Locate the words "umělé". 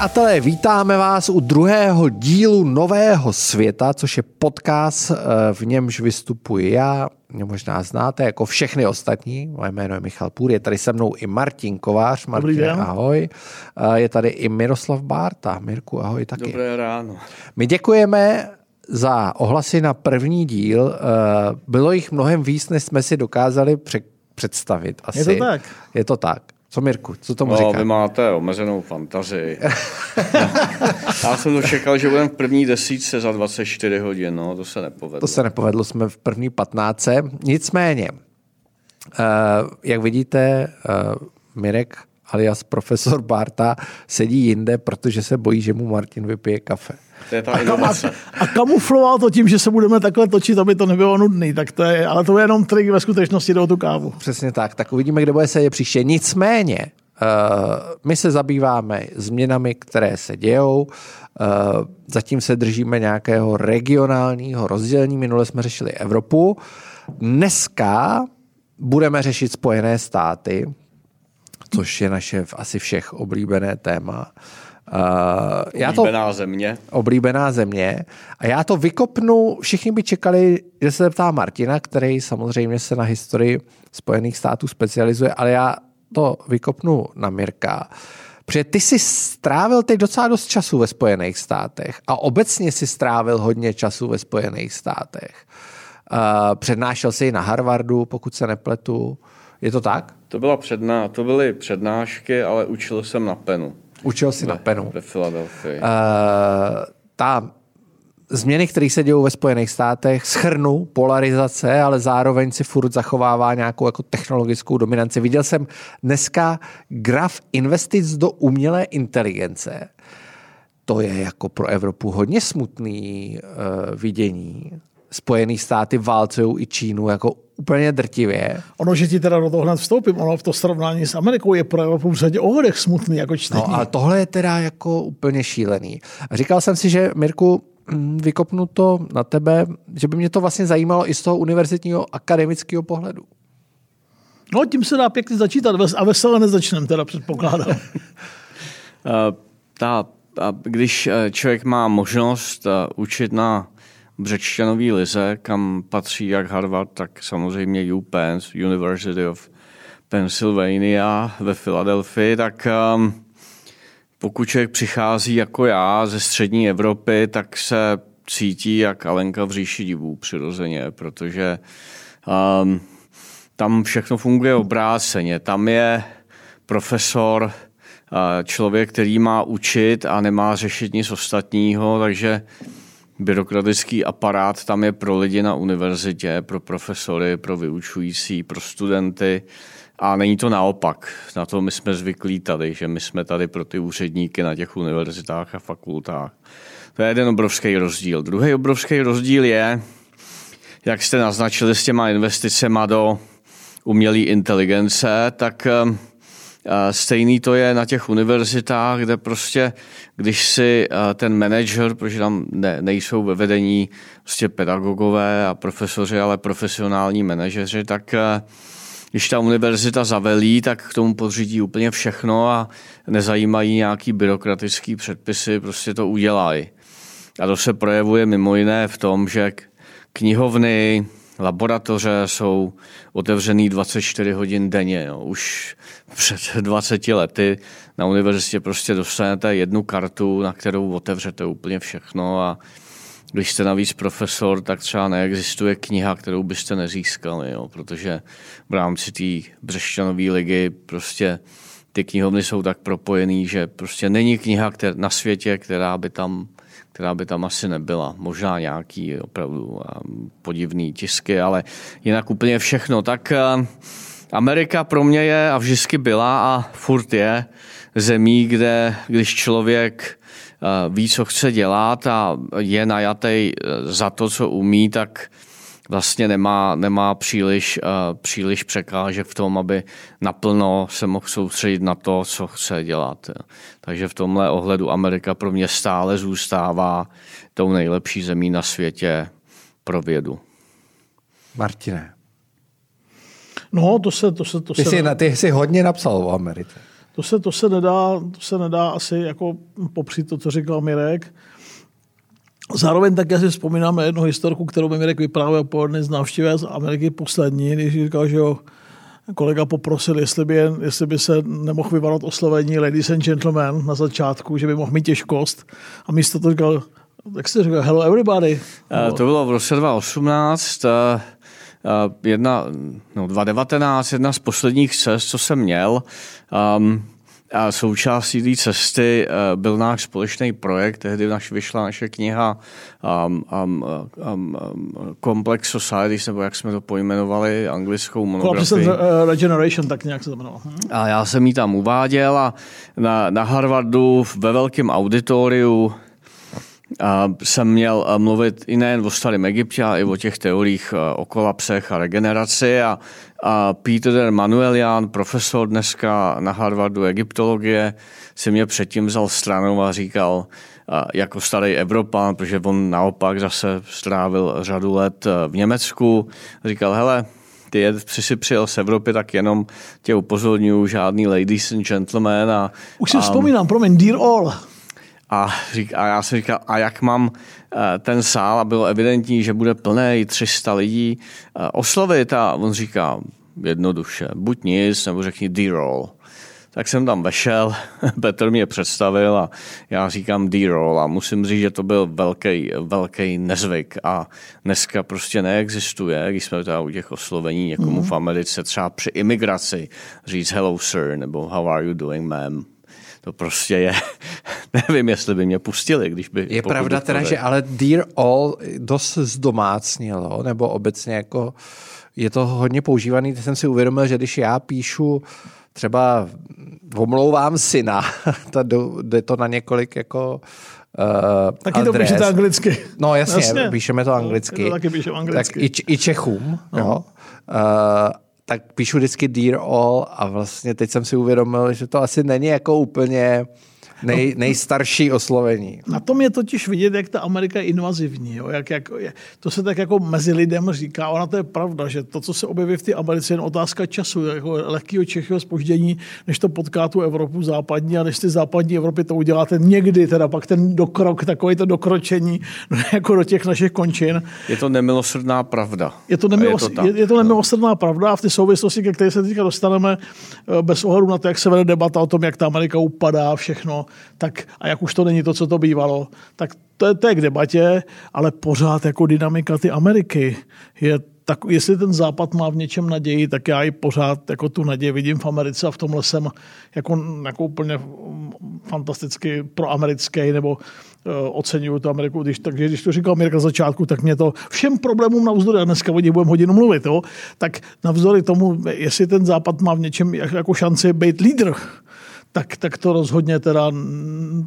118.30-118.84, 203.84-204.18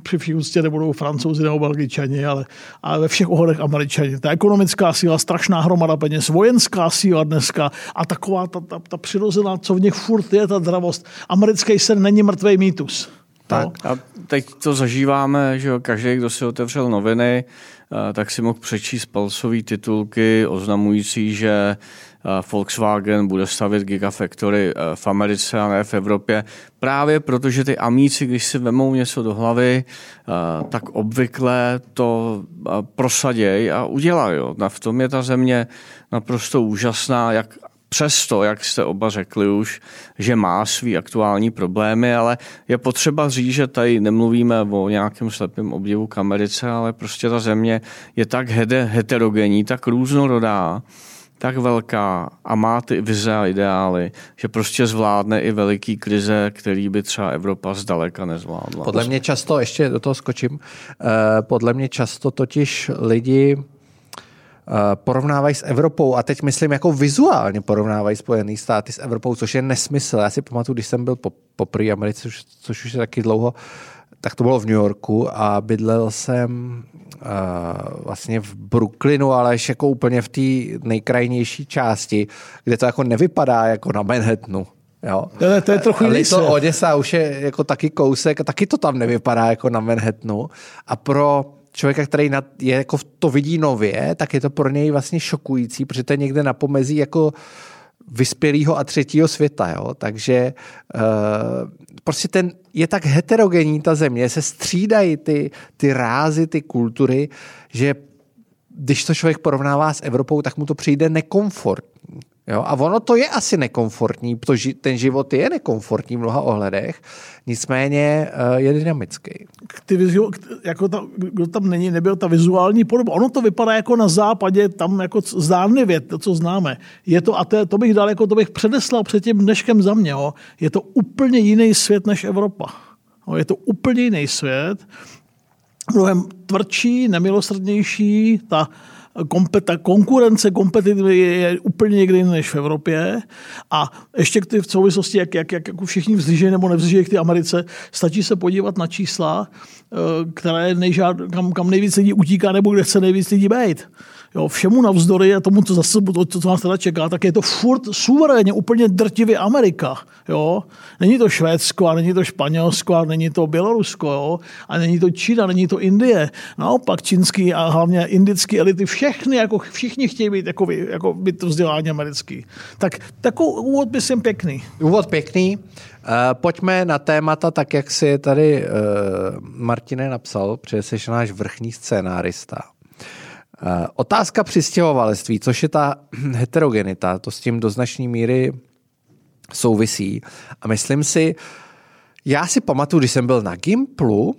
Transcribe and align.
při 0.04 0.18
vší 0.18 0.34
úctě 0.34 0.62
nebudou 0.62 0.92
francouzi 0.92 1.44
nebo 1.44 1.60
belgičani, 1.60 2.26
ale, 2.26 2.46
ale 2.84 3.00
ve 3.00 3.08
všech 3.08 3.30
ohledech 3.30 3.60
američani. 3.60 4.20
Ta 4.20 4.32
ekonomická 4.32 4.94
síla, 4.94 5.18
strašná 5.18 5.62
hromada 5.62 5.98
peněz, 5.98 6.30
vojenská 6.30 6.90
síla 6.90 7.24
dneska 7.24 7.72
a 7.96 8.06
taková 8.06 8.48
ta, 8.48 8.60
ta, 8.60 8.80
ta 8.80 8.98
přirozená, 8.98 9.58
co 9.58 9.74
v 9.74 9.82
nich 9.82 9.94
furt 9.94 10.34
je, 10.34 10.48
ta 10.48 10.60
dravost. 10.60 11.06
Americký 11.30 11.80
sen 11.80 12.02
není 12.02 12.24
mrtvý 12.24 12.58
mýtus. 12.58 13.10
Tak. 13.48 13.84
No. 13.84 13.92
A 13.92 14.00
teď 14.28 14.46
to 14.64 14.74
zažíváme, 14.74 15.60
že 15.60 15.72
každý, 15.82 16.16
kdo 16.16 16.30
si 16.30 16.46
otevřel 16.46 16.90
noviny, 16.90 17.44
eh, 18.10 18.14
tak 18.14 18.32
si 18.32 18.42
mohl 18.42 18.60
přečíst 18.60 19.06
palcové 19.06 19.64
titulky 19.64 20.46
oznamující, 20.48 21.36
že 21.36 21.78
Volkswagen 22.52 23.28
bude 23.28 23.48
stavět 23.48 23.84
gigafactory 23.84 24.74
eh, 24.76 24.96
v 24.96 25.08
Americe 25.08 25.60
a 25.60 25.68
ne 25.68 25.84
v 25.84 25.94
Evropě. 25.94 26.44
Právě 26.80 27.20
protože 27.20 27.64
ty 27.64 27.78
amíci, 27.78 28.26
když 28.26 28.46
si 28.46 28.58
vemou 28.58 28.96
něco 28.96 29.24
do 29.24 29.34
hlavy, 29.34 29.84
eh, 29.88 30.64
tak 30.70 30.90
obvykle 30.90 31.82
to 31.94 32.42
eh, 32.68 32.72
prosadějí 32.96 33.72
a 33.72 33.86
udělají. 33.86 34.40
V 34.68 34.80
tom 34.80 35.02
je 35.02 35.10
ta 35.10 35.22
země 35.22 35.68
naprosto 36.12 36.62
úžasná, 36.62 37.32
jak 37.32 37.58
přesto, 37.90 38.44
jak 38.44 38.66
jste 38.66 38.84
oba 38.84 39.10
řekli 39.10 39.50
už, 39.50 39.82
že 40.20 40.36
má 40.36 40.66
svý 40.66 40.98
aktuální 40.98 41.52
problémy, 41.52 42.16
ale 42.16 42.38
je 42.68 42.78
potřeba 42.78 43.30
říct, 43.30 43.54
že 43.54 43.68
tady 43.68 44.00
nemluvíme 44.00 44.62
o 44.62 44.90
nějakém 44.90 45.32
slepém 45.32 45.74
obdivu 45.74 46.08
k 46.08 46.18
Americe, 46.18 46.70
ale 46.70 46.94
prostě 46.94 47.30
ta 47.30 47.40
země 47.40 47.82
je 48.16 48.26
tak 48.26 48.50
heterogenní, 48.50 49.64
tak 49.64 49.88
různorodá, 49.88 50.82
tak 51.44 51.58
velká 51.58 52.30
a 52.46 52.56
má 52.56 52.82
ty 52.82 53.02
vize 53.02 53.36
a 53.36 53.48
ideály, 53.48 54.12
že 54.36 54.48
prostě 54.48 54.88
zvládne 54.88 55.42
i 55.42 55.52
veliký 55.52 55.98
krize, 55.98 56.52
který 56.56 56.90
by 56.90 57.04
třeba 57.04 57.30
Evropa 57.30 57.74
zdaleka 57.74 58.26
nezvládla. 58.26 58.84
Podle 58.84 59.04
mě 59.04 59.20
často, 59.20 59.60
ještě 59.60 59.90
do 59.90 60.00
toho 60.00 60.16
skočím, 60.16 60.60
eh, 60.60 61.06
podle 61.42 61.74
mě 61.74 61.90
často 61.90 62.32
totiž 62.32 62.92
lidi 63.00 63.58
eh, 63.58 64.72
porovnávají 64.96 65.56
s 65.56 65.66
Evropou 65.66 66.16
a 66.16 66.24
teď 66.24 66.42
myslím 66.42 66.72
jako 66.72 66.94
vizuálně 66.94 67.62
porovnávají 67.62 68.16
Spojené 68.16 68.58
státy 68.58 68.92
s 68.92 69.00
Evropou, 69.00 69.36
což 69.36 69.56
je 69.56 69.62
nesmysl. 69.62 70.18
Já 70.18 70.30
si 70.30 70.42
pamatuju, 70.42 70.74
když 70.74 70.88
jsem 70.88 71.06
byl 71.06 71.16
po, 71.16 71.32
Americe, 71.92 72.30
což 72.62 72.86
už 72.86 72.94
je 72.94 72.98
taky 72.98 73.22
dlouho, 73.22 73.54
tak 74.22 74.36
to 74.36 74.44
bylo 74.44 74.60
v 74.60 74.66
New 74.66 74.76
Yorku 74.76 75.28
a 75.34 75.62
bydlel 75.62 76.12
jsem 76.12 76.84
vlastně 78.04 78.40
v 78.40 78.56
Brooklynu, 78.56 79.32
ale 79.32 79.54
ještě 79.54 79.72
jako 79.72 79.88
úplně 79.88 80.22
v 80.22 80.30
té 80.30 80.42
nejkrajnější 80.88 81.66
části, 81.66 82.28
kde 82.64 82.78
to 82.78 82.86
jako 82.86 83.04
nevypadá 83.04 83.66
jako 83.66 83.92
na 83.92 84.02
Manhattanu. 84.02 84.68
Jo. 85.04 85.26
To, 85.40 85.62
to 85.62 85.72
je 85.72 85.80
trochu 85.80 86.04
jiný 86.04 86.24
to 86.24 86.48
Oděsa 86.48 86.96
už 86.96 87.14
je 87.14 87.38
jako 87.40 87.64
taky 87.64 87.90
kousek 87.90 88.42
a 88.42 88.44
taky 88.44 88.68
to 88.68 88.78
tam 88.78 89.00
nevypadá 89.00 89.46
jako 89.46 89.70
na 89.70 89.80
Manhattanu. 89.80 90.50
A 90.88 90.96
pro 90.96 91.46
člověka, 91.72 92.06
který 92.06 92.30
je 92.62 92.76
jako 92.76 92.98
to 93.20 93.30
vidí 93.30 93.58
nově, 93.58 94.16
tak 94.16 94.34
je 94.34 94.42
to 94.42 94.50
pro 94.50 94.70
něj 94.70 94.92
vlastně 94.92 95.20
šokující, 95.20 95.86
protože 95.86 96.04
to 96.04 96.14
je 96.14 96.18
někde 96.18 96.44
na 96.44 96.54
pomezí 96.54 96.96
jako 96.96 97.34
vyspělého 98.12 98.78
a 98.78 98.84
třetího 98.84 99.28
světa. 99.28 99.72
Jo? 99.72 99.94
Takže 99.94 100.54
uh, 100.96 101.02
prostě 102.04 102.28
ten, 102.28 102.52
je 102.74 102.88
tak 102.88 103.06
heterogenní 103.06 103.82
ta 103.82 103.96
země, 103.96 104.30
se 104.30 104.42
střídají 104.42 105.18
ty, 105.18 105.52
ty 105.78 105.94
rázy, 105.94 106.48
ty 106.48 106.62
kultury, 106.62 107.30
že 107.70 107.96
když 108.70 109.06
to 109.06 109.14
člověk 109.14 109.38
porovnává 109.38 109.94
s 109.94 110.04
Evropou, 110.04 110.42
tak 110.42 110.58
mu 110.58 110.66
to 110.66 110.76
přijde 110.76 111.10
nekomfortní. 111.10 112.20
Jo? 112.48 112.64
A 112.66 112.74
ono 112.74 113.00
to 113.00 113.16
je 113.16 113.30
asi 113.30 113.58
nekomfortní, 113.58 114.36
protože 114.36 114.74
ten 114.74 114.98
život 114.98 115.34
je 115.34 115.50
nekomfortní 115.50 116.18
v 116.18 116.20
mnoha 116.20 116.42
ohledech, 116.42 117.02
nicméně 117.48 118.32
uh, 118.52 118.56
je 118.56 118.74
dynamický. 118.74 119.46
Ty 119.86 119.98
vizu, 119.98 120.32
jako 120.64 120.88
ta, 120.88 121.06
kdo 121.18 121.48
tam 121.48 121.70
není, 121.70 121.92
nebyl 121.92 122.16
ta 122.16 122.28
vizuální 122.28 122.84
podoba. 122.84 123.14
Ono 123.14 123.30
to 123.30 123.42
vypadá 123.42 123.76
jako 123.76 123.96
na 123.96 124.08
západě, 124.08 124.70
tam 124.70 125.00
jako 125.00 125.22
zdánlivě, 125.22 126.00
to, 126.00 126.18
co 126.18 126.36
známe. 126.36 126.78
Je 127.06 127.22
to, 127.22 127.40
a 127.40 127.46
to, 127.46 127.66
to 127.66 127.78
bych 127.78 127.94
dal, 127.94 128.10
jako 128.10 128.28
to 128.28 128.36
bych 128.36 128.50
předeslal 128.50 129.04
před 129.04 129.24
tím 129.24 129.38
dneškem 129.38 129.82
za 129.82 129.94
mě. 129.94 130.12
Jo. 130.12 130.34
Je 130.60 130.70
to 130.70 130.82
úplně 130.82 131.40
jiný 131.40 131.74
svět 131.74 132.08
než 132.08 132.24
Evropa. 132.24 132.66
Jo. 133.28 133.36
Je 133.36 133.46
to 133.46 133.56
úplně 133.56 134.02
jiný 134.02 134.28
svět 134.28 134.88
mnohem 135.94 136.24
tvrdší, 136.46 137.08
nemilosrdnější, 137.08 138.40
ta, 138.48 138.70
ta 139.64 139.78
konkurence 139.78 140.52
kompetitivy 140.52 141.18
je 141.18 141.60
úplně 141.60 141.98
někde 141.98 142.18
jiné 142.18 142.32
než 142.32 142.50
v 142.50 142.56
Evropě. 142.56 143.22
A 143.72 143.92
ještě 144.18 144.42
k 144.42 144.46
ty 144.46 144.62
v 144.62 144.72
souvislosti, 144.72 145.18
jak, 145.18 145.36
jak, 145.36 145.52
jak, 145.52 145.68
jak 145.68 145.82
všichni 145.86 146.16
vzlížejí 146.16 146.52
nebo 146.52 146.70
nevzlížejí 146.70 147.06
k 147.06 147.10
té 147.10 147.18
Americe, 147.18 147.66
stačí 147.92 148.24
se 148.24 148.36
podívat 148.36 148.78
na 148.78 148.88
čísla, 148.88 149.48
eh, 149.52 150.32
které 150.34 150.76
nejžád, 150.76 151.18
kam, 151.32 151.52
kam 151.52 151.70
nejvíc 151.70 151.96
lidí 151.96 152.14
utíká 152.14 152.52
nebo 152.52 152.74
kde 152.74 152.84
chce 152.84 153.00
nejvíc 153.00 153.30
lidí 153.30 153.48
být 153.50 153.88
jo, 154.36 154.48
všemu 154.48 154.82
navzdory 154.82 155.36
a 155.36 155.40
tomu, 155.40 155.62
co 155.62 155.74
zase 155.74 156.00
to, 156.02 156.26
co 156.26 156.50
nás 156.50 156.62
teda 156.62 156.78
čeká, 156.78 157.10
tak 157.10 157.24
je 157.24 157.32
to 157.32 157.42
furt 157.42 157.82
suverénně, 157.92 158.54
úplně 158.54 158.88
drtivě 158.88 159.38
Amerika. 159.38 159.98
Jo? 160.30 160.64
Není 161.00 161.18
to 161.18 161.30
Švédsko, 161.30 161.88
a 161.88 161.94
není 161.94 162.14
to 162.14 162.24
Španělsko, 162.24 162.96
a 162.96 163.06
není 163.06 163.30
to 163.30 163.48
Bělorusko, 163.48 164.12
jo? 164.12 164.40
a 164.70 164.78
není 164.78 165.00
to 165.00 165.10
Čína, 165.12 165.48
není 165.48 165.68
to 165.68 165.80
Indie. 165.80 166.30
Naopak 166.58 167.02
čínský 167.02 167.54
a 167.54 167.70
hlavně 167.70 168.06
indický 168.06 168.60
elity, 168.60 168.86
všechny, 168.86 169.36
jako 169.36 169.60
všichni 169.60 170.08
chtějí 170.08 170.30
být, 170.30 170.48
jako, 170.48 170.72
jako 170.72 171.14
být 171.14 171.40
to 171.40 171.48
vzdělání 171.48 171.90
americký. 171.90 172.46
Tak 172.78 173.00
takový 173.22 173.50
úvod 173.68 173.88
by 173.88 174.02
jsem 174.02 174.22
pěkný. 174.22 174.64
Úvod 174.80 175.08
pěkný. 175.08 175.58
Uh, 175.58 176.14
pojďme 176.34 176.86
na 176.86 177.00
témata, 177.00 177.52
tak 177.52 177.74
jak 177.74 177.92
si 177.92 178.18
tady 178.18 178.64
uh, 178.64 178.70
Martine 179.40 180.10
napsal, 180.10 180.58
protože 180.58 180.82
jsi 180.82 180.98
náš 181.12 181.32
vrchní 181.32 181.72
scénárista. 181.72 182.73
Eh, 183.62 183.88
otázka 183.96 184.44
přistěhovalectví, 184.44 185.40
což 185.40 185.64
je 185.64 185.70
ta 185.70 185.96
heterogenita, 186.32 187.20
to 187.20 187.32
s 187.32 187.40
tím 187.40 187.60
do 187.60 187.70
značné 187.70 188.08
míry 188.08 188.54
souvisí. 189.54 190.22
A 190.62 190.68
myslím 190.68 191.04
si, 191.04 191.36
já 192.26 192.48
si 192.48 192.62
pamatuju, 192.62 193.00
když 193.00 193.12
jsem 193.12 193.28
byl 193.28 193.42
na 193.42 193.56
Gimplu, 193.56 194.36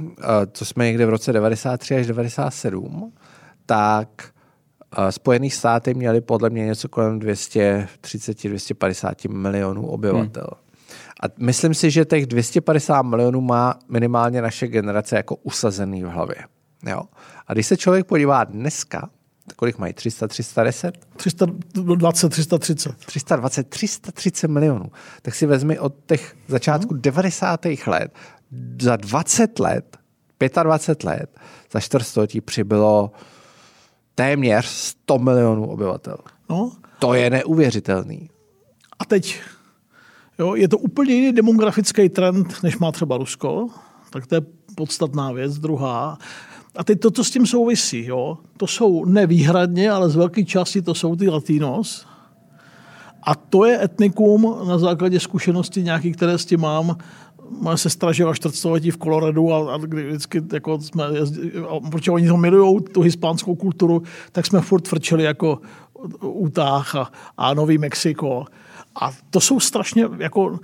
eh, 0.00 0.64
jsme 0.64 0.86
někde 0.86 1.06
v 1.06 1.08
roce 1.08 1.32
93 1.32 1.96
až 1.96 2.06
97, 2.06 3.12
tak 3.66 4.08
eh, 4.98 5.12
Spojené 5.12 5.50
státy 5.50 5.94
měly 5.94 6.20
podle 6.20 6.50
mě 6.50 6.66
něco 6.66 6.88
kolem 6.88 7.20
230-250 7.20 9.28
milionů 9.28 9.86
obyvatel. 9.86 10.46
Hmm. 10.50 10.64
A 11.22 11.26
myslím 11.38 11.74
si, 11.74 11.90
že 11.90 12.04
těch 12.04 12.26
250 12.26 13.02
milionů 13.02 13.40
má 13.40 13.78
minimálně 13.88 14.42
naše 14.42 14.68
generace 14.68 15.16
jako 15.16 15.36
usazený 15.36 16.02
v 16.02 16.06
hlavě. 16.06 16.36
Jo? 16.86 17.02
A 17.46 17.52
když 17.52 17.66
se 17.66 17.76
člověk 17.76 18.06
podívá 18.06 18.44
dneska, 18.44 19.10
kolik 19.56 19.78
mají? 19.78 19.92
300, 19.92 20.28
310? 20.28 21.06
320, 21.16 22.28
330. 22.28 22.96
320, 23.06 23.68
330 23.68 24.48
milionů. 24.48 24.92
Tak 25.22 25.34
si 25.34 25.46
vezmi 25.46 25.78
od 25.78 25.94
těch 26.06 26.36
začátku 26.48 26.94
hmm. 26.94 27.02
90. 27.02 27.64
let, 27.86 28.14
za 28.82 28.96
20 28.96 29.58
let, 29.58 29.98
25 30.62 31.04
let, 31.04 31.40
za 31.72 31.80
čtvrtstoletí 31.80 32.40
přibylo 32.40 33.12
téměř 34.14 34.66
100 34.66 35.18
milionů 35.18 35.70
obyvatel. 35.70 36.16
No. 36.50 36.72
To 36.98 37.14
je 37.14 37.30
neuvěřitelný. 37.30 38.30
A 38.98 39.04
teď 39.04 39.40
jo, 40.38 40.54
je 40.54 40.68
to 40.68 40.78
úplně 40.78 41.14
jiný 41.14 41.32
demografický 41.32 42.08
trend, 42.08 42.62
než 42.62 42.78
má 42.78 42.92
třeba 42.92 43.16
Rusko, 43.16 43.68
tak 44.10 44.26
to 44.26 44.34
je 44.34 44.40
podstatná 44.74 45.32
věc. 45.32 45.58
Druhá, 45.58 46.18
a 46.76 46.84
teď 46.84 47.00
to, 47.00 47.10
co 47.10 47.24
s 47.24 47.30
tím 47.30 47.46
souvisí, 47.46 48.06
jo, 48.06 48.38
to 48.56 48.66
jsou 48.66 49.04
nevýhradně, 49.04 49.90
ale 49.90 50.10
z 50.10 50.16
velké 50.16 50.44
části 50.44 50.82
to 50.82 50.94
jsou 50.94 51.16
ty 51.16 51.28
latinos. 51.28 52.06
A 53.22 53.34
to 53.34 53.64
je 53.64 53.84
etnikum 53.84 54.56
na 54.68 54.78
základě 54.78 55.20
zkušenosti 55.20 55.82
nějaký, 55.82 56.12
které 56.12 56.38
s 56.38 56.46
tím 56.46 56.60
mám. 56.60 56.96
Moje 57.60 57.76
sestra 57.76 58.12
žila 58.12 58.34
čtvrtstoletí 58.34 58.90
v 58.90 58.96
Koloradu 58.96 59.52
a, 59.52 59.74
a 59.74 59.78
kdy 59.78 60.06
vždycky 60.06 60.42
jako 60.52 60.80
jsme 60.80 61.04
jezdili, 61.14 61.52
protože 61.90 62.10
oni 62.10 62.28
to 62.28 62.36
milují, 62.36 62.82
tu 62.92 63.00
hispánskou 63.00 63.54
kulturu, 63.54 64.02
tak 64.32 64.46
jsme 64.46 64.60
furt 64.60 64.88
frčeli 64.88 65.24
jako 65.24 65.58
Utah 66.22 66.96
a, 66.96 67.12
a 67.36 67.54
Nový 67.54 67.78
Mexiko. 67.78 68.44
A 69.00 69.12
to 69.30 69.40
jsou 69.40 69.60
strašně 69.60 70.08
jako 70.18 70.58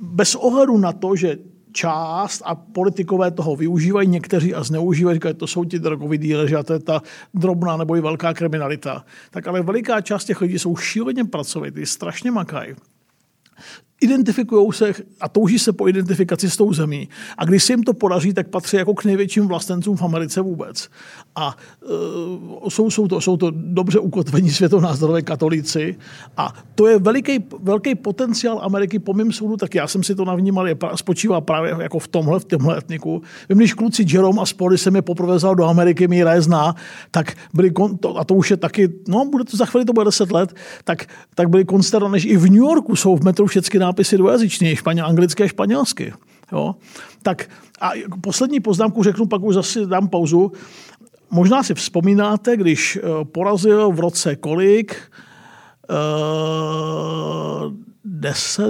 bez 0.00 0.34
ohledu 0.34 0.78
na 0.78 0.92
to, 0.92 1.16
že 1.16 1.38
část 1.74 2.42
a 2.44 2.54
politikové 2.54 3.30
toho 3.30 3.56
využívají, 3.56 4.08
někteří 4.08 4.54
a 4.54 4.62
zneužívají, 4.62 5.14
říkají, 5.14 5.34
to 5.34 5.46
jsou 5.46 5.64
ti 5.64 5.78
drogoví 5.78 6.18
díleři 6.18 6.56
a 6.56 6.62
to 6.62 6.72
je 6.72 6.78
ta 6.78 7.02
drobná 7.34 7.76
nebo 7.76 7.96
i 7.96 8.00
velká 8.00 8.34
kriminalita. 8.34 9.04
Tak 9.30 9.46
ale 9.46 9.62
veliká 9.62 10.00
část 10.00 10.24
těch 10.24 10.40
lidí 10.40 10.58
jsou 10.58 10.76
šíleně 10.76 11.24
pracovitý, 11.24 11.86
strašně 11.86 12.30
makají 12.30 12.74
identifikují 14.04 14.72
se 14.72 14.92
a 15.20 15.28
touží 15.28 15.58
se 15.58 15.72
po 15.72 15.88
identifikaci 15.88 16.50
s 16.50 16.56
tou 16.56 16.72
zemí. 16.72 17.08
A 17.38 17.44
když 17.44 17.64
se 17.64 17.72
jim 17.72 17.82
to 17.82 17.94
podaří, 17.94 18.34
tak 18.34 18.48
patří 18.48 18.76
jako 18.76 18.94
k 18.94 19.04
největším 19.04 19.48
vlastencům 19.48 19.96
v 19.96 20.02
Americe 20.02 20.40
vůbec. 20.40 20.88
A 21.36 21.56
uh, 22.62 22.68
jsou, 22.68 22.90
jsou, 22.90 23.08
to, 23.08 23.20
jsou 23.20 23.36
to 23.36 23.50
dobře 23.54 23.98
ukotvení 23.98 24.50
světonázorové 24.50 25.22
katolíci. 25.22 25.96
A 26.36 26.54
to 26.74 26.86
je 26.86 26.98
veliký, 26.98 27.44
velký 27.62 27.94
potenciál 27.94 28.60
Ameriky 28.62 28.98
po 28.98 29.12
mém 29.12 29.32
soudu, 29.32 29.56
tak 29.56 29.74
já 29.74 29.88
jsem 29.88 30.02
si 30.02 30.14
to 30.14 30.24
navnímal, 30.24 30.68
je, 30.68 30.76
spočívá 30.94 31.40
právě 31.40 31.76
jako 31.80 31.98
v 31.98 32.08
tomhle, 32.08 32.40
v 32.40 32.44
tomhle 32.44 32.78
etniku. 32.78 33.22
Vím, 33.48 33.58
když 33.58 33.74
kluci 33.74 34.04
Jerome 34.08 34.42
a 34.42 34.46
Spory 34.46 34.78
se 34.78 34.90
mi 34.90 35.02
poprvé 35.02 35.38
do 35.54 35.64
Ameriky, 35.64 36.08
míra 36.08 36.34
je 36.34 36.42
zná, 36.42 36.74
tak 37.10 37.36
byli, 37.54 37.72
to, 38.00 38.18
a 38.18 38.24
to 38.24 38.34
už 38.34 38.50
je 38.50 38.56
taky, 38.56 38.88
no 39.08 39.24
bude 39.24 39.44
to 39.44 39.56
za 39.56 39.66
chvíli, 39.66 39.84
to 39.84 39.92
bude 39.92 40.04
10 40.04 40.32
let, 40.32 40.54
tak, 40.84 41.06
tak 41.34 41.48
byli 41.48 41.64
konsternovaní, 41.64 42.20
že 42.20 42.28
i 42.28 42.36
v 42.36 42.50
New 42.50 42.62
Yorku 42.62 42.96
jsou 42.96 43.16
v 43.16 43.24
metru 43.24 43.46
všechny 43.46 43.80
nápisy 43.80 44.16
dvojazyčný, 44.16 44.76
španěl, 44.76 45.06
anglické 45.06 45.44
a 45.44 45.48
španělsky. 45.48 46.12
Jo? 46.52 46.74
Tak 47.22 47.48
a 47.80 47.90
poslední 48.20 48.60
poznámku 48.60 49.02
řeknu, 49.02 49.26
pak 49.26 49.42
už 49.42 49.54
zase 49.54 49.86
dám 49.86 50.08
pauzu. 50.08 50.52
Možná 51.34 51.62
si 51.62 51.74
vzpomínáte, 51.74 52.56
když 52.56 52.96
eh, 52.96 53.24
porazil 53.24 53.92
v 53.92 54.00
roce 54.00 54.36
kolik? 54.36 54.96
Uh, 55.90 57.72
10, 58.04 58.64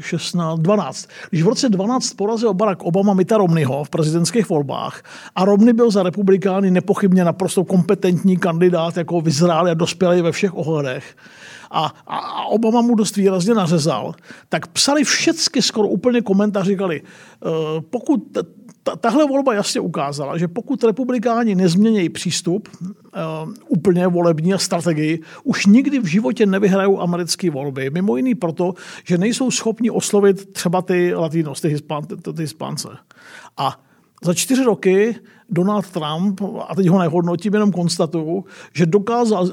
16, 0.00 0.60
12. 0.60 1.08
Když 1.30 1.42
v 1.42 1.48
roce 1.48 1.68
12 1.68 2.14
porazil 2.14 2.54
Barack 2.54 2.82
Obama 2.82 3.14
Mita 3.14 3.36
Romneyho 3.36 3.84
v 3.84 3.90
prezidentských 3.90 4.48
volbách 4.48 5.02
a 5.34 5.44
Romney 5.44 5.72
byl 5.72 5.90
za 5.90 6.02
republikány 6.02 6.70
nepochybně 6.70 7.24
naprosto 7.24 7.64
kompetentní 7.64 8.36
kandidát, 8.36 8.96
jako 8.96 9.20
vyzrálý 9.20 9.70
a 9.70 9.74
dospělý 9.74 10.22
ve 10.22 10.32
všech 10.32 10.54
ohledech, 10.54 11.16
a, 11.70 11.92
a, 12.06 12.44
Obama 12.46 12.80
mu 12.80 12.94
dost 12.94 13.16
výrazně 13.16 13.54
nařezal, 13.54 14.14
tak 14.48 14.66
psali 14.66 15.04
všechny 15.04 15.62
skoro 15.62 15.88
úplně 15.88 16.22
komentář, 16.22 16.66
říkali, 16.66 17.02
uh, 17.02 17.50
pokud 17.90 18.38
ta, 18.82 18.96
tahle 18.96 19.26
volba 19.26 19.54
jasně 19.54 19.80
ukázala, 19.80 20.38
že 20.38 20.48
pokud 20.48 20.84
republikáni 20.84 21.54
nezměnějí 21.54 22.08
přístup 22.08 22.68
uh, 22.80 22.90
úplně 23.68 24.06
volební 24.06 24.54
a 24.54 24.58
strategii, 24.58 25.22
už 25.44 25.66
nikdy 25.66 25.98
v 25.98 26.06
životě 26.06 26.46
nevyhrajou 26.46 27.00
americké 27.00 27.50
volby. 27.50 27.90
Mimo 27.90 28.16
jiný 28.16 28.34
proto, 28.34 28.74
že 29.04 29.18
nejsou 29.18 29.50
schopni 29.50 29.90
oslovit 29.90 30.52
třeba 30.52 30.82
ty 30.82 31.14
latinos, 31.14 31.60
ty, 31.60 31.68
hispán, 31.68 32.04
ty, 32.04 32.32
ty 32.32 32.42
hispánce. 32.42 32.88
A 33.56 33.80
za 34.24 34.34
čtyři 34.34 34.64
roky 34.64 35.16
Donald 35.52 35.90
Trump, 35.90 36.40
a 36.68 36.74
teď 36.74 36.86
ho 36.86 36.98
nehodnotím, 36.98 37.54
jenom 37.54 37.72
konstatuju, 37.72 38.44
že 38.72 38.86
dokázal 38.86 39.46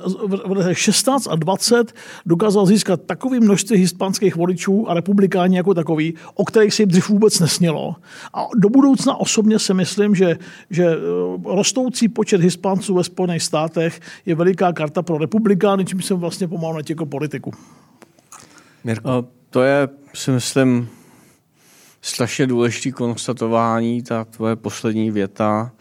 v 0.48 0.74
16 0.74 1.28
a 1.28 1.36
20 1.36 1.94
dokázal 2.26 2.66
získat 2.66 3.02
takové 3.06 3.40
množství 3.40 3.78
hispánských 3.78 4.36
voličů 4.36 4.90
a 4.90 4.94
republikáni 4.94 5.58
jako 5.58 5.74
takový, 5.74 6.14
o 6.36 6.46
kterých 6.46 6.74
si 6.74 6.86
dřív 6.86 7.10
vůbec 7.10 7.40
nesnělo. 7.40 7.96
A 8.34 8.46
do 8.56 8.70
budoucna 8.70 9.16
osobně 9.16 9.60
si 9.60 9.74
myslím, 9.74 10.16
že, 10.16 10.38
že 10.70 10.86
eh, 10.86 10.98
rostoucí 11.46 12.08
počet 12.08 12.42
hispánců 12.42 12.94
ve 12.94 13.04
Spojených 13.04 13.44
státech 13.44 14.00
je 14.26 14.36
veliká 14.36 14.74
karta 14.74 15.02
pro 15.02 15.18
republikány, 15.18 15.86
čím 15.86 16.02
jsem 16.02 16.18
vlastně 16.18 16.48
pomalu 16.48 16.76
na 16.76 16.82
těko 16.82 17.06
politiku. 17.06 17.52
Mirko. 18.84 19.26
To 19.50 19.64
je, 19.64 19.88
si 20.14 20.32
myslím, 20.32 20.90
strašně 22.02 22.48
důležité 22.48 22.92
konstatování, 22.92 24.04
ta 24.04 24.26
tvoje 24.26 24.56
poslední 24.56 25.12
věta. 25.12 25.72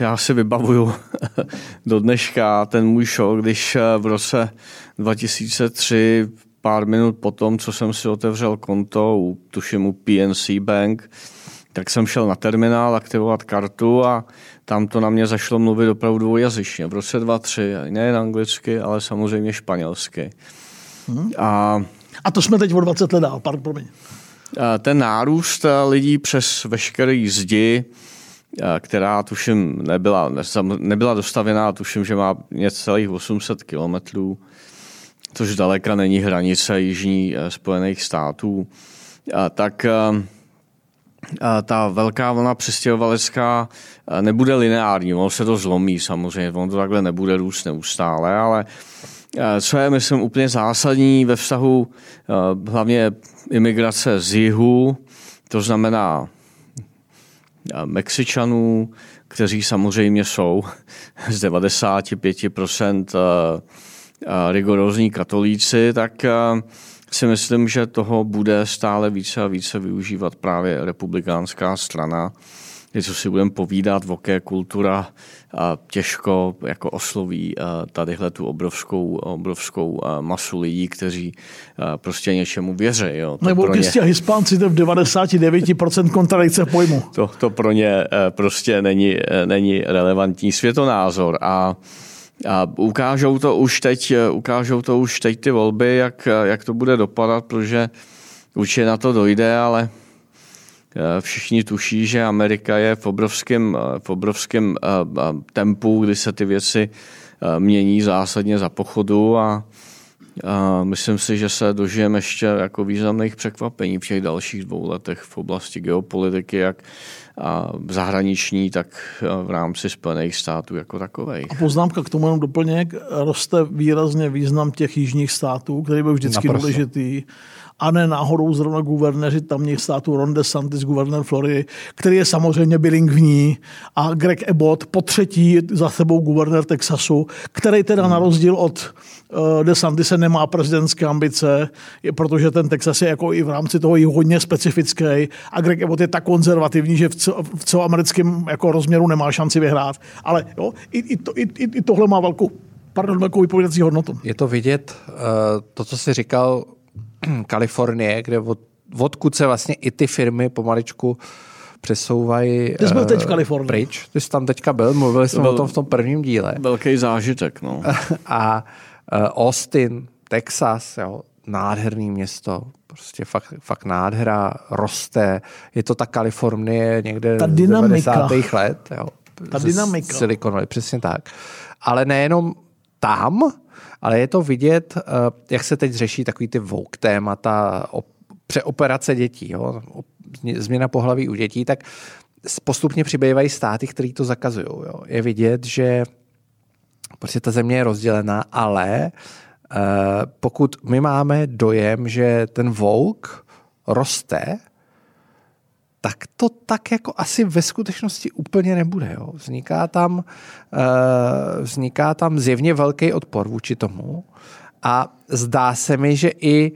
Já 0.00 0.16
si 0.16 0.32
vybavuju 0.32 0.92
do 1.86 2.00
dneška 2.00 2.66
ten 2.66 2.86
můj 2.86 3.06
show, 3.06 3.40
když 3.40 3.76
v 3.98 4.06
roce 4.06 4.50
2003 4.98 6.28
pár 6.60 6.86
minut 6.86 7.16
potom, 7.18 7.58
co 7.58 7.72
jsem 7.72 7.92
si 7.92 8.08
otevřel 8.08 8.56
konto, 8.56 9.16
u, 9.18 9.38
tuším 9.50 9.86
u 9.86 9.92
PNC 9.92 10.50
Bank, 10.60 11.10
tak 11.72 11.90
jsem 11.90 12.06
šel 12.06 12.26
na 12.26 12.34
terminál 12.34 12.94
aktivovat 12.94 13.42
kartu 13.42 14.04
a 14.04 14.24
tam 14.64 14.88
to 14.88 15.00
na 15.00 15.10
mě 15.10 15.26
zašlo 15.26 15.58
mluvit 15.58 15.88
opravdu 15.88 16.18
dvojjazyčně. 16.18 16.86
V 16.86 16.92
roce 16.92 17.20
2-3, 17.20 17.90
nejen 17.90 18.16
anglicky, 18.16 18.80
ale 18.80 19.00
samozřejmě 19.00 19.52
španělsky. 19.52 20.30
Hmm. 21.08 21.30
A, 21.38 21.82
a 22.24 22.30
to 22.30 22.42
jsme 22.42 22.58
teď 22.58 22.74
o 22.74 22.80
20 22.80 23.12
let 23.12 23.20
dál, 23.20 23.40
pardon, 23.40 23.62
promiň. 23.62 23.84
Ten 24.78 24.98
nárůst 24.98 25.66
lidí 25.88 26.18
přes 26.18 26.64
veškeré 26.64 27.24
zdi, 27.26 27.84
která 28.80 29.22
tuším 29.22 29.82
nebyla, 29.82 30.32
nebyla 30.76 31.14
dostavěná, 31.14 31.72
tuším, 31.72 32.04
že 32.04 32.16
má 32.16 32.36
necelých 32.50 33.10
800 33.10 33.62
kilometrů, 33.62 34.38
což 35.34 35.56
daleka 35.56 35.94
není 35.94 36.18
hranice 36.18 36.80
jižní 36.80 37.36
eh, 37.36 37.50
Spojených 37.50 38.02
států, 38.02 38.66
tak 39.54 39.84
eh, 39.84 39.92
ta 41.62 41.88
velká 41.88 42.32
vlna 42.32 42.54
přistěhovalecká 42.54 43.68
eh, 44.08 44.22
nebude 44.22 44.54
lineární, 44.54 45.14
ono 45.14 45.30
se 45.30 45.44
to 45.44 45.56
zlomí 45.56 46.00
samozřejmě, 46.00 46.50
ono 46.50 46.70
to 46.70 46.76
takhle 46.76 47.02
nebude 47.02 47.36
růst 47.36 47.64
neustále, 47.64 48.36
ale 48.36 48.64
co 49.60 49.78
je, 49.78 49.90
myslím, 49.90 50.20
úplně 50.20 50.48
zásadní 50.48 51.24
ve 51.24 51.36
vztahu 51.36 51.90
hlavně 52.70 53.12
imigrace 53.50 54.20
z 54.20 54.34
jihu, 54.34 54.96
to 55.48 55.60
znamená 55.60 56.28
Mexičanů, 57.84 58.90
kteří 59.28 59.62
samozřejmě 59.62 60.24
jsou 60.24 60.62
z 61.28 61.44
95% 61.44 63.06
rigorózní 64.50 65.10
katolíci, 65.10 65.92
tak 65.92 66.12
si 67.10 67.26
myslím, 67.26 67.68
že 67.68 67.86
toho 67.86 68.24
bude 68.24 68.66
stále 68.66 69.10
více 69.10 69.42
a 69.42 69.46
více 69.46 69.78
využívat 69.78 70.36
právě 70.36 70.84
republikánská 70.84 71.76
strana. 71.76 72.32
Co 73.02 73.14
si 73.14 73.30
budeme 73.30 73.50
povídat, 73.50 74.04
voké 74.04 74.40
kultura 74.40 75.06
těžko 75.86 76.56
jako 76.66 76.90
osloví 76.90 77.54
tadyhle 77.92 78.30
tu 78.30 78.46
obrovskou, 78.46 79.16
obrovskou 79.16 80.00
masu 80.20 80.60
lidí, 80.60 80.88
kteří 80.88 81.32
prostě 81.96 82.34
něčemu 82.34 82.74
věří. 82.74 83.06
Jo. 83.10 83.38
To 83.38 83.46
Nebo 83.46 83.74
ně... 83.74 83.90
a 84.00 84.04
Hispánci 84.04 84.58
to 84.58 84.68
v 84.68 84.74
99% 84.74 86.10
kontradikce 86.10 86.66
pojmu. 86.66 87.02
To, 87.14 87.30
to 87.38 87.50
pro 87.50 87.72
ně 87.72 88.04
prostě 88.30 88.82
není, 88.82 89.16
není 89.44 89.80
relevantní 89.80 90.52
světonázor. 90.52 91.38
A 91.40 91.76
a 92.46 92.66
ukážou 92.78 93.38
to 93.38 93.56
už 93.56 93.80
teď, 93.80 94.12
ukážou 94.32 94.82
to 94.82 94.98
už 94.98 95.20
teď 95.20 95.40
ty 95.40 95.50
volby, 95.50 95.96
jak, 95.96 96.28
jak 96.44 96.64
to 96.64 96.74
bude 96.74 96.96
dopadat, 96.96 97.44
protože 97.44 97.90
určitě 98.54 98.86
na 98.86 98.96
to 98.96 99.12
dojde, 99.12 99.56
ale 99.56 99.88
všichni 101.20 101.64
tuší, 101.64 102.06
že 102.06 102.24
Amerika 102.24 102.78
je 102.78 102.96
v 102.96 103.06
obrovském, 103.06 103.78
v 103.98 104.10
obrovském 104.10 104.76
eh, 104.82 104.88
eh, 105.18 105.22
tempu, 105.52 106.04
kdy 106.04 106.16
se 106.16 106.32
ty 106.32 106.44
věci 106.44 106.90
mění 107.58 108.02
zásadně 108.02 108.58
za 108.58 108.68
pochodu 108.68 109.38
a, 109.38 109.64
a 110.44 110.84
myslím 110.84 111.18
si, 111.18 111.38
že 111.38 111.48
se 111.48 111.72
dožijeme 111.72 112.18
ještě 112.18 112.46
jako 112.46 112.84
významných 112.84 113.36
překvapení 113.36 113.98
v 113.98 114.08
těch 114.08 114.20
dalších 114.20 114.64
dvou 114.64 114.88
letech 114.88 115.20
v 115.20 115.38
oblasti 115.38 115.80
geopolitiky, 115.80 116.56
jak 116.56 116.82
a 117.38 117.72
zahraniční, 117.90 118.70
tak 118.70 118.86
v 119.44 119.50
rámci 119.50 119.90
Spojených 119.90 120.36
států 120.36 120.76
jako 120.76 120.98
takovej. 120.98 121.46
A 121.50 121.54
poznámka 121.54 122.02
k 122.02 122.10
tomu 122.10 122.26
jenom 122.26 122.40
doplněk, 122.40 122.94
roste 123.10 123.64
výrazně 123.70 124.30
význam 124.30 124.70
těch 124.70 124.96
jižních 124.96 125.30
států, 125.30 125.82
který 125.82 126.02
byl 126.02 126.14
vždycky 126.14 126.48
Naprosto. 126.48 126.68
důležitý 126.68 127.22
a 127.78 127.90
ne 127.90 128.06
náhodou 128.06 128.54
zrovna 128.54 128.80
guvernéři 128.80 129.40
tamních 129.40 129.80
států 129.80 130.16
Ron 130.16 130.34
DeSantis, 130.34 130.84
guvernér 130.84 131.22
Floridy, 131.22 131.64
který 131.94 132.16
je 132.16 132.24
samozřejmě 132.24 132.78
bilingvní 132.78 133.58
a 133.96 134.14
Greg 134.14 134.48
Abbott 134.48 134.86
po 134.86 135.02
třetí 135.02 135.58
za 135.72 135.88
sebou 135.88 136.20
guvernér 136.20 136.64
Texasu, 136.64 137.26
který 137.52 137.82
teda 137.82 138.08
na 138.08 138.18
rozdíl 138.18 138.54
od 138.54 138.94
uh, 139.32 139.64
DeSantise 139.64 140.18
nemá 140.18 140.46
prezidentské 140.46 141.06
ambice, 141.06 141.68
protože 142.14 142.50
ten 142.50 142.68
Texas 142.68 143.02
je 143.02 143.08
jako 143.08 143.32
i 143.32 143.42
v 143.42 143.48
rámci 143.48 143.78
toho 143.78 143.96
i 143.96 144.04
hodně 144.04 144.40
specifický 144.40 145.28
a 145.52 145.60
Greg 145.60 145.82
Abbott 145.82 146.00
je 146.00 146.08
tak 146.08 146.24
konzervativní, 146.24 146.96
že 146.96 147.08
v, 147.08 147.16
celoamerickém 147.64 148.44
jako 148.50 148.72
rozměru 148.72 149.08
nemá 149.08 149.32
šanci 149.32 149.60
vyhrát. 149.60 149.96
Ale 150.24 150.46
jo, 150.58 150.72
i, 150.92 150.98
i, 150.98 151.16
to, 151.16 151.32
i, 151.36 151.42
i 151.58 151.82
tohle 151.82 152.06
má 152.06 152.20
velkou 152.20 152.50
pardon, 152.92 153.18
velkou 153.18 153.40
vypovědací 153.40 153.80
hodnotu. 153.80 154.18
Je 154.24 154.34
to 154.34 154.48
vidět, 154.48 154.96
uh, 155.08 155.14
to, 155.74 155.84
co 155.84 155.98
jsi 155.98 156.14
říkal, 156.14 156.64
Kalifornie, 157.46 158.22
kde 158.22 158.38
od, 158.38 158.58
odkud 158.98 159.34
se 159.34 159.46
vlastně 159.46 159.74
i 159.74 159.90
ty 159.90 160.06
firmy 160.06 160.48
pomaličku 160.48 161.18
přesouvají 161.80 162.74
Ty 162.78 162.88
jsi 162.88 162.94
byl 162.94 163.04
teď 163.04 163.20
v 163.20 163.26
Kalifornii. 163.26 163.66
Pryč. 163.66 164.08
Ty 164.12 164.20
jsi 164.20 164.30
tam 164.30 164.46
teďka 164.46 164.72
byl, 164.72 164.94
mluvili 164.94 165.28
jsme 165.28 165.42
byl 165.42 165.50
o 165.50 165.56
tom 165.56 165.66
v 165.66 165.72
tom 165.72 165.84
prvním 165.84 166.22
díle. 166.22 166.54
Velký 166.58 166.96
zážitek, 166.96 167.62
no. 167.62 167.82
A 168.26 168.64
uh, 169.12 169.46
Austin, 169.46 170.06
Texas, 170.28 170.98
jo, 170.98 171.22
nádherný 171.46 172.10
město, 172.10 172.62
prostě 172.86 173.24
fakt, 173.24 173.54
fakt 173.60 173.84
nádhera, 173.84 174.54
roste. 174.70 175.40
Je 175.74 175.82
to 175.82 175.94
ta 175.94 176.06
Kalifornie 176.06 177.02
někde 177.04 177.36
ta 177.36 177.46
dynamika. 177.46 178.28
90. 178.28 178.52
let. 178.52 178.88
Jo, 178.98 179.06
ta 179.50 179.58
dynamika. 179.58 180.14
Silicon 180.14 180.60
přesně 180.66 181.00
tak. 181.00 181.28
Ale 181.80 182.04
nejenom 182.04 182.54
tam, 183.04 183.52
ale 184.02 184.18
je 184.18 184.28
to 184.28 184.42
vidět, 184.42 184.94
eh, 184.96 185.02
jak 185.50 185.64
se 185.64 185.76
teď 185.76 185.92
řeší 185.92 186.24
takový 186.24 186.48
ty 186.48 186.58
vouk 186.58 186.96
témata, 186.96 187.86
přeoperace 188.46 189.14
dětí, 189.14 189.52
jo, 189.52 189.82
změna 190.56 190.88
pohlaví 190.88 191.28
u 191.28 191.34
dětí, 191.34 191.64
tak 191.64 191.84
postupně 192.64 193.04
přibývají 193.04 193.48
státy, 193.48 193.86
které 193.86 194.12
to 194.12 194.24
zakazují. 194.24 194.66
Jo. 194.66 195.04
Je 195.06 195.22
vidět, 195.22 195.66
že 195.66 196.04
prostě 197.18 197.40
ta 197.40 197.50
země 197.50 197.76
je 197.76 197.84
rozdělená, 197.84 198.44
ale 198.52 199.12
uh, 199.12 199.78
pokud 200.40 200.76
my 200.84 201.00
máme 201.00 201.46
dojem, 201.46 202.08
že 202.08 202.46
ten 202.52 202.70
vouk 202.70 203.46
roste, 203.86 204.58
tak 206.04 206.24
to 206.36 206.48
tak 206.48 206.92
jako 206.92 207.14
asi 207.16 207.44
ve 207.44 207.62
skutečnosti 207.62 208.30
úplně 208.30 208.74
nebude. 208.74 209.16
Jo. 209.18 209.32
Vzniká, 209.34 209.88
tam, 209.88 210.12
uh, 210.18 210.22
vzniká 211.60 212.14
tam 212.14 212.38
zjevně 212.38 212.74
velký 212.74 213.12
odpor 213.12 213.48
vůči 213.48 213.76
tomu 213.76 214.24
a 214.82 215.16
zdá 215.28 215.74
se 215.74 215.96
mi, 215.96 216.16
že 216.16 216.28
i, 216.28 216.72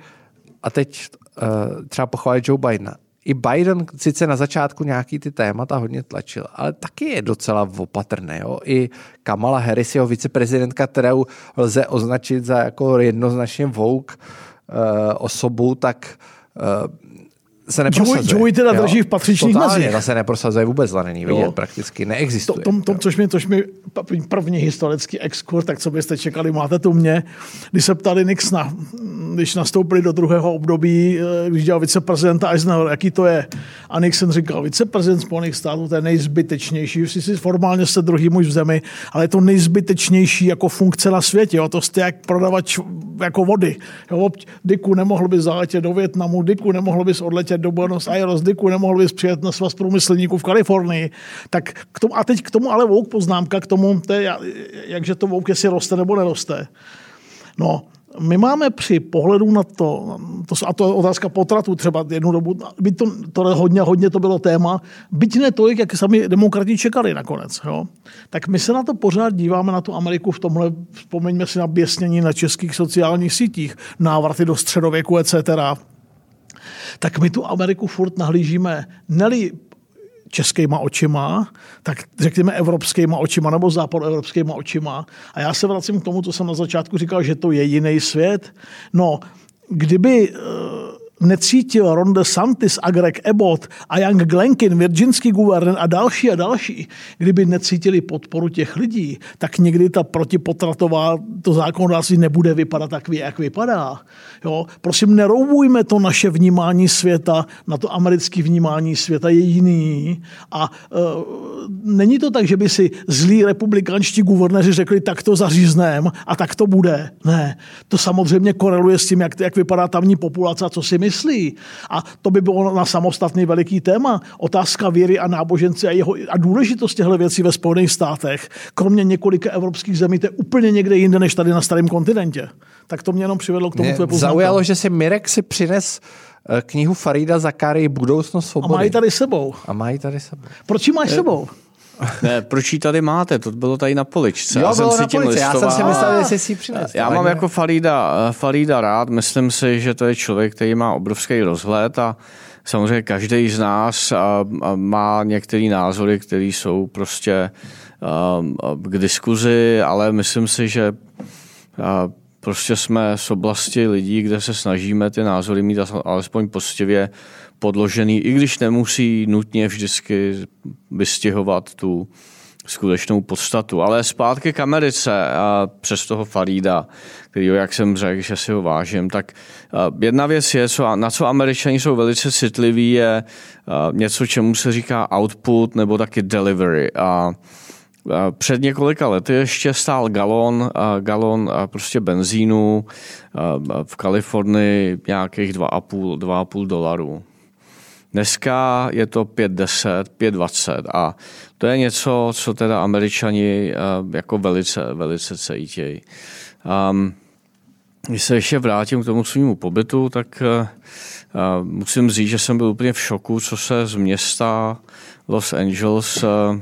a 0.63 0.71
teď 0.71 1.09
uh, 1.43 1.49
třeba 1.89 2.07
pochválit 2.07 2.49
Joe 2.49 2.59
Bidena, 2.59 2.95
i 3.25 3.35
Biden 3.35 3.87
sice 3.97 4.27
na 4.27 4.37
začátku 4.37 4.85
nějaký 4.85 5.19
ty 5.19 5.31
témata 5.31 5.77
hodně 5.77 6.03
tlačil, 6.03 6.45
ale 6.55 6.73
taky 6.73 7.05
je 7.05 7.23
docela 7.23 7.69
opatrný. 7.79 8.39
Jo? 8.41 8.59
I 8.65 8.89
Kamala 9.23 9.59
Harris, 9.59 9.95
jeho 9.95 10.07
viceprezidentka, 10.07 10.87
kterou 10.87 11.25
lze 11.57 11.87
označit 11.87 12.45
za 12.45 12.59
jako 12.59 12.99
jednoznačně 12.99 13.67
vouk 13.67 14.19
uh, 14.19 14.77
osobu, 15.19 15.75
tak 15.75 16.19
uh, 16.57 17.09
se 17.71 17.85
neprosazuje. 17.85 18.23
Joey, 18.31 18.41
Joey 18.41 18.53
teda 18.53 18.73
drží 18.73 19.03
v 19.03 19.07
patřičných 19.07 19.55
Totálně, 19.55 19.87
mezích. 19.87 20.05
se 20.05 20.15
neprosazuje 20.15 20.65
vůbec, 20.65 20.91
zla 20.91 21.03
není 21.03 21.27
vidět, 21.27 21.41
jo. 21.41 21.53
prakticky 21.53 22.05
neexistuje. 22.05 22.57
To, 22.57 22.61
tom, 22.61 22.83
tom, 22.83 22.99
což 22.99 23.17
mi, 23.17 23.29
což 23.29 23.47
mi 23.47 23.63
první 24.29 24.59
historický 24.59 25.21
exkurs, 25.21 25.67
tak 25.67 25.79
co 25.79 25.91
byste 25.91 26.17
čekali, 26.17 26.53
máte 26.53 26.79
tu 26.79 26.93
mě, 26.93 27.23
když 27.71 27.85
se 27.85 27.95
ptali 27.95 28.25
Nixona, 28.25 28.73
když 29.35 29.55
nastoupili 29.55 30.03
do 30.03 30.13
druhého 30.13 30.55
období, 30.55 31.19
eh, 31.19 31.51
když 31.51 31.65
dělal 31.65 31.81
viceprezidenta 31.81 32.51
Eisenhower, 32.51 32.91
jaký 32.91 33.11
to 33.11 33.27
je. 33.27 33.47
A 33.91 34.01
Nixon 34.01 34.31
říkal, 34.31 34.63
viceprezident 34.63 35.21
Spojených 35.23 35.57
států, 35.57 35.89
to 35.89 35.95
je 35.95 36.01
nejzbytečnější, 36.01 37.07
si, 37.07 37.23
si 37.23 37.37
formálně 37.37 37.87
jste 37.87 38.03
druhý 38.03 38.29
muž 38.29 38.47
v 38.47 38.53
zemi, 38.53 38.83
ale 39.13 39.25
je 39.25 39.29
to 39.29 39.41
nejzbytečnější 39.41 40.47
jako 40.47 40.69
funkce 40.69 41.11
na 41.11 41.23
světě. 41.23 41.57
Jo. 41.57 41.69
To 41.69 41.81
jste 41.81 42.01
jak 42.01 42.27
prodavač 42.27 42.79
jako 43.21 43.45
vody. 43.45 43.77
Jo. 44.11 44.31
Diku 44.65 44.95
nemohl 44.95 45.29
by 45.29 45.41
zaletět 45.41 45.85
do 45.85 45.93
Větnamu, 45.93 46.43
Diku 46.43 46.73
nemohl 46.73 47.05
bys 47.05 47.21
odletět 47.21 47.58
přijet 47.59 47.63
do 47.63 47.73
Buenos 47.73 48.09
Aires, 48.09 48.43
Diku, 48.43 48.69
nemohl 48.69 48.99
bys 48.99 49.13
přijet 49.13 49.43
na 49.43 49.53
svaz 49.53 49.75
průmyslníků 49.75 50.39
v 50.39 50.43
Kalifornii. 50.43 51.11
Tak 51.51 51.87
k 51.93 52.01
tomu, 52.01 52.17
a 52.17 52.25
teď 52.25 52.43
k 52.43 52.51
tomu 52.51 52.71
ale 52.71 52.87
vouk 52.87 53.09
poznámka, 53.09 53.61
k 53.61 53.67
tomu, 53.67 54.01
to 54.01 54.13
je, 54.13 54.33
jakže 54.87 55.15
to 55.15 55.27
vouk, 55.27 55.49
jestli 55.49 55.69
roste 55.69 55.97
nebo 55.97 56.17
neroste. 56.17 56.67
No, 57.59 57.83
my 58.21 58.39
máme 58.39 58.71
při 58.71 59.01
pohledu 59.01 59.51
na 59.51 59.63
to, 59.63 60.19
to 60.47 60.55
a 60.67 60.73
to 60.73 60.87
je 60.87 60.95
otázka 60.95 61.29
potratu 61.29 61.75
třeba 61.75 62.05
jednu 62.11 62.33
dobu, 62.33 62.55
byť 62.81 62.97
to, 62.97 63.05
to 63.33 63.43
hodně, 63.55 63.83
hodně 63.83 64.11
to 64.11 64.19
bylo 64.19 64.39
téma, 64.39 64.81
byť 65.13 65.37
ne 65.37 65.51
tolik, 65.53 65.79
jak 65.79 65.97
sami 65.97 66.29
demokrati 66.29 66.79
čekali 66.79 67.15
nakonec. 67.15 67.61
Jo? 67.65 67.85
Tak 68.31 68.49
my 68.49 68.59
se 68.59 68.73
na 68.73 68.83
to 68.83 68.95
pořád 68.95 69.35
díváme, 69.35 69.73
na 69.73 69.81
tu 69.81 69.95
Ameriku 69.95 70.31
v 70.31 70.39
tomhle, 70.39 70.73
vzpomeňme 70.93 71.47
si 71.47 71.59
na 71.59 71.67
běsnění 71.67 72.21
na 72.21 72.33
českých 72.33 72.75
sociálních 72.75 73.33
sítích, 73.33 73.77
návraty 73.99 74.45
do 74.45 74.57
středověku, 74.57 75.17
etc 75.19 75.35
tak 76.99 77.19
my 77.19 77.31
tu 77.31 77.47
Ameriku 77.47 77.87
furt 77.87 78.19
nahlížíme, 78.19 78.87
neli 79.09 79.53
českýma 80.31 80.79
očima, 80.79 81.53
tak 81.83 81.99
řekněme 82.21 82.53
evropskýma 82.53 83.19
očima 83.19 83.51
nebo 83.51 83.71
západoevropskýma 83.71 84.55
očima. 84.55 85.07
A 85.35 85.41
já 85.41 85.55
se 85.55 85.67
vracím 85.67 86.01
k 86.01 86.05
tomu, 86.05 86.23
co 86.23 86.33
jsem 86.33 86.47
na 86.47 86.55
začátku 86.55 86.99
říkal, 86.99 87.23
že 87.23 87.35
to 87.35 87.53
je 87.53 87.63
jiný 87.63 88.01
svět. 88.01 88.55
No, 88.93 89.21
kdyby 89.69 90.33
uh, 90.33 90.39
necítil 91.21 91.95
Ron 91.95 92.13
DeSantis 92.13 92.79
a 92.83 92.91
Greg 92.91 93.29
Abbott 93.29 93.67
a 93.89 93.99
Young 93.99 94.23
Glenkin, 94.23 94.79
virginský 94.79 95.31
guvernér 95.31 95.75
a 95.79 95.87
další 95.87 96.31
a 96.31 96.35
další, 96.35 96.89
kdyby 97.19 97.47
necítili 97.47 98.01
podporu 98.01 98.49
těch 98.49 98.77
lidí, 98.77 99.19
tak 99.39 99.59
někdy 99.59 99.91
ta 99.91 100.03
protipotratová, 100.03 101.19
to 101.43 101.53
zákonodárství 101.53 102.17
nebude 102.17 102.55
vypadat 102.55 102.91
tak, 102.91 103.09
jak 103.09 103.39
vypadá. 103.39 104.01
Jo? 104.45 104.67
Prosím, 104.81 105.17
neroubujme 105.17 105.85
to 105.85 105.99
naše 105.99 106.31
vnímání 106.31 106.89
světa 106.89 107.47
na 107.67 107.77
to 107.77 107.95
americké 107.95 108.43
vnímání 108.43 108.97
světa 108.97 109.29
je 109.29 109.41
jiný. 109.41 110.23
A 110.51 110.71
e, 110.93 110.99
není 111.85 112.19
to 112.19 112.31
tak, 112.31 112.47
že 112.47 112.57
by 112.57 112.69
si 112.69 112.91
zlí 113.09 113.45
republikanští 113.45 114.23
guvernéři 114.23 114.73
řekli, 114.73 115.01
tak 115.01 115.23
to 115.23 115.37
zaříznem 115.37 116.11
a 116.27 116.37
tak 116.37 116.55
to 116.55 116.67
bude. 116.67 117.11
Ne. 117.25 117.59
To 117.89 117.99
samozřejmě 117.99 118.53
koreluje 118.53 118.99
s 118.99 119.07
tím, 119.07 119.21
jak, 119.21 119.41
jak 119.41 119.57
vypadá 119.57 119.89
tamní 119.89 120.17
populace 120.17 120.65
a 120.65 120.71
co 120.71 120.83
si 120.83 120.99
myslí. 120.99 121.08
A 121.91 122.05
to 122.23 122.31
by 122.31 122.41
bylo 122.41 122.75
na 122.75 122.85
samostatný 122.85 123.47
veliký 123.47 123.81
téma. 123.81 124.21
Otázka 124.39 124.89
víry 124.89 125.19
a 125.19 125.27
náboženství 125.27 125.89
a, 125.89 125.93
jeho, 125.93 126.15
a 126.29 126.37
důležitost 126.37 126.95
těchto 126.95 127.19
věcí 127.19 127.43
ve 127.43 127.53
Spojených 127.53 127.91
státech, 127.93 128.49
kromě 128.75 129.05
několika 129.05 129.51
evropských 129.51 129.99
zemí, 129.99 130.19
to 130.19 130.27
je 130.27 130.31
úplně 130.31 130.71
někde 130.71 130.97
jinde 130.97 131.19
než 131.19 131.35
tady 131.35 131.51
na 131.51 131.61
starém 131.61 131.89
kontinentě. 131.89 132.49
Tak 132.87 133.03
to 133.03 133.13
mě 133.13 133.25
jenom 133.25 133.39
přivedlo 133.39 133.71
k 133.71 133.77
tomu 133.77 133.89
poznámka. 133.91 134.17
Zaujalo, 134.17 134.63
že 134.63 134.75
si 134.75 134.91
Mirek 134.91 135.29
si 135.29 135.43
přines 135.43 136.01
eh, 136.49 136.63
knihu 136.63 136.95
Farida 136.95 137.39
Zakary 137.39 137.89
Budoucnost 137.89 138.51
svobody. 138.51 138.75
A 138.75 138.77
mají 138.77 138.91
tady 138.91 139.11
sebou. 139.11 139.55
A 139.67 139.73
mají 139.73 139.99
tady 139.99 140.21
sebou. 140.21 140.43
Proč 140.67 140.87
ji 140.87 140.93
máš 140.93 141.11
sebou? 141.11 141.49
Ne, 142.23 142.43
proč 142.43 142.73
ji 142.73 142.79
tady 142.79 143.01
máte? 143.01 143.39
To 143.39 143.51
bylo 143.51 143.77
tady 143.77 143.95
na 143.95 144.05
poličce. 144.05 144.61
Jo, 144.61 144.67
já 144.67 144.75
jsem 144.75 144.91
si 144.91 145.01
na 145.01 145.07
poličce. 145.09 145.39
Já 145.39 145.55
jsem 145.55 145.71
si 145.71 145.85
myslel, 145.85 146.25
že 146.29 146.39
jsi 146.39 146.53
ji 146.53 146.57
přines. 146.57 146.95
Já 146.95 147.11
mám 147.11 147.27
jako 147.27 147.49
Farida, 147.49 148.33
Farida 148.33 148.81
rád. 148.81 149.09
Myslím 149.09 149.51
si, 149.51 149.81
že 149.81 149.95
to 149.95 150.05
je 150.05 150.17
člověk, 150.17 150.55
který 150.55 150.75
má 150.75 150.93
obrovský 150.95 151.43
rozhled 151.43 151.99
a 151.99 152.17
samozřejmě 152.65 153.03
každý 153.03 153.49
z 153.49 153.59
nás 153.59 154.13
a, 154.13 154.45
a 154.63 154.77
má 154.77 155.23
některé 155.25 155.69
názory, 155.69 156.19
které 156.19 156.45
jsou 156.45 156.87
prostě 156.87 157.51
k 158.75 158.99
diskuzi, 158.99 159.83
ale 159.83 160.13
myslím 160.13 160.49
si, 160.49 160.69
že 160.69 160.93
a, 161.83 162.09
prostě 162.41 162.77
jsme 162.77 163.13
z 163.17 163.31
oblasti 163.31 163.89
lidí, 163.89 164.23
kde 164.23 164.41
se 164.41 164.55
snažíme 164.55 165.11
ty 165.11 165.23
názory 165.23 165.63
mít 165.63 165.79
alespoň 166.05 166.49
poctivě 166.49 167.11
podložený, 167.59 168.19
i 168.19 168.33
když 168.33 168.59
nemusí 168.59 169.27
nutně 169.29 169.69
vždycky 169.69 170.35
vystěhovat 170.91 171.75
tu 171.75 172.09
skutečnou 172.67 173.21
podstatu. 173.21 173.83
Ale 173.83 174.05
zpátky 174.05 174.53
k 174.53 174.61
Americe 174.61 175.29
a 175.29 175.69
přes 175.81 176.07
toho 176.07 176.25
Farida, 176.25 176.87
který, 177.31 177.47
jak 177.47 177.73
jsem 177.73 177.97
řekl, 177.97 178.21
že 178.21 178.37
si 178.37 178.53
ho 178.53 178.63
vážím, 178.63 179.11
tak 179.11 179.33
jedna 180.01 180.27
věc 180.27 180.55
je, 180.55 180.69
co, 180.69 180.97
na 180.97 181.11
co 181.11 181.27
američani 181.27 181.81
jsou 181.81 181.97
velice 181.97 182.33
citliví, 182.33 182.93
je 182.93 183.25
něco, 183.93 184.27
čemu 184.27 184.55
se 184.55 184.73
říká 184.73 185.09
output 185.19 185.75
nebo 185.75 185.99
taky 185.99 186.23
delivery. 186.23 186.93
A 186.93 187.33
před 188.39 188.63
několika 188.63 189.09
lety 189.09 189.33
ještě 189.33 189.75
stál 189.75 190.09
galon, 190.09 190.71
galon 191.01 191.51
prostě 191.67 192.01
benzínu 192.01 192.85
v 193.85 193.97
Kalifornii 193.97 194.99
nějakých 195.07 195.53
2,5, 195.53 196.19
2,5 196.19 196.67
dolarů. 196.67 197.23
Dneska 198.13 198.89
je 198.93 199.07
to 199.07 199.25
5,10, 199.25 200.05
5,20 200.19 200.83
a 200.95 201.17
to 201.59 201.67
je 201.67 201.79
něco, 201.79 202.31
co 202.35 202.55
teda 202.55 202.83
američani 202.83 203.75
jako 204.13 204.39
velice, 204.39 204.95
velice 204.95 205.39
cítějí. 205.39 206.01
Um, 206.91 207.15
když 208.09 208.23
se 208.23 208.35
ještě 208.35 208.59
vrátím 208.59 209.03
k 209.03 209.07
tomu 209.07 209.25
svému 209.25 209.57
pobytu, 209.57 210.09
tak 210.09 210.43
uh, 210.43 210.67
musím 211.63 212.11
říct, 212.11 212.29
že 212.29 212.39
jsem 212.39 212.59
byl 212.59 212.67
úplně 212.67 212.93
v 212.93 213.01
šoku, 213.01 213.41
co 213.41 213.57
se 213.57 213.87
z 213.87 213.95
města 213.95 214.79
Los 215.29 215.53
Angeles 215.53 216.23
uh, 216.23 216.61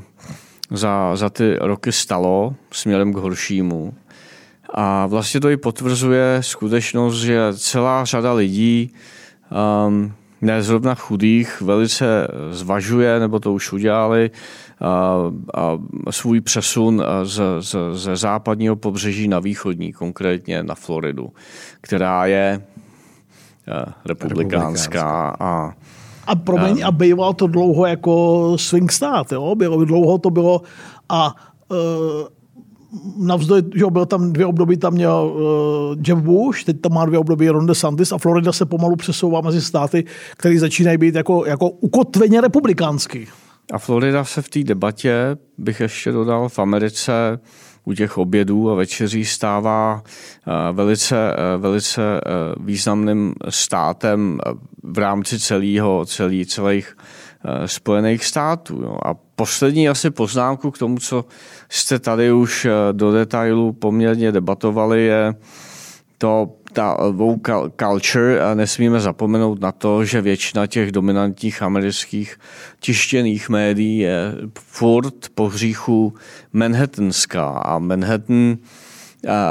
za, 0.71 1.15
za 1.15 1.29
ty 1.29 1.55
roky 1.61 1.91
stalo 1.91 2.55
směrem 2.71 3.13
k 3.13 3.17
horšímu. 3.17 3.93
A 4.73 5.05
vlastně 5.05 5.39
to 5.39 5.49
i 5.49 5.57
potvrzuje 5.57 6.37
skutečnost, 6.41 7.19
že 7.19 7.53
celá 7.53 8.05
řada 8.05 8.33
lidí, 8.33 8.93
um, 9.87 10.13
ne 10.41 10.63
zrovna 10.63 10.95
chudých, 10.95 11.61
velice 11.61 12.27
zvažuje, 12.51 13.19
nebo 13.19 13.39
to 13.39 13.53
už 13.53 13.73
udělali, 13.73 14.31
a, 14.81 15.15
a 15.53 15.77
svůj 16.11 16.41
přesun 16.41 17.03
z, 17.23 17.41
z, 17.59 17.75
ze 17.93 18.15
západního 18.15 18.75
pobřeží 18.75 19.27
na 19.27 19.39
východní, 19.39 19.93
konkrétně 19.93 20.63
na 20.63 20.75
Floridu, 20.75 21.29
která 21.81 22.25
je 22.25 22.61
republikánská 24.05 25.35
a 25.39 25.73
a 26.27 26.35
promiň, 26.35 26.83
a 26.85 26.91
býval 26.91 27.33
to 27.33 27.47
dlouho 27.47 27.85
jako 27.85 28.53
swing 28.57 28.91
stát, 28.91 29.31
jo? 29.31 29.55
Bylo, 29.55 29.85
dlouho 29.85 30.17
to 30.17 30.29
bylo 30.29 30.61
a 31.09 31.35
uh, 31.69 31.77
navzdory, 33.17 33.61
že 33.75 33.85
byl 33.89 34.05
tam 34.05 34.33
dvě 34.33 34.45
období, 34.45 34.77
tam 34.77 34.93
měl 34.93 35.33
uh, 35.35 36.01
Jeff 36.07 36.21
Bush, 36.21 36.63
teď 36.63 36.81
tam 36.81 36.93
má 36.93 37.05
dvě 37.05 37.19
období 37.19 37.49
Ron 37.49 37.65
DeSantis 37.65 38.11
a 38.11 38.17
Florida 38.17 38.51
se 38.51 38.65
pomalu 38.65 38.95
přesouvá 38.95 39.41
mezi 39.41 39.61
státy, 39.61 40.05
které 40.37 40.59
začínají 40.59 40.97
být 40.97 41.15
jako, 41.15 41.45
jako 41.45 41.69
ukotveně 41.69 42.41
republikánský. 42.41 43.27
A 43.73 43.77
Florida 43.77 44.23
se 44.23 44.41
v 44.41 44.49
té 44.49 44.63
debatě, 44.63 45.37
bych 45.57 45.79
ještě 45.79 46.11
dodal, 46.11 46.49
v 46.49 46.59
Americe 46.59 47.39
u 47.87 47.93
těch 47.93 48.17
obědů 48.17 48.71
a 48.71 48.75
večeří 48.75 49.25
stává 49.25 50.03
eh, 50.03 50.51
velice, 50.71 51.33
eh, 51.33 51.57
velice 51.57 52.01
eh, 52.01 52.21
významným 52.59 53.33
státem 53.49 54.39
v 54.83 54.97
rámci 54.97 55.39
celého, 55.39 56.05
celý, 56.05 56.45
celých 56.45 56.97
Spojených 57.65 58.25
států. 58.25 58.97
A 59.05 59.13
poslední 59.35 59.89
asi 59.89 60.09
poznámku 60.09 60.71
k 60.71 60.77
tomu, 60.77 60.97
co 60.97 61.25
jste 61.69 61.99
tady 61.99 62.31
už 62.31 62.67
do 62.91 63.11
detailu 63.11 63.73
poměrně 63.73 64.31
debatovali, 64.31 65.05
je 65.05 65.35
to 66.17 66.49
ta 66.73 66.97
woke 67.11 67.53
culture 67.79 68.41
a 68.41 68.53
nesmíme 68.53 68.99
zapomenout 68.99 69.61
na 69.61 69.71
to, 69.71 70.05
že 70.05 70.21
většina 70.21 70.67
těch 70.67 70.91
dominantních 70.91 71.61
amerických 71.61 72.39
tištěných 72.79 73.49
médií 73.49 73.97
je 73.97 74.33
furt 74.59 75.15
po 75.35 75.49
hříchu 75.49 76.13
Manhattanská 76.53 77.49
a 77.49 77.79
Manhattan 77.79 78.57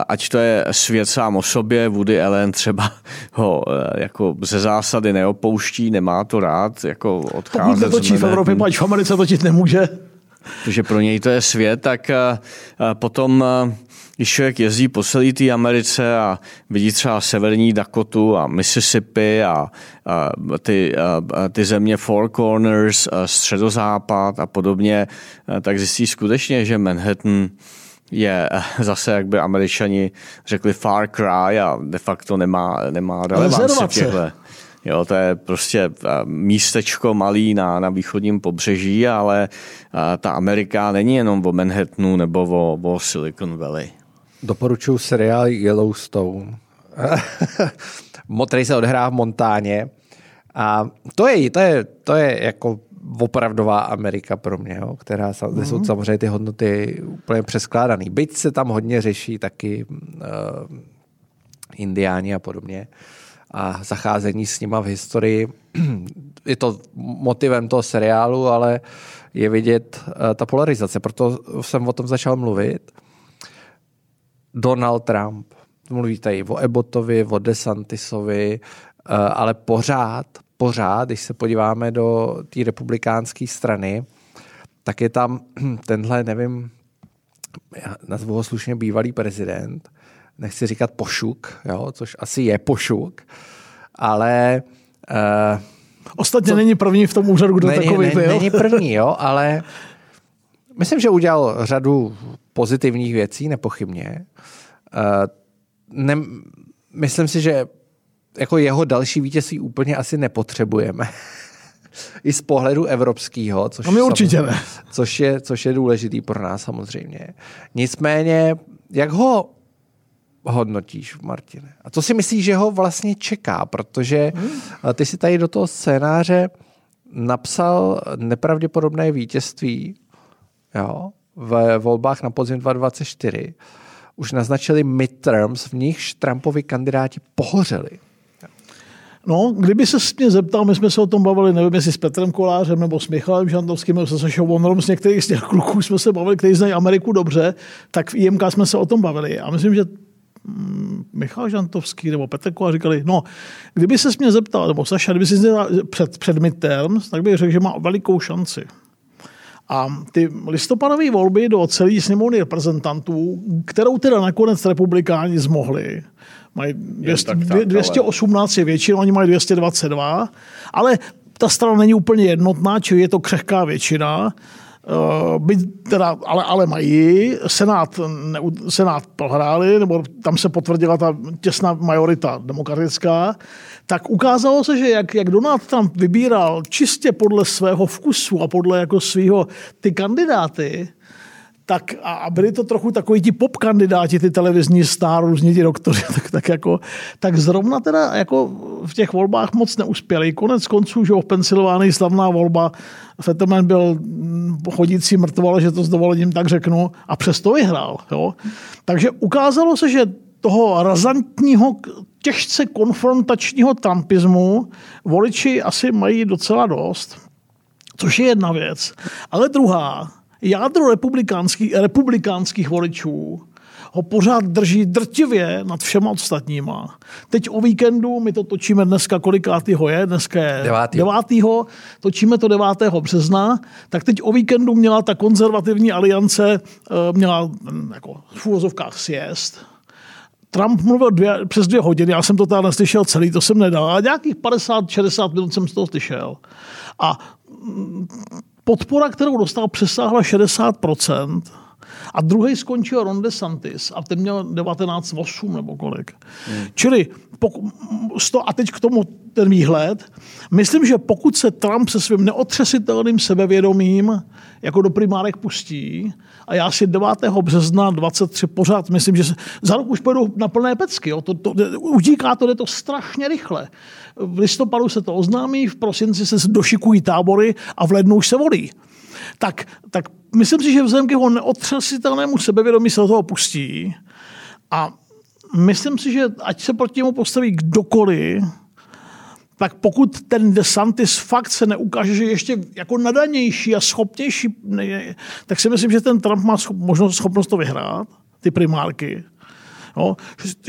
ať 0.08 0.28
to 0.28 0.38
je 0.38 0.64
svět 0.70 1.06
sám 1.06 1.36
o 1.36 1.42
sobě, 1.42 1.88
Woody 1.88 2.22
Allen 2.22 2.52
třeba 2.52 2.92
ho 3.32 3.62
e, 3.68 4.00
jako 4.00 4.36
ze 4.42 4.60
zásady 4.60 5.12
neopouští, 5.12 5.90
nemá 5.90 6.24
to 6.24 6.40
rád, 6.40 6.84
jako 6.84 7.18
odcházet 7.18 7.68
Pokud 7.68 7.80
netočí 7.80 8.16
v 8.16 8.24
Evropě, 8.24 8.56
ať 8.64 8.78
v 8.78 8.82
Americe 8.82 9.16
točit 9.16 9.42
nemůže. 9.42 9.88
Protože 10.64 10.82
pro 10.82 11.00
něj 11.00 11.20
to 11.20 11.28
je 11.28 11.40
svět, 11.40 11.80
tak 11.80 12.10
potom 12.94 13.44
když 14.16 14.28
člověk 14.28 14.60
jezdí 14.60 14.88
po 14.88 15.02
celé 15.02 15.32
té 15.32 15.50
Americe 15.50 16.18
a 16.18 16.38
vidí 16.70 16.92
třeba 16.92 17.20
severní 17.20 17.72
Dakotu 17.72 18.36
a 18.36 18.46
Mississippi 18.46 19.44
a, 19.44 19.66
a, 20.06 20.30
ty, 20.62 20.96
a 20.96 21.48
ty 21.48 21.64
země 21.64 21.96
Four 21.96 22.28
Corners, 22.28 23.08
a 23.12 23.26
středozápad 23.26 24.38
a 24.38 24.46
podobně, 24.46 25.06
tak 25.60 25.78
zjistí 25.78 26.06
skutečně, 26.06 26.64
že 26.64 26.78
Manhattan 26.78 27.48
je 28.10 28.50
zase, 28.78 29.12
jak 29.12 29.26
by 29.26 29.38
američani 29.38 30.10
řekli, 30.46 30.72
far 30.72 31.08
cry 31.08 31.60
a 31.60 31.78
de 31.82 31.98
facto 31.98 32.36
nemá, 32.36 32.80
nemá 32.90 33.26
relevanci 33.26 33.84
v 33.84 33.88
těchto. 33.88 34.30
Jo, 34.86 35.04
to 35.04 35.14
je 35.14 35.34
prostě 35.34 35.90
místečko 36.24 37.14
malý 37.14 37.54
na, 37.54 37.80
na 37.80 37.90
východním 37.90 38.40
pobřeží, 38.40 39.08
ale 39.08 39.48
ta 40.18 40.30
Amerika 40.30 40.92
není 40.92 41.16
jenom 41.16 41.46
o 41.46 41.52
Manhattanu 41.52 42.16
nebo 42.16 42.42
o, 42.42 42.78
o 42.82 43.00
Silicon 43.00 43.56
Valley. 43.56 43.90
Doporučuji 44.42 44.98
seriál 44.98 45.46
Yellowstone, 45.46 46.56
který 48.46 48.64
se 48.64 48.76
odhrá 48.76 49.08
v 49.08 49.12
Montáně. 49.12 49.90
A 50.54 50.90
to 51.14 51.28
je, 51.28 51.50
to 51.50 51.60
je, 51.60 51.84
to 51.84 52.14
je 52.14 52.44
jako 52.44 52.80
opravdová 53.20 53.80
Amerika 53.80 54.36
pro 54.36 54.58
mě, 54.58 54.78
jo, 54.80 54.96
která 54.96 55.28
mm. 55.28 55.64
jsou 55.64 55.76
mhm. 55.76 55.84
samozřejmě 55.84 56.18
ty 56.18 56.26
hodnoty 56.26 57.02
úplně 57.06 57.42
přeskládaný. 57.42 58.10
Byť 58.10 58.36
se 58.36 58.50
tam 58.52 58.68
hodně 58.68 59.00
řeší 59.00 59.38
taky 59.38 59.84
uh, 59.84 60.78
indiáni 61.76 62.34
a 62.34 62.38
podobně 62.38 62.86
a 63.50 63.84
zacházení 63.84 64.46
s 64.46 64.60
nima 64.60 64.80
v 64.80 64.84
historii. 64.84 65.48
je 66.46 66.56
to 66.56 66.78
motivem 66.94 67.68
toho 67.68 67.82
seriálu, 67.82 68.46
ale 68.46 68.80
je 69.34 69.48
vidět 69.48 70.04
uh, 70.06 70.12
ta 70.34 70.46
polarizace. 70.46 71.00
Proto 71.00 71.38
jsem 71.60 71.88
o 71.88 71.92
tom 71.92 72.06
začal 72.06 72.36
mluvit. 72.36 72.92
Donald 74.54 75.04
Trump. 75.04 75.54
Mluví 75.90 76.18
tady 76.18 76.44
o 76.44 76.58
Ebotovi, 76.58 77.24
o 77.24 77.38
DeSantisovi, 77.38 78.60
eh, 78.60 79.14
ale 79.14 79.54
pořád 79.54 80.26
pořád, 80.56 81.08
když 81.08 81.20
se 81.20 81.34
podíváme 81.34 81.90
do 81.90 82.36
té 82.48 82.64
republikánské 82.64 83.46
strany, 83.46 84.04
tak 84.84 85.00
je 85.00 85.08
tam 85.08 85.40
tenhle, 85.86 86.24
nevím, 86.24 86.70
nazvu 88.08 88.34
ho 88.34 88.44
slušně 88.44 88.76
bývalý 88.76 89.12
prezident, 89.12 89.88
nechci 90.38 90.66
říkat 90.66 90.90
pošuk, 90.90 91.60
jo, 91.64 91.92
což 91.92 92.16
asi 92.18 92.42
je 92.42 92.58
pošuk, 92.58 93.20
ale... 93.94 94.62
Uh, 95.10 95.60
Ostatně 96.16 96.50
co, 96.52 96.56
není 96.56 96.74
první 96.74 97.06
v 97.06 97.14
tom 97.14 97.30
úřadu, 97.30 97.54
kdo 97.54 97.68
není, 97.68 97.84
takový 97.84 98.10
byl. 98.10 98.26
Není 98.28 98.50
první, 98.50 98.92
jo, 98.92 99.16
ale 99.18 99.62
myslím, 100.78 101.00
že 101.00 101.08
udělal 101.08 101.66
řadu 101.66 102.16
pozitivních 102.52 103.12
věcí, 103.12 103.48
nepochybně. 103.48 104.26
Uh, 104.94 105.02
ne, 105.90 106.16
myslím 106.94 107.28
si, 107.28 107.40
že 107.40 107.66
jako 108.38 108.58
jeho 108.58 108.84
další 108.84 109.20
vítězství 109.20 109.60
úplně 109.60 109.96
asi 109.96 110.18
nepotřebujeme. 110.18 111.08
I 112.24 112.32
z 112.32 112.42
pohledu 112.42 112.84
evropského, 112.84 113.68
což, 113.68 113.86
no 113.86 114.06
určitě 114.06 114.42
ne. 114.42 114.60
což, 114.90 115.20
je, 115.20 115.40
což 115.40 115.66
je 115.66 115.72
důležitý 115.72 116.20
pro 116.20 116.42
nás 116.42 116.62
samozřejmě. 116.62 117.28
Nicméně, 117.74 118.56
jak 118.90 119.10
ho 119.10 119.50
hodnotíš, 120.46 121.18
Martine? 121.20 121.72
A 121.84 121.90
co 121.90 122.02
si 122.02 122.14
myslíš, 122.14 122.44
že 122.44 122.56
ho 122.56 122.70
vlastně 122.70 123.14
čeká? 123.14 123.66
Protože 123.66 124.32
hmm. 124.34 124.50
ty 124.94 125.06
si 125.06 125.16
tady 125.16 125.38
do 125.38 125.48
toho 125.48 125.66
scénáře 125.66 126.50
napsal 127.12 128.00
nepravděpodobné 128.16 129.12
vítězství 129.12 129.94
jo, 130.74 131.10
v 131.36 131.78
volbách 131.78 132.22
na 132.22 132.30
podzim 132.30 132.58
2024. 132.58 133.54
Už 134.16 134.32
naznačili 134.32 134.84
midterms, 134.84 135.64
v 135.64 135.72
nichž 135.72 136.14
Trumpovi 136.14 136.62
kandidáti 136.62 137.20
pohořeli. 137.34 137.90
No, 139.26 139.52
kdyby 139.58 139.86
se 139.86 139.96
mě 140.18 140.30
zeptal, 140.30 140.64
my 140.64 140.74
jsme 140.74 140.90
se 140.90 141.00
o 141.00 141.06
tom 141.06 141.22
bavili, 141.22 141.52
nevím, 141.52 141.74
jestli 141.74 141.92
s 141.92 141.96
Petrem 141.96 142.32
Kolářem 142.32 142.80
nebo 142.80 143.00
s 143.00 143.08
Michalem 143.08 143.48
Žantovským 143.48 143.96
nebo 143.96 144.06
se 144.06 144.18
Sašou 144.18 144.46
Vonorom, 144.46 144.82
s 144.82 144.88
některých 144.88 145.24
z 145.24 145.26
těch 145.26 145.40
kluků 145.40 145.82
jsme 145.82 145.98
se 145.98 146.12
bavili, 146.12 146.36
kteří 146.36 146.54
znají 146.54 146.72
Ameriku 146.72 147.12
dobře, 147.12 147.54
tak 147.90 148.10
v 148.10 148.14
IMK 148.14 148.42
jsme 148.48 148.66
se 148.66 148.78
o 148.78 148.86
tom 148.86 149.00
bavili. 149.00 149.40
A 149.40 149.50
myslím, 149.50 149.74
že 149.74 149.84
Michal 151.12 151.48
Žantovský 151.48 152.10
nebo 152.10 152.26
Petr 152.26 152.52
Kolář 152.52 152.72
říkali, 152.72 153.02
no, 153.06 153.22
kdyby 153.74 153.98
se 153.98 154.08
mě 154.18 154.32
zeptal, 154.32 154.68
nebo 154.68 154.84
Saša, 154.84 155.12
kdyby 155.12 155.26
se 155.26 155.36
před, 155.90 156.18
před 156.18 156.38
midterms, 156.38 157.10
tak 157.10 157.22
bych 157.22 157.36
řekl, 157.36 157.52
že 157.52 157.60
má 157.60 157.74
velikou 157.78 158.20
šanci. 158.20 158.64
A 159.68 160.04
ty 160.12 160.28
listopadové 160.46 161.10
volby 161.10 161.48
do 161.48 161.66
celé 161.66 162.00
sněmovny 162.00 162.38
reprezentantů, 162.38 163.42
kterou 163.64 163.98
teda 163.98 164.20
nakonec 164.20 164.66
republikáni 164.66 165.38
zmohli, 165.38 166.02
mají 166.54 166.74
200, 166.76 167.26
tak, 167.26 167.38
tak, 167.48 167.64
218 167.64 168.56
je 168.56 168.64
většina, 168.64 168.98
oni 168.98 169.12
mají 169.12 169.28
222, 169.28 170.28
ale 170.72 170.98
ta 171.38 171.48
strana 171.48 171.76
není 171.76 171.94
úplně 171.94 172.24
jednotná, 172.24 172.80
čili 172.80 173.00
je 173.00 173.08
to 173.08 173.20
křehká 173.20 173.64
většina. 173.64 174.34
Uh, 174.86 175.38
byť 175.38 175.82
teda, 175.90 176.16
ale, 176.26 176.44
ale 176.44 176.66
mají, 176.66 177.34
Senát, 177.46 178.00
ne, 178.06 178.40
Senát 178.68 179.06
prohráli, 179.16 179.78
nebo 179.78 180.02
tam 180.22 180.38
se 180.38 180.48
potvrdila 180.48 180.96
ta 180.96 181.16
těsná 181.40 181.72
majorita 181.72 182.40
demokratická, 182.44 183.34
tak 183.86 184.10
ukázalo 184.10 184.64
se, 184.64 184.78
že 184.78 184.88
jak, 184.88 185.14
jak 185.14 185.30
Donald 185.30 185.66
Trump 185.66 185.96
vybíral 185.96 186.62
čistě 186.68 187.12
podle 187.12 187.44
svého 187.44 187.86
vkusu 187.86 188.42
a 188.42 188.48
podle 188.48 188.78
jako 188.78 189.00
svého 189.00 189.46
ty 189.80 189.92
kandidáty, 189.92 190.88
tak 191.66 191.94
a 192.02 192.30
byli 192.30 192.52
to 192.52 192.64
trochu 192.64 192.90
takový 192.90 193.22
ti 193.22 193.32
pop 193.32 193.56
kandidáti, 193.56 194.18
ty 194.18 194.30
televizní 194.30 194.84
star, 194.84 195.24
různí 195.24 195.54
ti 195.54 195.62
doktory, 195.62 196.00
tak, 196.14 196.30
tak, 196.30 196.48
jako, 196.48 196.80
tak 197.20 197.36
zrovna 197.36 197.80
teda 197.80 198.14
jako 198.14 198.50
v 198.86 198.94
těch 198.94 199.12
volbách 199.12 199.52
moc 199.54 199.76
neuspěli. 199.76 200.32
Konec 200.32 200.66
konců, 200.66 201.04
že 201.04 201.12
v 201.14 201.24
Pensylvánii 201.24 201.92
slavná 201.92 202.30
volba, 202.30 202.72
Fetterman 203.22 203.66
byl 203.66 203.98
chodící 204.72 205.16
mrtval, 205.16 205.60
že 205.60 205.72
to 205.72 205.84
s 205.84 205.88
dovolením 205.88 206.32
tak 206.32 206.46
řeknu, 206.46 206.90
a 207.08 207.16
přesto 207.16 207.52
vyhrál. 207.52 207.96
Jo? 208.10 208.34
Takže 208.84 209.10
ukázalo 209.10 209.76
se, 209.76 209.88
že 209.88 210.06
toho 210.40 210.82
razantního, 210.82 211.76
těžce 212.22 212.66
konfrontačního 212.66 213.74
trumpismu 213.74 214.68
voliči 215.04 215.62
asi 215.62 215.92
mají 215.92 216.24
docela 216.24 216.66
dost, 216.66 217.18
což 217.96 218.18
je 218.18 218.26
jedna 218.26 218.52
věc. 218.52 218.92
Ale 219.30 219.48
druhá, 219.48 220.15
jádro 220.42 220.90
republikánských, 220.90 221.74
republikánských 221.74 222.68
voličů 222.68 223.40
ho 223.92 224.02
pořád 224.02 224.44
drží 224.44 224.86
drtivě 224.86 225.60
nad 225.64 225.80
všema 225.80 226.10
ostatníma. 226.10 226.98
Teď 227.30 227.50
o 227.50 227.60
víkendu, 227.60 228.20
my 228.20 228.32
to 228.32 228.44
točíme 228.44 228.84
dneska, 228.84 229.18
kolikátýho 229.18 229.88
je, 229.88 230.06
dneska 230.06 230.42
je 230.42 230.62
devátýho. 230.64 231.04
devátýho, 231.04 231.66
točíme 232.00 232.38
to 232.38 232.48
9. 232.48 232.66
března, 233.00 233.60
tak 233.88 234.04
teď 234.04 234.16
o 234.22 234.32
víkendu 234.32 234.74
měla 234.74 235.02
ta 235.02 235.14
konzervativní 235.14 235.92
aliance, 235.92 236.60
eh, 236.90 236.94
měla 237.12 237.44
hm, 237.44 237.90
jako 237.94 238.20
v 238.34 238.46
úvozovkách 238.46 238.98
sjezd, 238.98 239.58
Trump 240.50 240.80
mluvil 240.80 241.10
dvě, 241.10 241.46
přes 241.48 241.66
dvě 241.66 241.80
hodiny, 241.80 242.12
já 242.12 242.22
jsem 242.22 242.36
to 242.36 242.46
tady 242.46 242.62
neslyšel 242.62 243.04
celý, 243.04 243.30
to 243.30 243.40
jsem 243.40 243.58
nedal, 243.58 243.84
ale 243.84 244.02
nějakých 244.02 244.34
50-60 244.34 245.34
minut 245.34 245.54
jsem 245.54 245.68
z 245.68 245.74
toho 245.74 245.86
slyšel. 245.86 246.36
A 246.98 247.18
hm, 247.66 248.06
podpora, 248.66 249.08
kterou 249.08 249.36
dostal, 249.36 249.68
přesáhla 249.68 250.20
60%. 250.20 251.42
A 252.14 252.20
druhý 252.20 252.56
skončil 252.56 253.04
Ron 253.04 253.22
DeSantis 253.22 253.92
a 253.94 254.02
ten 254.02 254.18
měl 254.18 254.44
19,8 254.44 255.54
nebo 255.54 255.76
kolik. 255.76 256.12
Hmm. 256.46 256.66
Čili 256.74 257.06
poku, 257.38 257.72
a 258.46 258.52
teď 258.52 258.70
k 258.70 258.80
tomu 258.80 259.04
ten 259.32 259.50
výhled. 259.50 260.12
Myslím, 260.50 260.86
že 260.86 260.98
pokud 260.98 261.36
se 261.36 261.50
Trump 261.50 261.88
se 261.88 262.00
svým 262.00 262.24
neotřesitelným 262.24 263.18
sebevědomím 263.18 264.22
jako 264.62 264.82
do 264.82 264.90
primárek 264.90 265.36
pustí, 265.36 266.12
a 266.46 266.54
já 266.54 266.70
si 266.70 266.86
9. 266.86 267.08
března 267.42 267.90
23 267.90 268.46
pořád 268.46 268.90
myslím, 268.90 269.16
že 269.16 269.24
se, 269.24 269.34
za 269.62 269.76
rok 269.76 269.88
už 269.88 270.00
pojedu 270.00 270.34
na 270.36 270.48
plné 270.48 270.76
pecky. 270.76 271.10
Jo. 271.10 271.20
To, 271.20 271.34
to, 271.34 271.52
utíká 271.80 272.36
to, 272.36 272.46
jde 272.46 272.54
to 272.54 272.66
strašně 272.66 273.28
rychle. 273.28 273.68
V 274.16 274.38
listopadu 274.38 274.88
se 274.88 275.02
to 275.02 275.14
oznámí, 275.14 275.66
v 275.66 275.76
prosinci 275.76 276.26
se 276.26 276.36
došikují 276.48 277.00
tábory 277.00 277.54
a 277.76 277.86
v 277.86 277.92
lednu 277.92 278.16
už 278.16 278.28
se 278.28 278.36
volí. 278.36 278.70
Tak, 279.38 279.64
tak 279.90 280.04
myslím 280.36 280.60
si, 280.60 280.72
že 280.72 280.82
vzhledem 280.82 281.06
k 281.06 281.10
jeho 281.10 281.30
neotřesitelnému 281.30 282.38
sebevědomí 282.38 282.90
se 282.90 282.96
toho 282.96 283.22
pustí 283.22 283.94
a 284.70 284.94
myslím 285.56 285.98
si, 285.98 286.12
že 286.12 286.24
ať 286.42 286.62
se 286.62 286.74
proti 286.74 287.00
němu 287.00 287.12
postaví 287.12 287.50
kdokoliv, 287.50 288.44
tak 289.58 289.74
pokud 289.74 290.20
ten 290.28 290.54
DeSantis 290.54 291.18
fakt 291.18 291.50
se 291.50 291.66
neukáže, 291.66 292.14
že 292.14 292.24
ještě 292.24 292.56
jako 292.74 292.98
nadanější 292.98 293.76
a 293.76 293.80
schopnější, 293.80 294.56
tak 295.46 295.60
si 295.60 295.70
myslím, 295.70 295.90
že 295.90 296.00
ten 296.00 296.20
Trump 296.20 296.44
má 296.44 296.56
možnost, 296.72 297.16
schopnost 297.16 297.46
to 297.46 297.56
vyhrát, 297.56 298.08
ty 298.40 298.50
primárky. 298.50 299.24
No, 299.96 300.16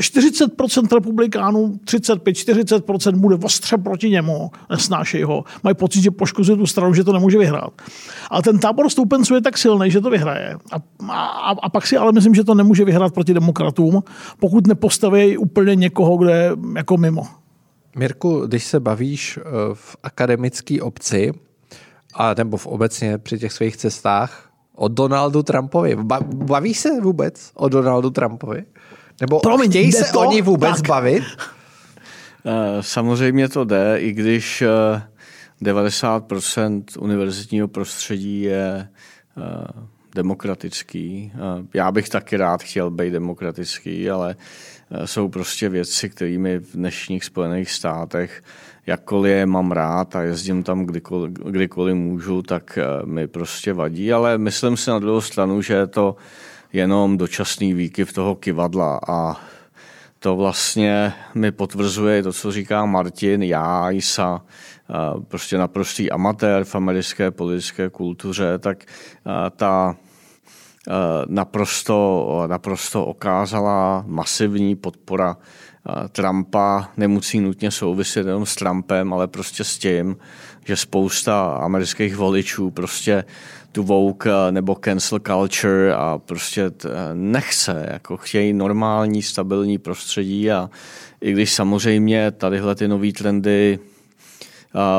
40% 0.00 0.94
republikánů, 0.94 1.80
35-40% 1.84 3.16
bude 3.16 3.36
ostře 3.44 3.78
proti 3.78 4.10
němu, 4.10 4.50
nesnášejí 4.70 5.22
ho. 5.24 5.44
Mají 5.64 5.74
pocit, 5.74 6.02
že 6.02 6.10
poškozuje 6.10 6.56
tu 6.56 6.66
stranu, 6.66 6.94
že 6.94 7.04
to 7.04 7.12
nemůže 7.12 7.38
vyhrát. 7.38 7.82
Ale 8.30 8.42
ten 8.42 8.58
tábor 8.58 8.90
stoupenců 8.90 9.34
je 9.34 9.40
tak 9.40 9.58
silný, 9.58 9.90
že 9.90 10.00
to 10.00 10.10
vyhraje. 10.10 10.56
A, 10.72 10.76
a, 11.08 11.50
a 11.62 11.68
pak 11.68 11.86
si 11.86 11.96
ale 11.96 12.12
myslím, 12.12 12.34
že 12.34 12.44
to 12.44 12.54
nemůže 12.54 12.84
vyhrát 12.84 13.14
proti 13.14 13.34
demokratům, 13.34 14.02
pokud 14.40 14.66
nepostaví 14.66 15.38
úplně 15.38 15.74
někoho, 15.74 16.16
kde 16.16 16.32
je 16.32 16.56
jako 16.76 16.96
mimo. 16.96 17.22
Mirku, 17.96 18.46
když 18.46 18.64
se 18.64 18.80
bavíš 18.80 19.38
eh, 19.38 19.42
v 19.74 19.96
akademické 20.02 20.82
obci, 20.82 21.32
a 22.14 22.34
nebo 22.34 22.56
v 22.56 22.66
obecně 22.66 23.18
při 23.18 23.38
těch 23.38 23.52
svých 23.52 23.76
cestách 23.76 24.50
o 24.74 24.88
Donaldu 24.88 25.42
Trumpovi, 25.42 25.96
bavíš 26.24 26.78
se 26.78 27.00
vůbec 27.00 27.50
o 27.54 27.68
Donaldu 27.68 28.10
Trumpovi? 28.10 28.64
Nebo 29.20 29.40
Promiň, 29.40 29.70
chtějí 29.70 29.92
se 29.92 30.12
to? 30.12 30.20
oni 30.20 30.42
vůbec 30.42 30.76
tak. 30.76 30.88
bavit? 30.88 31.22
Eh, 32.46 32.82
samozřejmě 32.82 33.48
to 33.48 33.64
jde, 33.64 33.96
i 33.98 34.12
když 34.12 34.62
90% 35.62 36.84
eh, 36.96 36.98
univerzitního 36.98 37.68
prostředí 37.68 38.42
je 38.42 38.88
demokratický. 40.14 41.32
Já 41.74 41.92
bych 41.92 42.08
taky 42.08 42.36
rád 42.36 42.62
chtěl 42.62 42.90
být 42.90 43.10
demokratický, 43.10 44.10
ale 44.10 44.36
jsou 45.04 45.28
prostě 45.28 45.68
věci, 45.68 46.10
kterými 46.10 46.58
v 46.58 46.72
dnešních 46.72 47.24
Spojených 47.24 47.70
státech, 47.70 48.42
jakkoliv 48.86 49.30
je 49.30 49.46
mám 49.46 49.72
rád 49.72 50.16
a 50.16 50.22
jezdím 50.22 50.62
tam 50.62 50.86
kdykoliv, 50.86 51.32
kdykoliv 51.32 51.94
můžu, 51.94 52.42
tak 52.42 52.78
mi 53.04 53.26
prostě 53.26 53.72
vadí, 53.72 54.12
ale 54.12 54.38
myslím 54.38 54.76
si 54.76 54.90
na 54.90 54.98
druhou 54.98 55.20
stranu, 55.20 55.62
že 55.62 55.74
je 55.74 55.86
to 55.86 56.16
jenom 56.72 57.18
dočasný 57.18 57.74
výkyv 57.74 58.12
toho 58.12 58.34
kivadla. 58.34 59.00
A 59.08 59.36
to 60.18 60.36
vlastně 60.36 61.12
mi 61.34 61.52
potvrzuje 61.52 62.22
to, 62.22 62.32
co 62.32 62.52
říká 62.52 62.86
Martin, 62.86 63.42
já, 63.42 63.90
Isa, 63.90 64.42
prostě 65.28 65.58
naprostý 65.58 66.10
amatér 66.10 66.64
v 66.64 66.74
americké 66.74 67.30
politické 67.30 67.90
kultuře, 67.90 68.58
tak 68.58 68.84
ta 69.56 69.96
naprosto, 71.28 72.44
naprosto 72.46 73.06
okázala 73.06 74.04
masivní 74.06 74.76
podpora 74.76 75.36
Trumpa 76.12 76.88
nemusí 76.96 77.40
nutně 77.40 77.70
souviset 77.70 78.26
jenom 78.26 78.46
s 78.46 78.54
Trumpem, 78.54 79.12
ale 79.12 79.26
prostě 79.26 79.64
s 79.64 79.78
tím, 79.78 80.16
že 80.64 80.76
spousta 80.76 81.58
amerických 81.62 82.16
voličů 82.16 82.70
prostě 82.70 83.24
tu 83.72 83.82
woke 83.82 84.30
nebo 84.50 84.74
cancel 84.74 85.18
culture 85.18 85.94
a 85.94 86.18
prostě 86.18 86.70
nechce, 87.14 87.88
jako 87.92 88.16
chtějí 88.16 88.52
normální, 88.52 89.22
stabilní 89.22 89.78
prostředí 89.78 90.50
a 90.50 90.70
i 91.20 91.32
když 91.32 91.54
samozřejmě 91.54 92.30
tadyhle 92.30 92.74
ty 92.74 92.88
nové 92.88 93.12
trendy 93.12 93.78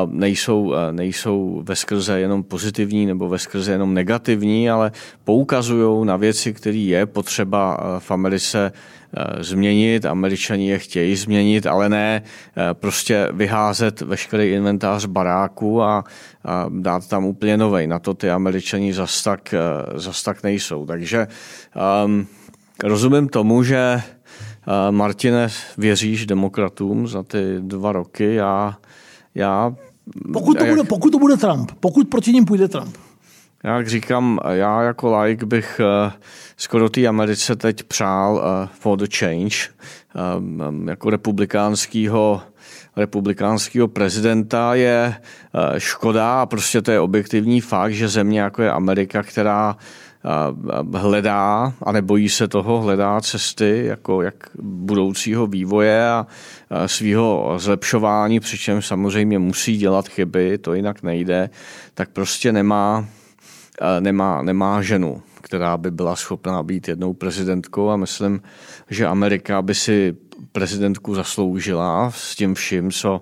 nejsou, 0.06 0.72
nejsou 0.90 1.62
ve 1.64 1.76
skrze 1.76 2.20
jenom 2.20 2.42
pozitivní 2.42 3.06
nebo 3.06 3.28
ve 3.28 3.38
skrze 3.38 3.72
jenom 3.72 3.94
negativní, 3.94 4.70
ale 4.70 4.92
poukazují 5.24 6.06
na 6.06 6.16
věci, 6.16 6.52
které 6.52 6.78
je 6.78 7.06
potřeba 7.06 7.78
v 7.98 8.10
Americe 8.10 8.72
změnit. 9.40 10.06
Američani 10.06 10.68
je 10.68 10.78
chtějí 10.78 11.16
změnit, 11.16 11.66
ale 11.66 11.88
ne 11.88 12.22
prostě 12.72 13.28
vyházet 13.32 14.00
veškerý 14.00 14.48
inventář 14.48 15.06
baráku 15.06 15.82
a, 15.82 16.04
a 16.44 16.66
dát 16.68 17.08
tam 17.08 17.24
úplně 17.24 17.56
novej. 17.56 17.86
Na 17.86 17.98
to 17.98 18.14
ty 18.14 18.30
Američani 18.30 18.92
zas 18.92 19.22
tak, 19.22 19.54
zas 19.94 20.22
tak 20.22 20.42
nejsou. 20.42 20.86
Takže 20.86 21.26
um, 22.04 22.26
rozumím 22.84 23.28
tomu, 23.28 23.62
že 23.62 24.02
Martine, 24.90 25.48
věříš 25.78 26.26
demokratům 26.26 27.08
za 27.08 27.22
ty 27.22 27.56
dva 27.58 27.92
roky? 27.92 28.34
Já 28.34 28.76
já, 29.34 29.74
pokud, 30.32 30.58
to 30.58 30.64
jak, 30.64 30.74
bude, 30.74 30.88
pokud 30.88 31.10
to 31.10 31.18
bude 31.18 31.36
Trump, 31.36 31.72
pokud 31.80 32.08
proti 32.08 32.32
ním 32.32 32.44
půjde 32.44 32.68
Trump. 32.68 32.96
Jak 33.64 33.88
říkám, 33.88 34.38
já 34.50 34.82
jako 34.82 35.20
like 35.20 35.46
bych 35.46 35.80
uh, 35.80 36.12
skoro 36.56 36.88
té 36.88 37.06
Americe 37.06 37.56
teď 37.56 37.82
přál 37.82 38.34
uh, 38.34 38.68
for 38.72 38.98
the 38.98 39.06
change 39.18 39.56
um, 40.38 40.88
jako 40.88 41.10
republikánského 41.10 42.42
republikánského 42.96 43.88
prezidenta 43.88 44.74
je 44.74 45.14
škoda 45.78 46.42
a 46.42 46.46
prostě 46.46 46.82
to 46.82 46.90
je 46.90 47.00
objektivní 47.00 47.60
fakt, 47.60 47.92
že 47.92 48.08
země 48.08 48.40
jako 48.40 48.62
je 48.62 48.70
Amerika, 48.70 49.22
která 49.22 49.76
hledá 50.94 51.72
a 51.82 51.92
nebojí 51.92 52.28
se 52.28 52.48
toho, 52.48 52.80
hledá 52.80 53.20
cesty 53.20 53.82
jako 53.86 54.22
jak 54.22 54.34
budoucího 54.62 55.46
vývoje 55.46 56.08
a 56.08 56.26
svého 56.86 57.54
zlepšování, 57.56 58.40
přičemž 58.40 58.86
samozřejmě 58.86 59.38
musí 59.38 59.76
dělat 59.76 60.08
chyby, 60.08 60.58
to 60.58 60.74
jinak 60.74 61.02
nejde, 61.02 61.50
tak 61.94 62.10
prostě 62.10 62.52
nemá, 62.52 63.06
nemá, 64.00 64.42
nemá 64.42 64.82
ženu, 64.82 65.22
která 65.40 65.76
by 65.76 65.90
byla 65.90 66.16
schopná 66.16 66.62
být 66.62 66.88
jednou 66.88 67.12
prezidentkou 67.12 67.90
a 67.90 67.96
myslím, 67.96 68.42
že 68.90 69.06
Amerika 69.06 69.62
by 69.62 69.74
si 69.74 70.16
prezidentku 70.52 71.14
zasloužila 71.14 72.10
s 72.10 72.36
tím 72.36 72.54
vším, 72.54 72.90
co 72.90 73.20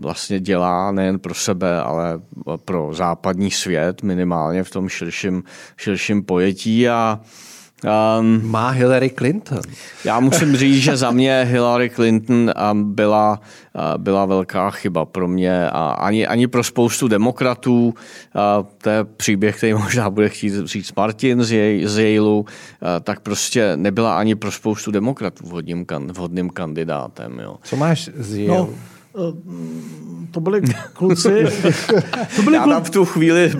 vlastně 0.00 0.40
dělá 0.40 0.92
nejen 0.92 1.18
pro 1.18 1.34
sebe, 1.34 1.80
ale 1.80 2.20
pro 2.64 2.90
západní 2.94 3.50
svět, 3.50 4.02
minimálně 4.02 4.64
v 4.64 4.70
tom 4.70 4.88
širším, 4.88 5.42
širším 5.76 6.22
pojetí 6.22 6.88
a 6.88 7.20
Um, 8.20 8.50
Má 8.50 8.70
Hillary 8.70 9.10
Clinton. 9.10 9.60
Já 10.04 10.20
musím 10.20 10.56
říct, 10.56 10.82
že 10.82 10.96
za 10.96 11.10
mě 11.10 11.42
Hillary 11.50 11.90
Clinton 11.90 12.52
byla, 12.74 13.40
byla 13.96 14.26
velká 14.26 14.70
chyba 14.70 15.04
pro 15.04 15.28
mě 15.28 15.70
a 15.70 15.90
ani, 15.90 16.26
ani 16.26 16.46
pro 16.46 16.64
spoustu 16.64 17.08
demokratů. 17.08 17.94
To 18.78 18.90
je 18.90 19.04
příběh, 19.04 19.56
který 19.56 19.74
možná 19.74 20.10
bude 20.10 20.28
chtít 20.28 20.52
říct 20.64 20.92
Martin 20.96 21.42
z, 21.42 21.52
jej, 21.52 21.86
z 21.86 22.14
Yaleu, 22.14 22.44
tak 23.02 23.20
prostě 23.20 23.72
nebyla 23.76 24.18
ani 24.18 24.34
pro 24.34 24.52
spoustu 24.52 24.90
demokratů 24.90 25.46
vhodným, 25.46 25.86
vhodným 26.12 26.50
kandidátem. 26.50 27.38
Jo. 27.42 27.56
Co 27.62 27.76
máš 27.76 28.10
z 28.16 28.36
Yale? 28.36 28.58
No 28.58 28.68
to 30.30 30.40
byli 30.40 30.62
kluci. 30.92 31.28
to 32.36 32.42
byli 32.42 32.56
Já 32.56 32.66
tam 32.66 32.84
v 32.84 32.90
tu 32.90 33.04
chvíli 33.04 33.52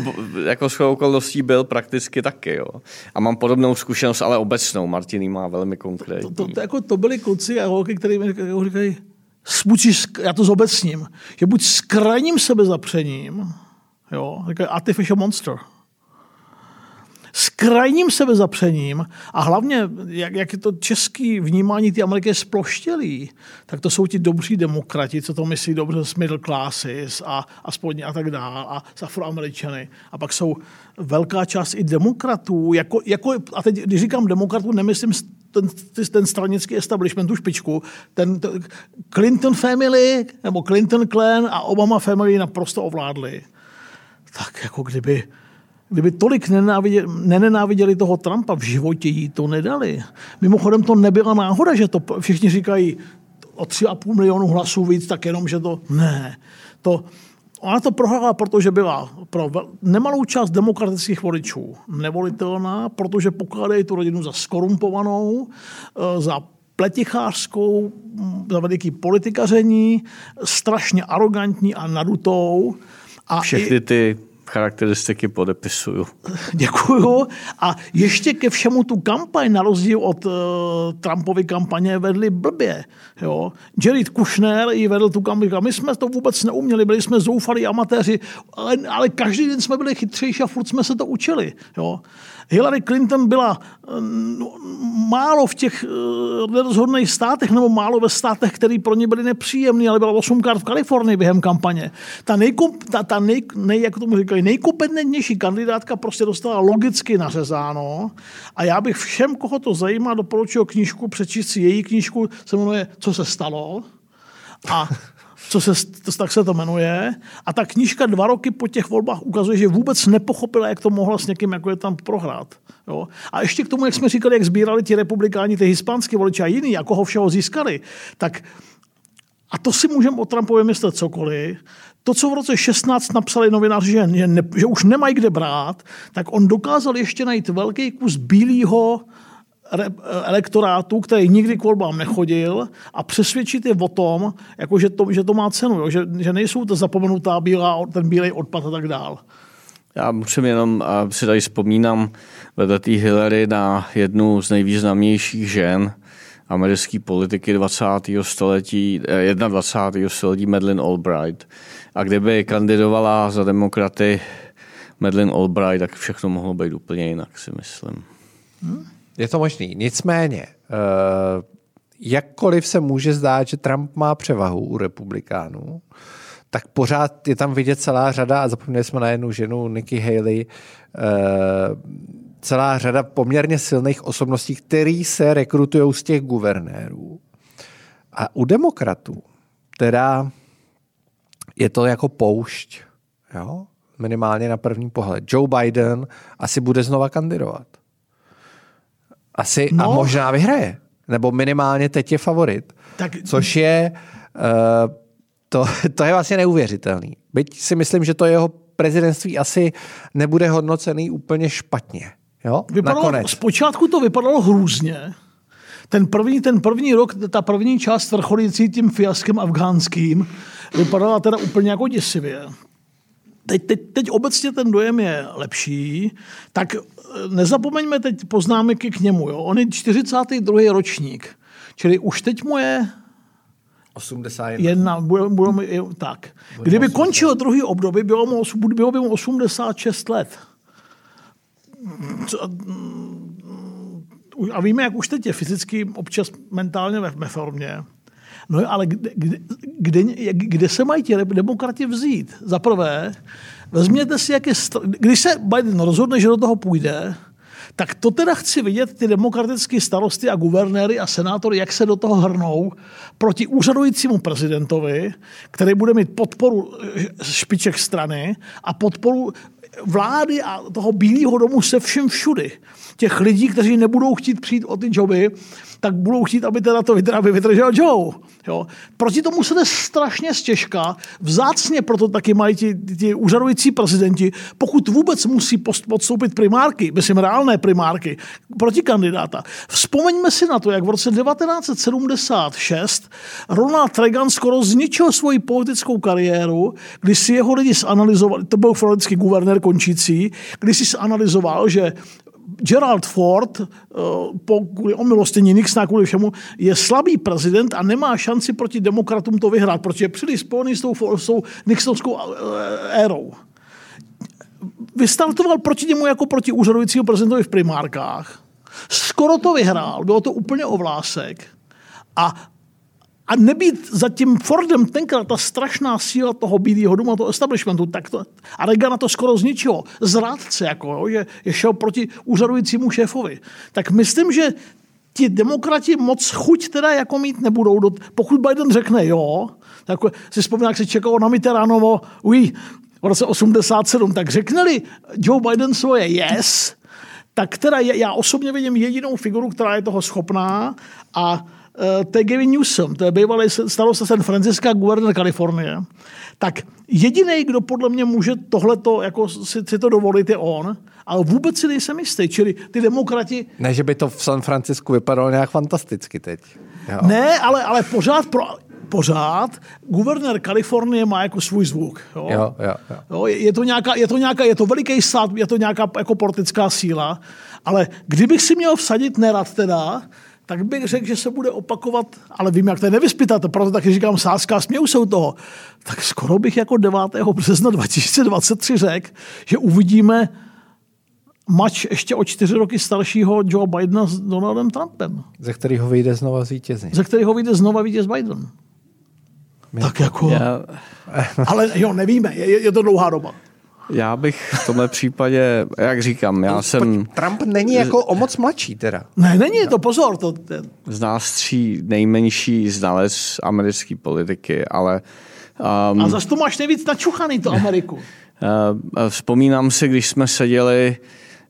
jako 0.45 0.71
s 0.71 0.81
okolností 0.81 1.43
byl 1.43 1.65
prakticky 1.65 2.23
taky. 2.23 2.55
Jo. 2.55 2.67
A 3.15 3.21
mám 3.21 3.37
podobnou 3.37 3.75
zkušenost, 3.75 4.23
ale 4.23 4.39
obecnou. 4.39 4.87
Martin 4.87 5.33
má 5.33 5.49
velmi 5.49 5.77
konkrétní. 5.77 6.35
To, 6.35 6.47
to, 6.47 6.53
to, 6.53 6.61
jako, 6.61 6.81
to 6.81 6.97
byli 6.97 7.19
kluci 7.19 7.61
a 7.61 7.67
holky, 7.67 7.95
kteří 7.95 8.19
mi 8.19 8.27
jako 8.27 8.65
říkají, 8.65 8.97
buď, 9.67 9.87
já 10.23 10.33
to 10.33 10.45
zobecním, 10.45 11.07
že 11.37 11.47
buď 11.47 11.63
s 11.63 11.81
krajním 11.81 12.39
sebezapřením, 12.39 13.53
jo, 14.13 14.45
říkají 14.49 14.69
artificial 14.69 15.17
monster, 15.17 15.55
krajním 17.61 18.11
sebezapřením 18.11 19.07
a 19.33 19.43
hlavně, 19.43 19.91
jak, 20.07 20.35
jak 20.35 20.53
je 20.53 20.59
to 20.59 20.73
český 20.73 21.41
vnímání 21.41 21.93
ty 21.93 22.03
Ameriky 22.03 22.35
sploštělý, 22.35 23.31
tak 23.67 23.81
to 23.81 23.91
jsou 23.91 24.07
ti 24.07 24.19
dobří 24.19 24.57
demokrati, 24.57 25.23
co 25.23 25.35
to 25.35 25.45
myslí 25.45 25.75
dobře 25.75 26.05
s 26.05 26.15
middle 26.15 26.39
classes 26.45 27.23
a, 27.27 27.47
a 27.65 27.73
spodně 27.73 28.05
a 28.05 28.13
tak 28.13 28.31
dále 28.31 28.65
a 28.69 28.83
s 28.95 29.03
afroameričany. 29.03 29.89
A 30.13 30.19
pak 30.19 30.33
jsou 30.33 30.57
velká 30.99 31.45
část 31.45 31.75
i 31.75 31.85
demokratů, 31.85 32.73
jako, 32.73 33.01
jako 33.07 33.35
a 33.55 33.63
teď, 33.63 33.77
když 33.77 34.01
říkám 34.01 34.27
demokratů, 34.27 34.73
nemyslím 34.73 35.13
ten, 35.51 35.69
ten 36.11 36.27
stranický 36.27 36.77
establishment, 36.77 37.29
tu 37.29 37.37
špičku, 37.37 37.83
ten, 38.15 38.41
ten 38.41 38.65
Clinton 39.15 39.55
family, 39.55 40.27
nebo 40.45 40.63
Clinton 40.63 41.09
clan 41.09 41.47
a 41.51 41.61
Obama 41.61 41.99
family 41.99 42.39
naprosto 42.39 42.85
ovládli. 42.85 43.43
Tak 44.39 44.61
jako 44.63 44.83
kdyby 44.83 45.23
Kdyby 45.91 46.11
tolik 46.11 46.49
nenáviděli, 46.49 47.07
nenáviděli 47.25 47.97
toho 47.97 48.17
Trumpa, 48.17 48.55
v 48.55 48.63
životě 48.63 49.09
jí 49.09 49.29
to 49.29 49.47
nedali. 49.47 50.03
Mimochodem 50.41 50.83
to 50.83 50.95
nebyla 50.95 51.35
náhoda, 51.35 51.75
že 51.75 51.89
to 51.89 52.03
všichni 52.21 52.51
říkají 52.51 52.97
o 53.55 53.65
3,5 53.65 54.17
milionu 54.17 54.47
hlasů 54.47 54.85
víc, 54.85 55.07
tak 55.07 55.25
jenom, 55.25 55.49
že 55.49 55.61
to 55.61 55.81
ne. 55.91 56.37
To, 56.83 57.05
ona 57.61 57.81
to 57.81 57.91
prohrála, 57.91 58.33
protože 58.35 58.71
byla 58.71 59.11
pro 59.31 59.51
nemalou 59.83 60.25
část 60.25 60.51
demokratických 60.51 61.23
voličů 61.23 61.75
nevolitelná, 61.89 62.89
protože 62.89 63.31
pokládají 63.31 63.85
tu 63.85 63.95
rodinu 63.95 64.23
za 64.23 64.33
skorumpovanou, 64.33 65.49
eh, 65.49 66.21
za 66.21 66.41
pletichářskou, 66.77 67.93
za 68.51 68.61
veliký 68.61 68.91
politikaření, 68.91 70.05
strašně 70.45 71.03
arrogantní 71.03 71.75
a 71.75 71.87
nadutou. 71.87 72.75
A 73.27 73.41
Všechny 73.41 73.81
ty 73.81 74.17
charakteristiky 74.51 75.29
podepisuju. 75.29 76.07
Děkuju. 76.53 77.27
A 77.59 77.77
ještě 77.95 78.33
ke 78.33 78.51
všemu 78.51 78.85
tu 78.85 79.01
kampaň, 79.01 79.53
na 79.53 79.63
rozdíl 79.63 80.01
od 80.01 80.27
uh, 80.27 80.33
Trumpovy 81.01 81.45
kampaně, 81.45 81.99
vedli 81.99 82.31
blbě. 82.31 82.85
Jo. 83.23 83.53
Jared 83.85 84.09
Kushner 84.09 84.69
ji 84.71 84.89
vedl 84.89 85.11
tu 85.11 85.21
kampaň. 85.21 85.49
My 85.63 85.73
jsme 85.73 85.97
to 85.97 86.09
vůbec 86.09 86.45
neuměli, 86.45 86.85
byli 86.85 87.03
jsme 87.03 87.21
zoufalí 87.21 87.67
amatéři, 87.67 88.21
ale, 88.53 88.77
ale 88.89 89.09
každý 89.09 89.49
den 89.49 89.61
jsme 89.61 89.77
byli 89.77 89.95
chytřejší 89.95 90.43
a 90.43 90.47
furt 90.47 90.69
jsme 90.69 90.85
se 90.85 90.95
to 90.95 91.07
učili. 91.07 91.53
Jo. 91.77 92.01
Hillary 92.51 92.83
Clinton 92.83 93.29
byla 93.29 93.59
no, 94.39 94.53
málo 95.09 95.47
v 95.47 95.55
těch 95.55 95.85
eh, 95.85 96.53
nerozhodných 96.53 97.11
státech, 97.11 97.51
nebo 97.51 97.69
málo 97.69 98.01
ve 98.01 98.09
státech, 98.09 98.53
které 98.53 98.77
pro 98.79 98.95
ně 98.95 99.07
byly 99.07 99.23
nepříjemné, 99.23 99.89
ale 99.89 99.99
byla 99.99 100.13
osmkrát 100.13 100.59
v 100.59 100.65
Kalifornii 100.65 101.17
během 101.17 101.41
kampaně. 101.41 101.91
Ta, 102.25 102.37
nejkom, 102.37 102.79
ta, 102.79 103.03
ta 103.03 103.21
nej, 103.21 103.43
nej, 103.55 103.81
jak 103.81 103.99
tomu 103.99 104.17
říkají, 104.17 104.43
nejkompetentnější 104.43 105.39
kandidátka 105.39 105.97
prostě 105.97 106.25
dostala 106.25 106.59
logicky 106.61 107.19
nařezáno 107.19 108.11
a 108.57 108.65
já 108.65 108.81
bych 108.81 108.97
všem, 108.97 109.37
koho 109.37 109.59
to 109.59 109.75
zajímá, 109.75 110.15
doporučil 110.15 110.65
knížku, 110.65 111.09
přečíst 111.09 111.49
si 111.49 111.61
její 111.61 111.83
knížku, 111.83 112.29
se 112.47 112.57
jmenuje 112.57 112.87
Co 112.99 113.15
se 113.15 113.25
stalo. 113.25 113.83
A 114.69 114.89
co 115.51 115.61
se, 115.61 115.73
tak 116.19 116.33
se 116.33 116.45
to 116.45 116.55
jmenuje. 116.55 117.15
A 117.47 117.53
ta 117.53 117.67
knížka 117.67 118.07
dva 118.07 118.27
roky 118.27 118.51
po 118.51 118.69
těch 118.69 118.91
volbách 118.91 119.23
ukazuje, 119.23 119.59
že 119.59 119.69
vůbec 119.69 120.07
nepochopila, 120.07 120.69
jak 120.69 120.81
to 120.81 120.91
mohla 120.91 121.19
s 121.19 121.27
někým, 121.27 121.53
jako 121.53 121.71
je 121.71 121.77
tam 121.77 121.97
prohrát. 121.97 122.55
Jo? 122.89 123.09
A 123.33 123.43
ještě 123.43 123.65
k 123.65 123.69
tomu, 123.69 123.85
jak 123.85 123.95
jsme 123.95 124.09
říkali, 124.09 124.35
jak 124.35 124.45
sbírali 124.45 124.83
ti 124.83 124.95
republikáni, 124.95 125.57
ty 125.57 125.67
hispánské 125.67 126.17
voliče 126.17 126.43
a 126.43 126.47
jiný, 126.47 126.73
jako 126.73 126.95
ho 126.95 127.05
všeho 127.05 127.31
získali, 127.31 127.81
tak 128.19 128.43
a 129.51 129.59
to 129.59 129.73
si 129.73 129.89
můžeme 129.89 130.17
o 130.17 130.25
Trumpově 130.25 130.65
myslet 130.65 130.97
cokoliv. 130.97 131.59
To, 132.05 132.15
co 132.15 132.31
v 132.31 132.35
roce 132.35 132.57
16 132.57 133.13
napsali 133.13 133.51
novináři, 133.51 133.93
že, 133.93 134.07
ne, 134.07 134.43
že 134.57 134.67
už 134.67 134.85
nemají 134.85 135.15
kde 135.15 135.31
brát, 135.31 135.83
tak 136.13 136.33
on 136.33 136.49
dokázal 136.49 136.97
ještě 136.97 137.25
najít 137.25 137.49
velký 137.49 137.93
kus 137.93 138.17
bílého 138.17 139.01
elektorátu, 140.25 141.01
který 141.01 141.29
nikdy 141.29 141.57
k 141.57 141.65
volbám 141.65 141.99
nechodil 141.99 142.69
a 142.95 143.03
přesvědčit 143.03 143.67
je 143.67 143.75
o 143.81 143.89
tom, 143.89 144.35
jako 144.59 144.79
že, 144.79 144.91
to, 144.91 145.07
že 145.13 145.25
to 145.25 145.35
má 145.35 145.51
cenu, 145.51 145.79
jo? 145.79 145.91
Že, 145.91 146.01
že 146.19 146.33
nejsou 146.33 146.65
to 146.65 146.77
zapomenutá 146.77 147.41
bílá, 147.41 147.87
ten 147.93 148.09
bílej 148.09 148.33
odpad 148.33 148.67
a 148.67 148.71
tak 148.71 148.89
dál. 148.89 149.19
Já 149.95 150.13
musím 150.13 150.45
jenom, 150.45 150.83
a 150.87 151.11
si 151.11 151.27
tady 151.27 151.41
vzpomínám 151.41 152.11
vedle 152.57 152.79
té 152.79 152.91
Hillary 152.91 153.47
na 153.47 153.89
jednu 153.95 154.43
z 154.43 154.51
nejvýznamnějších 154.51 155.51
žen 155.51 155.93
americké 156.49 157.01
politiky 157.01 157.53
20. 157.53 157.85
století, 158.23 159.01
21. 159.49 160.07
Eh, 160.07 160.09
století 160.09 160.47
Madeleine 160.47 160.83
Albright. 160.83 161.49
A 161.95 162.05
kdyby 162.05 162.45
kandidovala 162.45 163.31
za 163.31 163.45
demokraty 163.45 164.21
Madeleine 165.01 165.33
Albright, 165.33 165.79
tak 165.79 165.95
všechno 165.95 166.29
mohlo 166.29 166.55
být 166.55 166.73
úplně 166.73 167.07
jinak, 167.07 167.39
si 167.39 167.51
myslím. 167.57 168.05
Hmm? 168.63 168.87
Je 169.21 169.29
to 169.29 169.39
možný. 169.39 169.75
Nicméně, 169.75 170.47
uh, 170.47 171.45
jakkoliv 172.01 172.67
se 172.67 172.81
může 172.81 173.15
zdát, 173.15 173.49
že 173.49 173.57
Trump 173.57 173.97
má 173.97 174.15
převahu 174.15 174.61
u 174.61 174.79
republikánů, 174.79 175.83
tak 176.51 176.69
pořád 176.69 177.29
je 177.29 177.37
tam 177.37 177.55
vidět 177.55 177.81
celá 177.81 178.13
řada, 178.13 178.43
a 178.43 178.49
zapomněli 178.49 178.85
jsme 178.85 179.01
na 179.01 179.11
jednu 179.11 179.33
ženu, 179.33 179.69
Nikki 179.69 179.99
Haley, 179.99 180.47
eh, 180.99 181.03
celá 182.41 182.79
řada 182.79 183.03
poměrně 183.03 183.59
silných 183.59 184.05
osobností, 184.05 184.57
který 184.57 185.05
se 185.05 185.35
rekrutují 185.35 185.95
z 185.95 186.03
těch 186.03 186.21
guvernérů. 186.21 187.21
A 188.13 188.37
u 188.37 188.45
demokratů 188.45 189.23
teda 189.79 190.31
je 191.57 191.71
to 191.71 191.87
jako 191.87 192.09
poušť, 192.09 192.81
jo? 193.35 193.67
minimálně 193.99 194.49
na 194.49 194.57
první 194.57 194.91
pohled. 194.91 195.25
Joe 195.33 195.49
Biden 195.49 196.07
asi 196.39 196.61
bude 196.61 196.83
znova 196.83 197.09
kandidovat. 197.09 197.80
Asi 199.41 199.69
no. 199.73 199.85
a 199.85 199.95
možná 199.95 200.31
vyhraje. 200.31 200.79
Nebo 201.09 201.33
minimálně 201.33 201.89
teď 201.89 202.13
je 202.13 202.19
favorit. 202.19 202.73
Tak... 202.97 203.13
Což 203.25 203.57
je, 203.57 203.93
uh, 204.37 204.95
to, 205.49 205.65
to 205.95 206.05
je 206.05 206.13
vlastně 206.13 206.37
neuvěřitelný. 206.37 207.17
Byť 207.33 207.61
si 207.61 207.77
myslím, 207.77 208.05
že 208.05 208.15
to 208.15 208.25
jeho 208.25 208.49
prezidentství 208.77 209.39
asi 209.39 209.73
nebude 210.15 210.51
hodnocený 210.51 211.11
úplně 211.11 211.51
špatně. 211.51 212.11
Jo? 212.45 212.65
Vypadalo, 212.73 213.03
Nakonec. 213.03 213.31
Zpočátku 213.31 213.89
to 213.89 214.01
vypadalo 214.01 214.41
hrůzně. 214.41 215.15
Ten 215.89 216.07
první, 216.07 216.41
ten 216.41 216.61
první 216.61 216.95
rok, 216.95 217.15
ta 217.31 217.43
první 217.43 217.79
část 217.79 218.13
vrcholící 218.13 218.69
tím 218.69 218.91
fiaskem 218.91 219.39
afgánským, 219.39 220.29
vypadala 220.77 221.21
teda 221.21 221.37
úplně 221.37 221.71
jako 221.71 221.89
děsivě. 221.89 222.41
Teď, 223.51 223.67
teď, 223.67 223.81
teď 223.93 224.11
obecně 224.11 224.53
ten 224.53 224.71
dojem 224.71 225.01
je 225.01 225.27
lepší, 225.35 226.13
tak 226.53 226.75
eh, 226.75 226.79
nezapomeňme 227.29 228.01
teď 228.01 228.25
poznámky 228.25 228.91
k 228.91 229.01
němu. 229.01 229.29
Jo. 229.29 229.39
On 229.39 229.59
je 229.59 229.67
42. 229.71 230.73
ročník, 230.73 231.29
čili 231.77 231.99
už 231.99 232.23
teď 232.23 232.45
mu 232.45 232.59
je 232.59 232.89
81. 233.95 234.71
Jedna, 234.71 235.01
bude, 235.01 235.29
bude, 235.29 235.67
tak. 235.99 236.29
Kdyby 236.63 236.89
končil 236.89 237.35
druhý 237.35 237.63
období, 237.63 238.03
bylo, 238.03 238.27
mu, 238.27 238.43
bylo 238.75 238.91
by 238.91 238.99
mu 238.99 239.11
86 239.11 240.09
let. 240.09 240.39
A 244.53 244.61
víme, 244.61 244.83
jak 244.83 244.95
už 244.95 245.09
teď 245.09 245.27
je 245.27 245.33
fyzicky, 245.33 245.85
občas 245.95 246.31
mentálně 246.51 247.01
ve 247.01 247.29
formě. 247.29 247.85
No 248.51 248.73
ale 248.73 248.87
kde, 248.87 249.11
kde, 249.15 249.37
kde, 249.79 250.03
kde 250.33 250.69
se 250.69 250.85
mají 250.85 251.03
ti 251.03 251.17
demokrati 251.25 251.87
vzít? 251.87 252.35
Za 252.41 252.59
prvé, 252.59 253.13
vezměte 253.73 254.19
si, 254.19 254.33
jak 254.33 254.47
je, 254.47 254.55
když 254.99 255.21
se 255.21 255.31
Biden 255.39 255.81
rozhodne, 255.81 256.21
že 256.21 256.29
do 256.29 256.37
toho 256.37 256.57
půjde, 256.57 257.15
tak 257.77 257.95
to 257.95 258.11
teda 258.11 258.35
chci 258.35 258.63
vidět 258.63 258.99
ty 258.99 259.09
demokratické 259.09 259.81
starosty 259.81 260.29
a 260.29 260.37
guvernéry 260.37 260.99
a 260.99 261.07
senátory, 261.07 261.57
jak 261.57 261.73
se 261.73 261.87
do 261.87 261.97
toho 261.97 262.15
hrnou 262.15 262.73
proti 263.19 263.47
úřadujícímu 263.47 264.19
prezidentovi, 264.19 265.15
který 265.51 265.75
bude 265.75 265.95
mít 265.95 266.15
podporu 266.15 266.73
eh, 266.97 267.07
špiček 267.23 267.79
strany 267.79 268.37
a 268.65 268.75
podporu 268.75 269.33
vlády 269.87 270.43
a 270.43 270.61
toho 270.73 270.93
bílého 270.93 271.39
domu 271.39 271.63
se 271.63 271.81
všem 271.81 272.09
všudy. 272.09 272.53
Těch 272.97 273.21
lidí, 273.21 273.49
kteří 273.49 273.77
nebudou 273.77 274.15
chtít 274.15 274.41
přijít 274.41 274.65
o 274.65 274.77
ty 274.77 274.89
joby, 274.93 275.31
tak 275.81 275.95
budou 275.95 276.25
chtít, 276.25 276.45
aby 276.45 276.61
teda 276.61 276.83
to 276.83 276.97
aby 277.13 277.33
vydržel 277.33 277.71
Joe. 277.73 278.13
Jo. 278.47 278.67
Proti 278.97 279.23
tomu 279.23 279.45
se 279.45 279.55
jde 279.55 279.65
strašně 279.65 280.35
stěžka. 280.35 280.97
Vzácně 281.21 281.83
proto 281.83 282.09
taky 282.09 282.35
mají 282.35 282.57
ti, 282.57 282.75
ti 282.99 283.15
úřadující 283.15 283.71
prezidenti, 283.71 284.33
pokud 284.59 284.89
vůbec 284.89 285.27
musí 285.27 285.59
podstoupit 285.89 286.35
primárky, 286.35 286.93
myslím 286.95 287.19
reálné 287.19 287.59
primárky, 287.59 288.17
proti 288.59 288.83
kandidáta. 288.83 289.43
Vzpomeňme 289.69 290.31
si 290.31 290.47
na 290.47 290.59
to, 290.59 290.71
jak 290.71 290.85
v 290.85 290.91
roce 290.91 291.11
1976 291.11 293.11
Ronald 293.49 293.99
Reagan 293.99 294.31
skoro 294.31 294.63
zničil 294.63 295.13
svoji 295.13 295.39
politickou 295.39 295.99
kariéru, 295.99 296.75
když 297.01 297.19
si 297.19 297.35
jeho 297.35 297.55
lidi 297.55 297.75
zanalizovali, 297.75 298.45
to 298.45 298.57
byl 298.57 298.75
floridický 298.75 299.17
guvernér 299.17 299.61
končící, 299.61 300.33
když 300.61 300.79
si 300.79 300.85
zanalizoval, 300.85 301.69
že 301.69 301.93
Gerald 302.57 303.07
Ford, 303.07 303.61
eh, 303.61 303.67
po, 304.45 304.61
kvůli 304.61 304.95
omilostění 304.95 305.55
Nixona, 305.55 305.87
kvůli 305.87 306.05
všemu, 306.05 306.33
je 306.59 306.77
slabý 306.77 307.19
prezident 307.19 307.75
a 307.75 307.83
nemá 307.83 308.17
šanci 308.17 308.53
proti 308.53 308.81
demokratům 308.81 309.39
to 309.39 309.51
vyhrát, 309.51 309.83
protože 309.83 310.05
je 310.05 310.09
příliš 310.09 310.41
spojený 310.41 310.77
s 310.77 310.81
tou, 310.81 310.95
s 311.17 311.27
tou 311.27 311.43
Nixonskou 311.67 312.19
eh, 312.19 313.05
érou. 313.05 313.33
Vystartoval 314.97 315.59
proti 315.59 315.87
němu 315.87 316.07
jako 316.07 316.27
proti 316.27 316.53
úřadujícího 316.53 317.05
prezidentovi 317.05 317.43
v 317.43 317.49
primárkách. 317.49 318.43
Skoro 318.89 319.39
to 319.39 319.53
vyhrál, 319.53 320.05
bylo 320.05 320.21
to 320.21 320.33
úplně 320.33 320.65
ovlásek. 320.65 321.47
A 322.17 322.51
a 323.31 323.37
nebýt 323.37 323.95
za 323.95 324.09
tím 324.09 324.39
Fordem 324.39 324.87
tenkrát 324.87 325.27
ta 325.27 325.37
strašná 325.37 325.99
síla 325.99 326.35
toho 326.35 326.59
bílého 326.59 326.97
domu, 326.97 327.17
toho 327.17 327.31
establishmentu, 327.31 327.87
tak 327.87 328.11
to, 328.11 328.23
a 328.59 328.67
Reagana 328.67 328.97
to 328.97 329.09
skoro 329.09 329.37
zničilo. 329.37 329.85
Zrádce, 330.01 330.65
jako, 330.65 330.89
jo, 330.93 331.09
že 331.09 331.27
je 331.45 331.53
šel 331.53 331.73
proti 331.73 332.09
úřadujícímu 332.25 332.91
šéfovi. 332.91 333.41
Tak 333.73 333.91
myslím, 333.91 334.33
že 334.33 334.51
ti 335.13 335.29
demokrati 335.29 335.97
moc 335.97 336.31
chuť 336.31 336.69
teda 336.69 336.95
jako 336.95 337.19
mít 337.19 337.41
nebudou. 337.41 337.79
Pokud 338.15 338.41
Biden 338.41 338.73
řekne 338.73 339.07
jo, 339.07 339.49
tak 339.85 339.99
si 340.31 340.43
vzpomínám, 340.43 340.71
jak 340.71 340.77
se 340.77 340.87
čekalo 340.87 341.19
na 341.19 341.29
Mitterrandovo, 341.29 342.01
uj, 342.23 342.53
v 343.03 343.07
roce 343.07 343.25
87, 343.25 344.15
tak 344.15 344.29
řekne-li 344.29 344.83
Joe 345.17 345.41
Biden 345.41 345.75
svoje 345.75 346.07
yes, 346.07 346.75
tak 347.35 347.59
teda 347.59 347.79
já 347.79 348.13
osobně 348.13 348.53
vidím 348.53 348.77
jedinou 348.77 349.17
figuru, 349.17 349.49
která 349.49 349.77
je 349.77 349.83
toho 349.83 350.03
schopná 350.03 350.75
a 351.15 351.47
to 352.11 352.19
je 352.19 352.25
Gavin 352.25 352.51
Newsom, 352.51 352.95
to 352.95 353.05
je 353.05 353.13
bývalý 353.13 353.51
starosta 353.51 354.07
San 354.07 354.23
Francisco, 354.23 354.75
guvernér 354.75 355.15
Kalifornie, 355.15 355.77
tak 356.39 356.61
jediný, 356.89 357.45
kdo 357.45 357.61
podle 357.61 357.89
mě 357.89 358.05
může 358.05 358.33
tohleto 358.49 359.03
jako 359.03 359.29
si, 359.29 359.59
si 359.69 359.79
to 359.79 359.89
dovolit, 359.89 360.31
je 360.31 360.37
on, 360.37 360.77
ale 361.07 361.25
vůbec 361.25 361.59
si 361.59 361.69
nejsem 361.69 361.99
jistý. 361.99 362.29
Čili 362.29 362.55
ty 362.71 362.81
demokrati... 362.81 363.47
Ne, 363.59 363.75
že 363.75 363.83
by 363.83 363.95
to 363.95 364.09
v 364.09 364.23
San 364.23 364.41
Francisku 364.41 364.93
vypadalo 364.93 365.31
nějak 365.31 365.51
fantasticky 365.51 366.21
teď. 366.21 366.41
Jo. 366.89 366.99
Ne, 367.03 367.39
ale, 367.39 367.65
ale 367.65 367.83
pořád 367.83 368.27
pro, 368.27 368.45
pořád 368.89 369.51
guvernér 369.87 370.41
Kalifornie 370.41 371.07
má 371.07 371.23
jako 371.23 371.41
svůj 371.41 371.67
zvuk. 371.67 372.01
Jo? 372.17 372.29
Jo, 372.31 372.55
jo, 372.59 372.75
jo. 372.91 372.97
Jo, 373.11 373.27
je, 373.27 373.53
to 373.53 373.65
nějaká, 373.65 373.95
je 373.95 374.09
to 374.09 374.19
nějaká, 374.19 374.45
je 374.45 374.55
to 374.55 374.67
veliký 374.67 375.03
stát, 375.03 375.31
je 375.35 375.47
to 375.47 375.57
nějaká 375.57 375.91
jako 375.99 376.15
politická 376.15 376.71
síla, 376.71 377.21
ale 377.65 377.89
kdybych 378.07 378.43
si 378.43 378.57
měl 378.57 378.77
vsadit 378.77 379.19
nerad 379.19 379.55
teda, 379.55 380.03
tak 380.51 380.65
bych 380.65 380.87
řekl, 380.87 381.07
že 381.07 381.17
se 381.17 381.31
bude 381.31 381.51
opakovat, 381.51 382.07
ale 382.31 382.51
vím, 382.51 382.69
jak 382.69 382.81
to 382.81 382.87
je 382.87 382.91
nevyspytat, 382.91 383.43
proto 383.49 383.71
taky 383.71 383.93
říkám 383.93 384.19
sázka 384.19 384.61
směju 384.61 384.87
se 384.87 384.99
u 384.99 385.07
toho. 385.07 385.35
Tak 385.83 386.03
skoro 386.03 386.39
bych 386.39 386.57
jako 386.57 386.77
9. 386.77 386.99
března 387.33 387.71
2023 387.71 388.77
řekl, 388.77 389.11
že 389.47 389.59
uvidíme 389.59 390.29
mač 391.49 391.87
ještě 391.91 392.15
o 392.15 392.25
čtyři 392.25 392.55
roky 392.55 392.79
staršího 392.79 393.43
Joe 393.47 393.67
Bidena 393.67 394.07
s 394.07 394.21
Donaldem 394.21 394.71
Trumpem. 394.71 395.23
Ze 395.39 395.53
kterého 395.53 395.89
vyjde 395.89 396.15
znova 396.15 396.45
vítězí. 396.45 396.91
Ze 396.93 397.05
kterého 397.05 397.35
vyjde 397.35 397.55
znova 397.55 397.83
vítěz 397.83 398.07
Biden. 398.07 398.49
My 399.73 399.81
tak 399.81 400.01
jako... 400.01 400.31
Já... 400.31 400.63
Ale 401.47 401.71
jo, 401.75 401.93
nevíme, 401.93 402.35
je, 402.35 402.63
je 402.63 402.73
to 402.73 402.83
dlouhá 402.83 403.11
doba. 403.11 403.35
Já 403.93 404.17
bych 404.17 404.55
v 404.63 404.67
tomhle 404.67 404.89
případě, 404.89 405.67
jak 405.79 406.03
říkám, 406.03 406.45
já 406.45 406.53
no, 406.53 406.63
jsem... 406.63 407.07
Trump 407.07 407.43
není 407.43 407.75
jako 407.75 408.05
o 408.05 408.15
moc 408.15 408.37
mladší 408.37 408.77
teda. 408.77 409.05
Ne, 409.17 409.39
není 409.39 409.67
to, 409.71 409.79
pozor. 409.79 410.17
To, 410.17 410.35
Z 410.87 411.01
nás 411.01 411.33
tří 411.33 411.81
nejmenší 411.85 412.71
znalec 412.71 413.37
americké 413.43 413.97
politiky, 413.97 414.65
ale... 414.65 415.01
Um, 415.93 416.01
a 416.01 416.09
zase 416.09 416.29
to 416.29 416.37
máš 416.37 416.59
nejvíc 416.59 416.87
načuchaný, 416.87 417.39
to 417.39 417.53
Ameriku. 417.53 417.95
Uh, 417.95 418.01
vzpomínám 419.09 419.71
si, 419.71 419.89
když 419.89 420.07
jsme 420.07 420.27
seděli 420.27 420.97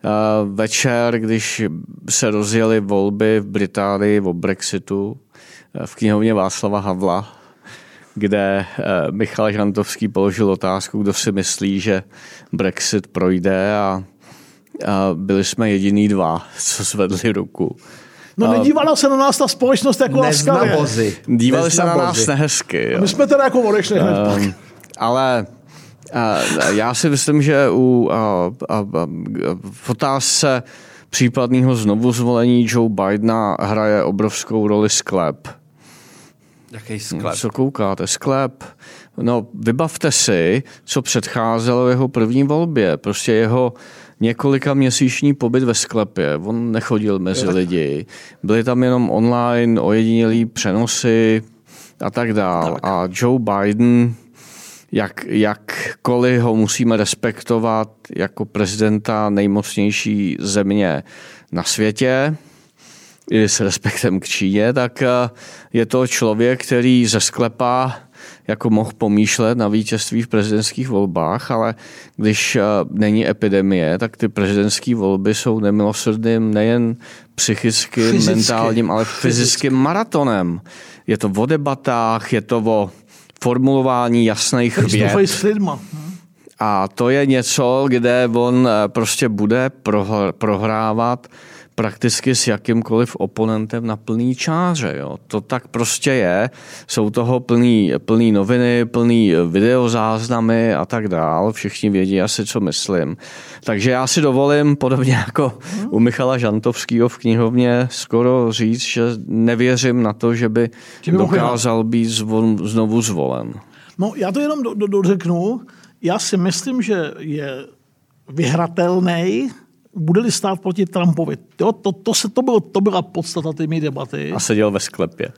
uh, 0.05 0.55
večer, 0.55 1.19
když 1.19 1.63
se 2.11 2.31
rozjeli 2.31 2.81
volby 2.81 3.41
v 3.41 3.47
Británii 3.47 4.21
o 4.21 4.35
Brexitu 4.35 5.11
uh, 5.11 5.87
v 5.87 5.95
knihovně 5.95 6.35
Václava 6.35 6.81
Havla 6.81 7.40
kde 8.15 8.67
eh, 8.79 8.85
Michal 9.11 9.53
Žantovský 9.53 10.09
položil 10.09 10.51
otázku, 10.51 11.03
kdo 11.03 11.13
si 11.13 11.33
myslí, 11.33 11.81
že 11.81 12.03
Brexit 12.53 13.07
projde 13.07 13.75
a, 13.75 14.03
a 14.87 15.11
byli 15.15 15.45
jsme 15.45 15.71
jediný 15.71 16.09
dva, 16.09 16.47
co 16.59 16.85
zvedli 16.85 17.33
ruku. 17.33 17.77
No 18.37 18.53
nedívala 18.53 18.97
se 18.97 19.09
na 19.09 19.17
nás 19.17 19.39
ta 19.39 19.49
společnost 19.49 20.01
jako 20.01 20.19
laskavě. 20.19 20.77
Dívali 21.27 21.71
se 21.71 21.85
na 21.85 21.97
nás 21.97 22.27
nehezky. 22.27 22.93
Jo. 22.93 23.01
My 23.01 23.09
jsme 23.09 23.27
teda 23.27 23.45
jako 23.45 23.61
odešli 23.61 24.01
hned 24.01 24.19
um, 24.19 24.35
pak. 24.35 24.43
Ale 24.99 25.47
uh, 26.15 26.77
já 26.77 26.95
si 26.95 27.11
myslím, 27.11 27.43
že 27.43 27.71
u 27.71 27.75
uh, 27.75 28.11
uh, 28.81 28.95
uh, 28.95 29.07
v 29.71 29.91
otázce 29.91 30.63
případného 31.11 31.75
znovu 31.75 32.13
zvolení 32.13 32.67
Joe 32.69 32.89
Bidena 32.89 33.57
hraje 33.61 34.03
obrovskou 34.03 34.69
roli 34.69 34.91
sklep 34.91 35.60
Jaký 36.73 37.01
sklep? 37.01 37.35
Co 37.35 37.51
koukáte? 37.51 38.07
Sklep. 38.07 38.65
No, 39.17 39.47
vybavte 39.55 40.13
si, 40.13 40.63
co 40.85 41.03
předcházelo 41.03 41.89
jeho 41.89 42.09
první 42.09 42.43
volbě. 42.43 42.97
Prostě 42.97 43.33
jeho 43.33 43.73
několika 44.21 44.75
měsíční 44.75 45.35
pobyt 45.35 45.65
ve 45.65 45.75
sklepě. 45.75 46.37
On 46.37 46.73
nechodil 46.73 47.19
mezi 47.19 47.49
lidi. 47.49 48.07
Byly 48.43 48.65
tam 48.65 48.83
jenom 48.83 49.11
online 49.11 49.81
ojedinělý 49.81 50.47
přenosy 50.47 51.43
a 52.01 52.11
tak 52.11 52.33
dál. 52.33 52.75
Tak. 52.75 52.85
A 52.85 53.09
Joe 53.13 53.39
Biden, 53.39 54.15
jak, 54.93 55.25
jakkoliv 55.29 56.43
ho 56.43 56.57
musíme 56.57 56.97
respektovat 56.97 57.91
jako 58.17 58.45
prezidenta 58.45 59.31
nejmocnější 59.31 60.37
země 60.41 61.03
na 61.53 61.63
světě, 61.63 62.37
i 63.31 63.49
s 63.49 63.61
respektem 63.61 64.21
k 64.21 64.25
Číně, 64.25 64.73
tak 64.73 65.03
eh, 65.03 65.31
je 65.73 65.87
to 65.87 66.07
člověk, 66.07 66.65
který 66.65 67.07
ze 67.07 67.21
sklepa 67.21 67.97
jako 68.49 68.71
mohl 68.71 68.91
pomýšlet 68.99 69.59
na 69.59 69.69
vítězství 69.69 70.23
v 70.23 70.29
prezidentských 70.29 70.89
volbách, 70.89 71.51
ale 71.51 71.75
když 72.17 72.57
eh, 72.57 72.63
není 72.91 73.29
epidemie, 73.29 73.99
tak 73.99 74.17
ty 74.17 74.29
prezidentské 74.29 74.95
volby 74.95 75.35
jsou 75.35 75.61
nemilosrdným 75.61 76.55
nejen 76.55 76.97
psychickým, 77.35 78.11
Fyzicky. 78.11 78.35
mentálním, 78.35 78.91
ale 78.91 79.05
fyzickým 79.05 79.73
maratonem. 79.73 80.61
Je 81.07 81.19
to 81.19 81.33
o 81.37 81.47
debatách, 81.47 82.33
je 82.33 82.41
to 82.41 82.59
o 82.59 82.91
formulování 83.43 84.25
jasných 84.25 84.79
věd. 84.79 85.13
A 86.59 86.89
to 86.89 87.09
je 87.09 87.27
něco, 87.27 87.85
kde 87.89 88.29
on 88.33 88.69
eh, 88.69 88.89
prostě 88.89 89.29
bude 89.29 89.71
prohrávat 90.39 91.27
prakticky 91.81 92.35
s 92.35 92.47
jakýmkoliv 92.47 93.17
oponentem 93.17 93.87
na 93.87 93.97
plný 93.97 94.35
čáře. 94.35 94.95
Jo. 94.99 95.17
To 95.27 95.41
tak 95.41 95.69
prostě 95.69 96.11
je. 96.11 96.51
Jsou 96.87 97.11
toho 97.11 97.41
plný, 97.41 97.93
plný 98.05 98.33
noviny, 98.33 98.85
plný 98.85 99.33
videozáznamy 99.49 100.75
a 100.75 100.85
tak 100.85 101.09
dál. 101.09 101.53
Všichni 101.53 101.91
vědí 101.91 102.21
asi, 102.21 102.47
co 102.47 102.61
myslím. 102.61 103.17
Takže 103.65 103.91
já 103.91 104.07
si 104.07 104.21
dovolím, 104.21 104.77
podobně 104.77 105.13
jako 105.13 105.59
u 105.91 105.99
Michala 105.99 106.39
Žantovského 106.39 107.09
v 107.09 107.19
knihovně, 107.19 107.89
skoro 107.91 108.53
říct, 108.53 108.83
že 108.83 109.03
nevěřím 109.27 110.03
na 110.03 110.13
to, 110.13 110.35
že 110.35 110.49
by 110.49 110.71
dokázal 111.13 111.85
být 111.85 112.07
zvon, 112.07 112.69
znovu 112.69 113.03
zvolen. 113.03 113.55
No, 113.99 114.13
já 114.17 114.33
to 114.33 114.41
jenom 114.41 114.63
do, 114.63 114.75
do, 114.75 114.87
dořeknu. 114.87 115.61
Já 116.03 116.19
si 116.19 116.37
myslím, 116.37 116.83
že 116.83 117.11
je 117.19 117.67
vyhratelný 118.29 119.51
bude-li 119.95 120.33
stát 120.33 120.61
proti 120.61 120.87
Trumpovi. 120.87 121.37
Jo, 121.61 121.73
to, 121.73 121.93
to, 121.93 122.15
se, 122.15 122.29
to, 122.29 122.43
bylo, 122.43 122.61
to 122.61 122.81
byla 122.81 123.03
podstata 123.03 123.53
té 123.53 123.67
debaty. 123.67 124.33
A 124.33 124.41
seděl 124.41 124.71
ve 124.71 124.81
sklepě. 124.81 125.29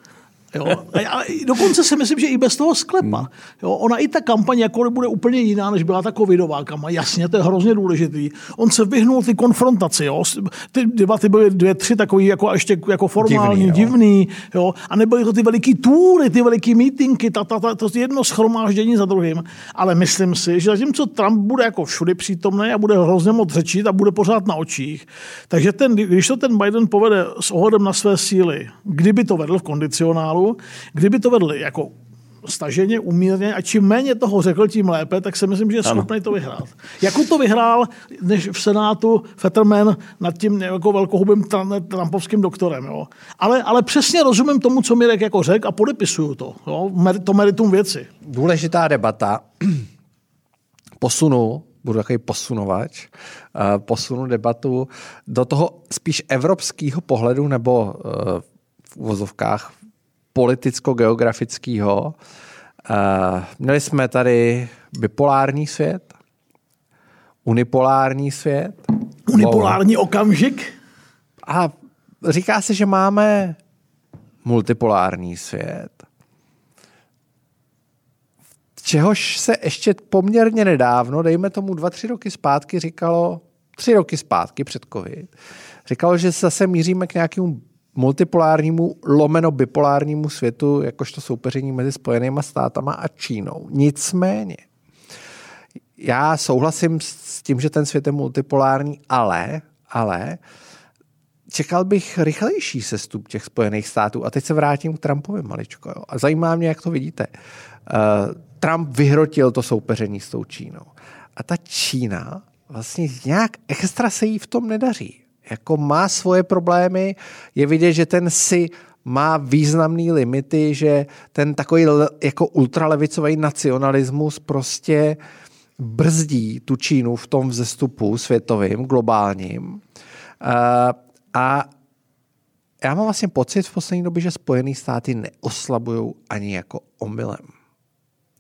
Jo? 0.54 0.66
A 1.10 1.20
dokonce 1.46 1.84
si 1.84 1.96
myslím, 1.96 2.18
že 2.18 2.26
i 2.26 2.38
bez 2.38 2.56
toho 2.56 2.74
sklepa. 2.74 3.28
Jo? 3.62 3.70
Ona 3.70 3.96
i 3.96 4.08
ta 4.08 4.20
kampaň 4.20 4.58
jako 4.58 4.90
bude 4.90 5.08
úplně 5.08 5.40
jiná, 5.40 5.70
než 5.70 5.82
byla 5.82 6.02
ta 6.02 6.12
covidová 6.12 6.64
kampaň. 6.64 6.94
Jasně, 6.94 7.28
to 7.28 7.36
je 7.36 7.42
hrozně 7.42 7.74
důležitý. 7.74 8.30
On 8.56 8.70
se 8.70 8.84
vyhnul 8.84 9.22
ty 9.22 9.34
konfrontaci. 9.34 10.04
Jo? 10.04 10.22
Ty 10.72 10.86
debaty 10.86 11.28
byly 11.28 11.50
dvě, 11.50 11.74
tři 11.74 11.96
takový 11.96 12.26
jako 12.26 12.52
ještě 12.52 12.76
jako 12.88 13.06
formální, 13.08 13.64
divný. 13.64 13.68
Jo. 13.68 13.74
divný 13.74 14.28
jo? 14.54 14.74
A 14.90 14.96
nebyly 14.96 15.24
to 15.24 15.32
ty 15.32 15.42
veliký 15.42 15.74
túry, 15.74 16.30
ty 16.30 16.42
veliký 16.42 16.74
mítinky, 16.74 17.30
ta, 17.30 17.44
ta, 17.44 17.60
ta, 17.60 17.74
to 17.74 17.88
jedno 17.94 18.24
schromáždění 18.24 18.96
za 18.96 19.04
druhým. 19.04 19.42
Ale 19.74 19.94
myslím 19.94 20.34
si, 20.34 20.60
že 20.60 20.70
zatímco 20.70 21.06
Trump 21.06 21.38
bude 21.40 21.64
jako 21.64 21.84
všude 21.84 22.14
přítomný 22.14 22.70
a 22.70 22.78
bude 22.78 22.98
hrozně 22.98 23.32
moc 23.32 23.52
řečit 23.52 23.86
a 23.86 23.92
bude 23.92 24.12
pořád 24.12 24.46
na 24.46 24.54
očích, 24.54 25.06
takže 25.48 25.72
ten, 25.72 25.94
když 25.94 26.26
to 26.26 26.36
ten 26.36 26.58
Biden 26.58 26.88
povede 26.88 27.24
s 27.40 27.50
ohledem 27.50 27.84
na 27.84 27.92
své 27.92 28.16
síly, 28.16 28.68
kdyby 28.84 29.24
to 29.24 29.36
vedl 29.36 29.58
v 29.58 29.62
kondicionálu, 29.62 30.41
Kdyby 30.92 31.18
to 31.18 31.30
vedli 31.30 31.60
jako 31.60 31.88
staženě, 32.46 33.00
umírně 33.00 33.54
a 33.54 33.60
čím 33.60 33.84
méně 33.84 34.14
toho 34.14 34.42
řekl, 34.42 34.68
tím 34.68 34.88
lépe, 34.88 35.20
tak 35.20 35.36
si 35.36 35.46
myslím, 35.46 35.70
že 35.70 35.76
je 35.76 35.82
schopný 35.82 36.20
to 36.20 36.32
vyhrát. 36.32 36.64
Jako 37.02 37.24
to 37.24 37.38
vyhrál 37.38 37.84
než 38.22 38.48
v 38.48 38.60
Senátu 38.60 39.22
Fetterman 39.36 39.96
nad 40.20 40.38
tím 40.38 40.62
jako 40.62 40.92
velkohubým 40.92 41.44
Trumpovským 41.88 42.40
doktorem. 42.40 42.84
Jo. 42.84 43.06
Ale, 43.38 43.62
ale 43.62 43.82
přesně 43.82 44.22
rozumím 44.22 44.60
tomu, 44.60 44.82
co 44.82 44.96
Mirek 44.96 45.20
jako 45.20 45.42
řekl 45.42 45.68
a 45.68 45.72
podepisuju 45.72 46.34
to. 46.34 46.54
Jo. 46.66 46.90
To 47.24 47.34
meritum 47.34 47.70
věci. 47.70 48.06
Důležitá 48.22 48.88
debata. 48.88 49.40
Posunu, 50.98 51.62
budu 51.84 51.98
takový 51.98 52.18
posunovač, 52.18 53.06
eh, 53.06 53.78
posunu 53.78 54.26
debatu 54.26 54.88
do 55.26 55.44
toho 55.44 55.70
spíš 55.92 56.22
evropského 56.28 57.00
pohledu 57.00 57.48
nebo 57.48 57.94
eh, 57.96 58.40
v 58.88 58.96
uvozovkách 58.96 59.72
politicko-geografického. 60.32 62.14
Uh, 62.90 63.42
měli 63.58 63.80
jsme 63.80 64.08
tady 64.08 64.68
bipolární 64.98 65.66
svět, 65.66 66.14
unipolární 67.44 68.30
svět. 68.30 68.92
Unipolární 69.32 69.96
okamžik? 69.96 70.72
A 71.46 71.70
říká 72.28 72.60
se, 72.60 72.74
že 72.74 72.86
máme 72.86 73.56
multipolární 74.44 75.36
svět. 75.36 76.06
Čehož 78.82 79.38
se 79.38 79.56
ještě 79.62 79.94
poměrně 80.08 80.64
nedávno, 80.64 81.22
dejme 81.22 81.50
tomu 81.50 81.74
dva, 81.74 81.90
tři 81.90 82.06
roky 82.06 82.30
zpátky, 82.30 82.80
říkalo, 82.80 83.40
tři 83.76 83.94
roky 83.94 84.16
zpátky 84.16 84.64
před 84.64 84.86
COVID, 84.92 85.36
říkalo, 85.86 86.18
že 86.18 86.30
zase 86.30 86.66
míříme 86.66 87.06
k 87.06 87.14
nějakému 87.14 87.60
multipolárnímu 87.94 88.96
lomeno 89.06 89.50
bipolárnímu 89.50 90.28
světu, 90.28 90.82
jakožto 90.82 91.20
soupeření 91.20 91.72
mezi 91.72 91.92
Spojenými 91.92 92.42
státama 92.42 92.92
a 92.92 93.08
Čínou. 93.08 93.68
Nicméně, 93.70 94.56
já 95.96 96.36
souhlasím 96.36 97.00
s 97.00 97.42
tím, 97.42 97.60
že 97.60 97.70
ten 97.70 97.86
svět 97.86 98.06
je 98.06 98.12
multipolární, 98.12 99.00
ale, 99.08 99.62
ale 99.90 100.38
čekal 101.50 101.84
bych 101.84 102.18
rychlejší 102.18 102.82
sestup 102.82 103.28
těch 103.28 103.44
Spojených 103.44 103.88
států. 103.88 104.24
A 104.24 104.30
teď 104.30 104.44
se 104.44 104.54
vrátím 104.54 104.96
k 104.96 104.98
Trumpovi 104.98 105.42
maličko. 105.42 105.88
Jo. 105.88 106.02
A 106.08 106.18
zajímá 106.18 106.56
mě, 106.56 106.68
jak 106.68 106.82
to 106.82 106.90
vidíte. 106.90 107.26
Uh, 107.26 108.34
Trump 108.58 108.96
vyhrotil 108.96 109.50
to 109.50 109.62
soupeření 109.62 110.20
s 110.20 110.30
tou 110.30 110.44
Čínou. 110.44 110.84
A 111.36 111.42
ta 111.42 111.56
Čína 111.56 112.42
vlastně 112.68 113.08
nějak 113.24 113.50
extra 113.68 114.10
se 114.10 114.26
jí 114.26 114.38
v 114.38 114.46
tom 114.46 114.68
nedaří 114.68 115.21
jako 115.50 115.76
má 115.76 116.08
svoje 116.08 116.42
problémy, 116.42 117.16
je 117.54 117.66
vidět, 117.66 117.92
že 117.92 118.06
ten 118.06 118.30
si 118.30 118.68
má 119.04 119.36
významné 119.36 120.12
limity, 120.12 120.74
že 120.74 121.06
ten 121.32 121.54
takový 121.54 121.86
jako 122.24 122.46
ultralevicový 122.46 123.36
nacionalismus 123.36 124.38
prostě 124.38 125.16
brzdí 125.78 126.60
tu 126.60 126.76
Čínu 126.76 127.16
v 127.16 127.26
tom 127.26 127.48
vzestupu 127.48 128.18
světovým, 128.18 128.84
globálním. 128.84 129.80
A 131.34 131.64
já 132.84 132.94
mám 132.94 133.04
vlastně 133.04 133.28
pocit 133.28 133.66
v 133.66 133.74
poslední 133.74 134.02
době, 134.02 134.22
že 134.22 134.30
Spojené 134.30 134.74
státy 134.74 135.14
neoslabují 135.14 136.14
ani 136.30 136.54
jako 136.54 136.80
omylem. 136.98 137.46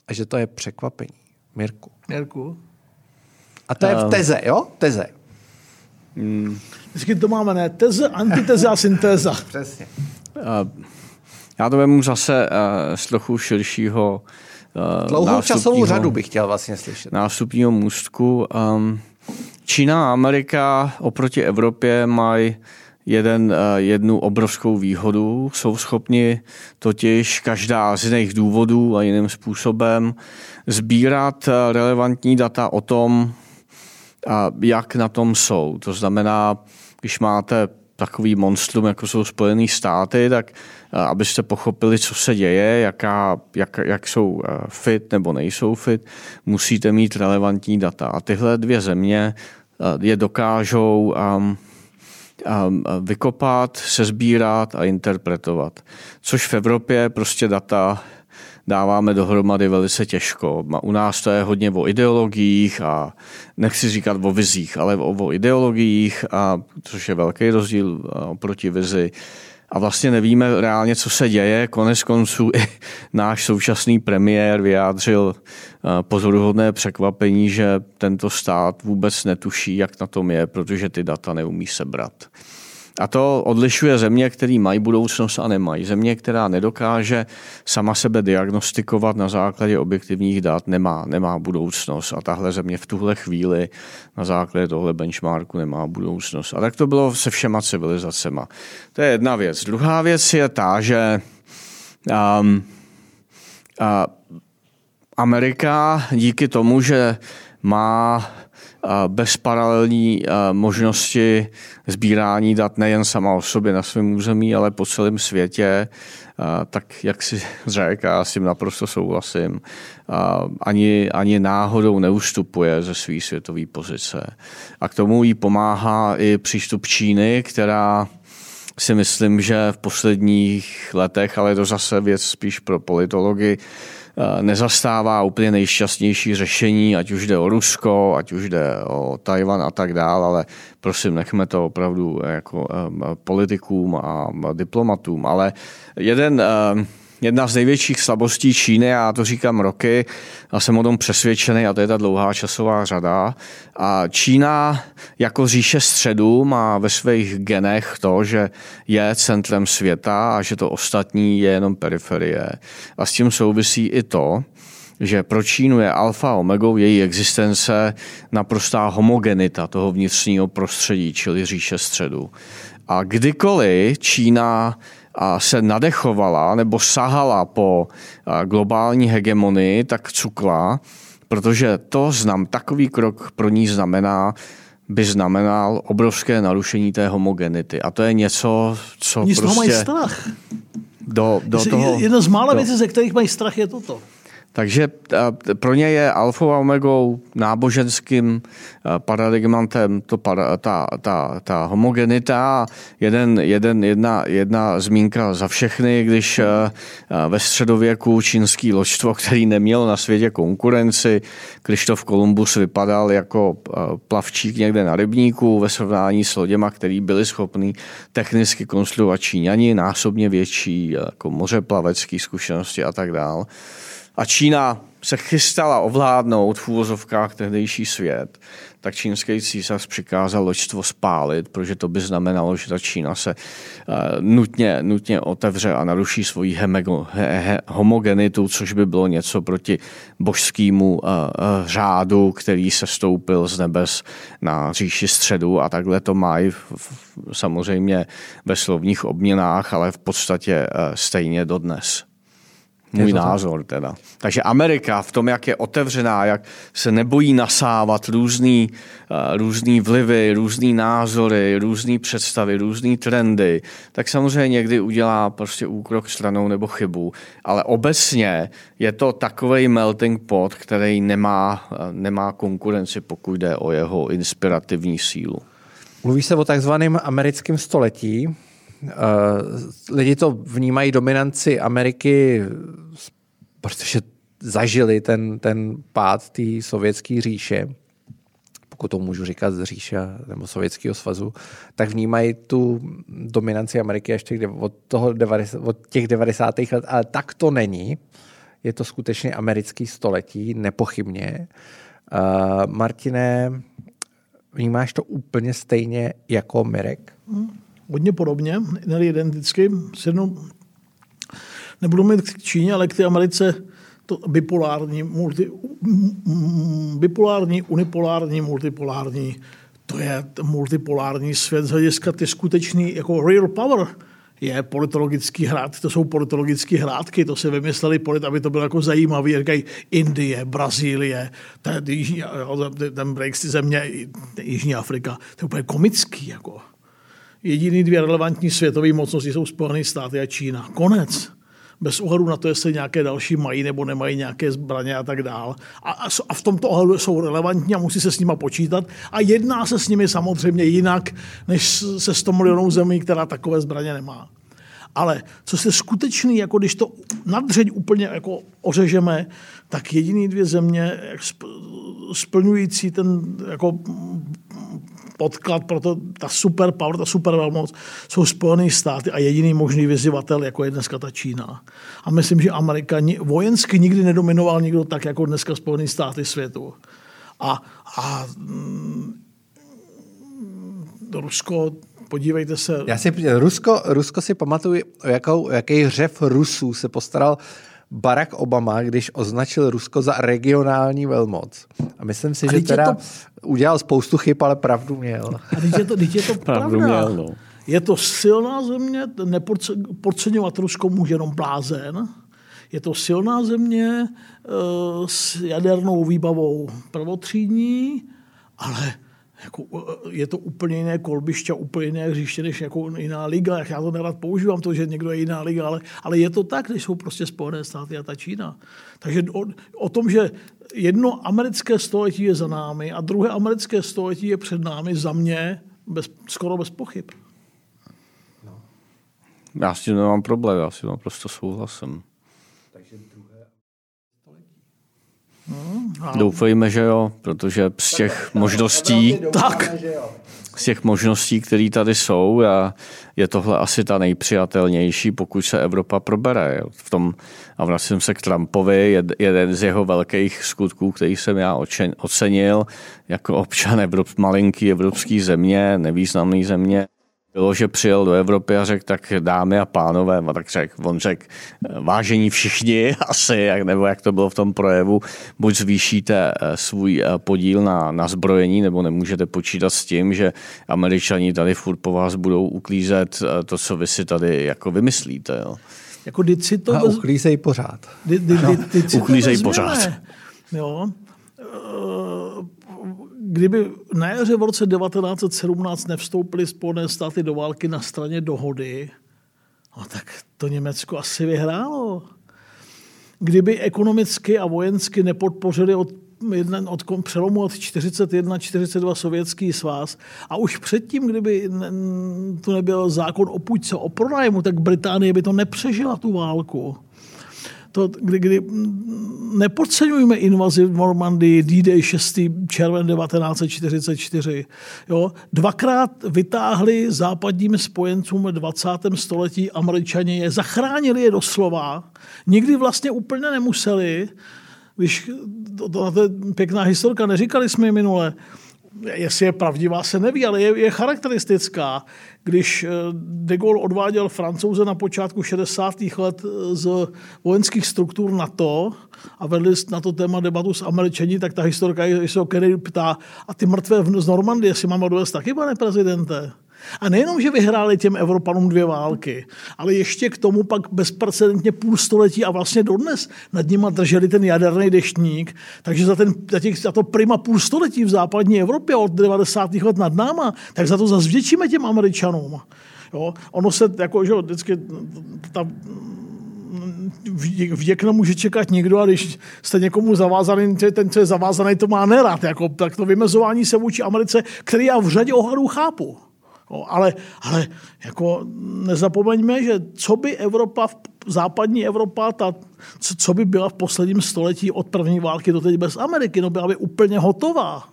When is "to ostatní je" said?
160.56-161.50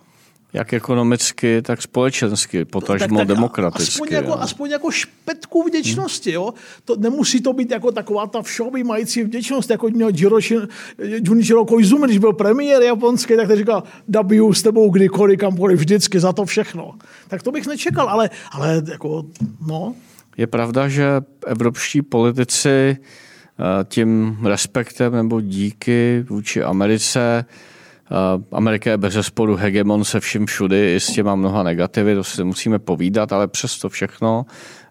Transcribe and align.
Jak 0.52 0.72
ekonomicky, 0.72 1.62
tak 1.62 1.82
společensky, 1.82 2.64
potažmo 2.64 3.18
tak, 3.18 3.26
tak 3.26 3.36
demokraticky. 3.36 3.92
Aspoň 3.92 4.08
jako, 4.10 4.34
aspoň 4.34 4.70
jako 4.70 4.90
špetku 4.90 5.62
vděčnosti. 5.62 6.32
Jo? 6.32 6.54
To, 6.84 6.96
nemusí 6.96 7.40
to 7.40 7.52
být 7.52 7.70
jako 7.70 7.92
taková 7.92 8.26
ta 8.26 8.42
všeobjímající 8.42 9.22
vděčnost, 9.22 9.70
jako 9.70 9.88
měl 9.88 10.10
Junichiro 10.98 11.64
Koizumi, 11.64 12.06
když 12.06 12.18
byl 12.18 12.32
premiér 12.32 12.82
japonský, 12.82 13.36
tak 13.36 13.48
to 13.48 13.56
říkal, 13.56 13.82
W 14.08 14.52
s 14.52 14.62
tebou 14.62 14.90
kdykoliv, 14.90 15.38
kamkoliv, 15.38 15.78
vždycky, 15.78 16.20
za 16.20 16.32
to 16.32 16.44
všechno. 16.44 16.94
Tak 17.28 17.42
to 17.42 17.52
bych 17.52 17.66
nečekal, 17.66 18.08
ale, 18.08 18.30
ale 18.52 18.82
jako, 18.90 19.24
no. 19.66 19.94
Je 20.36 20.46
pravda, 20.46 20.88
že 20.88 21.20
evropští 21.46 22.02
politici 22.02 22.96
eh, 22.96 23.84
tím 23.84 24.38
respektem 24.44 25.12
nebo 25.12 25.40
díky 25.40 26.24
vůči 26.28 26.62
Americe 26.62 27.44
Amerika 28.52 28.90
je 28.90 28.96
bez 28.96 29.14
zesporu 29.14 29.56
hegemon 29.56 30.04
se 30.04 30.20
vším 30.20 30.46
všudy, 30.46 30.76
jistě 30.76 31.22
má 31.22 31.34
mnoha 31.34 31.62
negativy, 31.62 32.14
to 32.14 32.24
si 32.24 32.44
musíme 32.44 32.78
povídat, 32.78 33.32
ale 33.32 33.48
přesto 33.48 33.88
všechno 33.88 34.46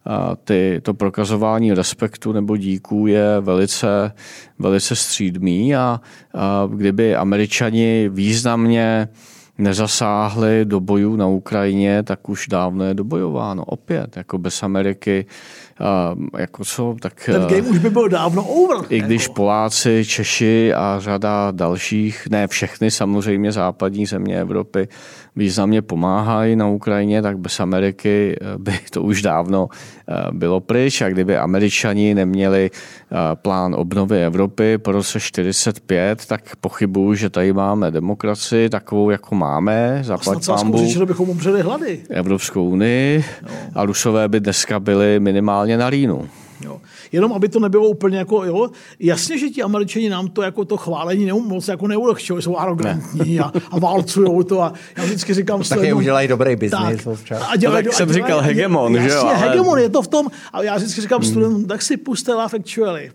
eh, 0.07 0.35
ty, 0.43 0.81
to 0.83 0.93
prokazování 0.93 1.73
respektu 1.73 2.31
nebo 2.31 2.57
díků 2.57 3.07
je 3.07 3.39
velice, 3.39 4.11
velice 4.59 4.95
střídmý 4.95 5.75
a, 5.75 6.01
a 6.35 6.69
kdyby 6.75 7.15
američani 7.15 8.09
významně 8.13 9.07
nezasáhli 9.59 10.65
do 10.65 10.79
bojů 10.79 11.15
na 11.15 11.27
Ukrajině, 11.27 12.03
tak 12.03 12.29
už 12.29 12.47
dávno 12.47 12.83
je 12.85 12.93
dobojováno 12.93 13.65
opět. 13.65 14.17
Jako 14.17 14.37
bez 14.37 14.63
Ameriky 14.63 15.25
jako 16.37 16.65
co, 16.65 16.95
tak... 17.01 17.13
Ten 17.25 17.41
game 17.41 17.61
uh, 17.61 17.69
už 17.69 17.77
by 17.77 17.89
byl 17.89 18.09
dávno 18.09 18.43
over. 18.43 18.77
I 18.89 18.95
jako. 18.95 19.07
když 19.07 19.27
Poláci, 19.27 20.05
Češi 20.05 20.73
a 20.73 20.95
řada 20.99 21.51
dalších, 21.51 22.27
ne 22.31 22.47
všechny 22.47 22.91
samozřejmě 22.91 23.51
západní 23.51 24.05
země 24.05 24.41
Evropy 24.41 24.87
významně 25.39 25.81
pomáhají 25.81 26.55
na 26.55 26.67
Ukrajině, 26.67 27.21
tak 27.21 27.37
bez 27.39 27.59
Ameriky 27.59 28.35
by 28.57 28.79
to 28.91 29.03
už 29.03 29.21
dávno 29.21 29.69
bylo 30.31 30.59
pryč 30.59 31.01
a 31.01 31.09
kdyby 31.09 31.37
američani 31.37 32.15
neměli 32.15 32.71
plán 33.35 33.75
obnovy 33.75 34.25
Evropy 34.25 34.77
po 34.77 34.91
roce 34.91 35.19
45, 35.19 36.25
tak 36.25 36.55
pochybuju, 36.61 37.13
že 37.15 37.29
tady 37.29 37.53
máme 37.53 37.91
demokracii 37.91 38.69
takovou, 38.69 39.09
jako 39.09 39.35
máme, 39.35 39.99
zaplať 40.03 40.45
pámbu, 40.45 41.05
bychom 41.05 41.29
umřeli 41.29 41.61
hlady. 41.61 41.99
Evropskou 42.09 42.69
unii 42.69 43.23
no. 43.41 43.49
a 43.75 43.85
Rusové 43.85 44.27
by 44.27 44.39
dneska 44.39 44.79
byli 44.79 45.19
minimálně 45.19 45.77
na 45.77 45.89
Rýnu. 45.89 46.29
Jo. 46.61 46.81
Jenom 47.11 47.33
aby 47.33 47.49
to 47.49 47.59
nebylo 47.59 47.87
úplně 47.87 48.17
jako, 48.17 48.43
jo, 48.43 48.69
jasně, 48.99 49.37
že 49.37 49.49
ti 49.49 49.63
američani 49.63 50.09
nám 50.09 50.27
to 50.27 50.41
jako 50.41 50.65
to 50.65 50.77
chválení 50.77 51.25
neum, 51.25 51.47
moc 51.47 51.67
jako 51.67 51.87
neulehčují, 51.87 52.41
jsou 52.41 52.57
arrogantní 52.57 53.35
ne. 53.35 53.43
a, 53.43 53.51
a 53.71 53.79
válcujou 53.79 54.43
to 54.43 54.61
a 54.61 54.73
já 54.97 55.03
vždycky 55.03 55.33
říkám... 55.33 55.63
Tak 55.69 55.83
je 55.83 55.93
udělají 55.93 56.27
dobrý 56.27 56.55
biznis. 56.55 57.07
A 57.49 57.55
dělají, 57.55 57.85
tak 57.85 57.93
jsem 57.93 58.13
říkal 58.13 58.41
hegemon, 58.41 58.95
jasně, 58.95 59.09
že 59.09 59.15
jo? 59.15 59.21
Ale... 59.21 59.37
hegemon, 59.37 59.79
je 59.79 59.89
to 59.89 60.01
v 60.01 60.07
tom, 60.07 60.27
a 60.53 60.63
já 60.63 60.75
vždycky 60.75 61.01
říkám 61.01 61.21
hmm. 61.21 61.31
studentům, 61.31 61.65
tak 61.65 61.81
si 61.81 61.97
puste 61.97 62.33
Love 62.33 62.57
Actually 62.59 63.11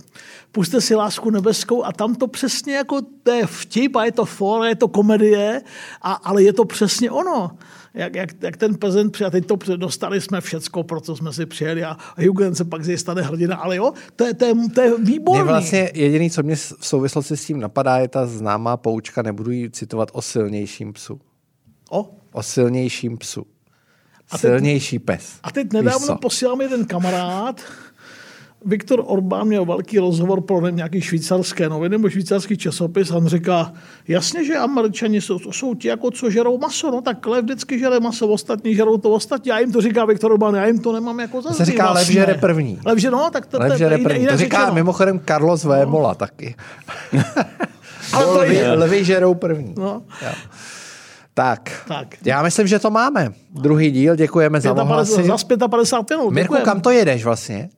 puste 0.54 0.80
si 0.80 0.94
lásku 0.94 1.30
nebeskou 1.30 1.84
a 1.84 1.92
tam 1.92 2.14
to 2.14 2.26
přesně 2.26 2.74
jako, 2.74 3.00
to 3.22 3.30
je 3.30 3.46
vtip 3.46 3.96
a 3.96 4.04
je 4.04 4.12
to 4.12 4.24
for, 4.24 4.66
je 4.66 4.74
to 4.74 4.88
komedie, 4.88 5.62
a, 6.02 6.12
ale 6.12 6.42
je 6.42 6.52
to 6.52 6.64
přesně 6.64 7.10
ono 7.10 7.50
jak, 7.94 8.14
jak, 8.14 8.42
jak 8.42 8.56
ten 8.56 8.74
prezent 8.74 9.10
přijel, 9.10 9.30
teď 9.30 9.46
to 9.46 9.76
dostali 9.76 10.20
jsme 10.20 10.40
všecko, 10.40 10.82
pro 10.82 11.00
co 11.00 11.16
jsme 11.16 11.32
si 11.32 11.46
přijeli 11.46 11.84
a 11.84 11.96
Hugen 12.26 12.54
se 12.54 12.64
pak 12.64 12.84
z 12.84 12.98
stane 12.98 13.22
hrdina, 13.22 13.56
ale 13.56 13.76
jo, 13.76 13.92
to 14.16 14.24
je, 14.24 14.34
to 14.34 14.44
je, 14.44 14.54
to 14.74 14.80
je 14.80 14.98
výborný. 14.98 15.42
Mě 15.42 15.52
vlastně 15.52 15.90
jediný, 15.94 16.30
co 16.30 16.42
mě 16.42 16.56
v 16.56 16.76
souvislosti 16.80 17.36
s 17.36 17.44
tím 17.44 17.60
napadá, 17.60 17.98
je 17.98 18.08
ta 18.08 18.26
známá 18.26 18.76
poučka, 18.76 19.22
nebudu 19.22 19.50
ji 19.50 19.70
citovat 19.70 20.08
o 20.12 20.22
silnějším 20.22 20.92
psu. 20.92 21.20
O? 21.90 22.10
O 22.32 22.42
silnějším 22.42 23.18
psu. 23.18 23.46
A 24.30 24.38
teď, 24.38 24.40
Silnější 24.40 24.98
pes. 24.98 25.38
A 25.42 25.52
teď 25.52 25.72
nedávno 25.72 26.16
posílám 26.16 26.60
jeden 26.60 26.84
kamarád, 26.84 27.60
Viktor 28.64 29.02
Orbán 29.06 29.46
měl 29.46 29.64
velký 29.64 29.98
rozhovor 29.98 30.40
pro 30.40 30.60
nevím, 30.60 30.76
nějaký 30.76 31.00
švýcarské 31.00 31.68
noviny 31.68 31.92
nebo 31.92 32.10
švýcarský 32.10 32.56
časopis 32.56 33.10
a 33.10 33.16
on 33.16 33.26
říká, 33.26 33.72
jasně, 34.08 34.44
že 34.44 34.56
američani 34.56 35.20
jsou, 35.20 35.38
to 35.38 35.52
jsou 35.52 35.74
ti, 35.74 35.88
jako 35.88 36.10
co 36.10 36.30
žerou 36.30 36.58
maso, 36.58 36.90
no 36.90 37.00
tak 37.00 37.26
lev 37.26 37.44
vždycky 37.44 37.78
žere 37.78 38.00
maso, 38.00 38.28
ostatní 38.28 38.74
žerou 38.74 38.96
to 38.96 39.10
ostatní. 39.10 39.48
Já 39.48 39.58
jim 39.58 39.72
to 39.72 39.80
říká 39.80 40.04
Viktor 40.04 40.32
Orbán, 40.32 40.54
já 40.54 40.66
jim 40.66 40.78
to 40.78 40.92
nemám 40.92 41.20
jako 41.20 41.42
za 41.42 41.52
se 41.52 41.64
říká 41.64 41.92
vlastně. 41.92 42.20
lev 42.20 42.26
žere 42.26 42.40
první. 42.40 42.78
Lev 42.84 42.98
žere, 42.98 43.12
no, 43.12 43.30
tak 43.30 43.46
to, 43.46 43.58
lev 43.58 43.78
žere 43.78 43.98
první. 43.98 44.26
To 44.26 44.36
říká 44.36 44.58
řečeno. 44.58 44.74
mimochodem 44.74 45.20
Carlos 45.28 45.64
Vémola 45.64 46.08
no. 46.08 46.14
taky. 46.14 46.54
Ale 48.12 48.24
to 48.24 48.38
levy, 48.38 48.66
levy 48.66 49.04
žerou 49.04 49.34
první. 49.34 49.74
No. 49.78 50.02
Tak, 51.34 51.82
tak, 51.88 52.06
já 52.24 52.42
myslím, 52.42 52.66
že 52.66 52.78
to 52.78 52.90
máme. 52.90 53.32
Druhý 53.50 53.90
díl, 53.90 54.16
děkujeme 54.16 54.60
za 54.60 54.72
ohlasy. 54.72 55.24
Za 55.24 55.68
55 55.68 56.16
minut. 56.16 56.30
Mirku, 56.30 56.54
kam 56.64 56.80
to 56.80 56.90
jedeš 56.90 57.24
vlastně? 57.24 57.68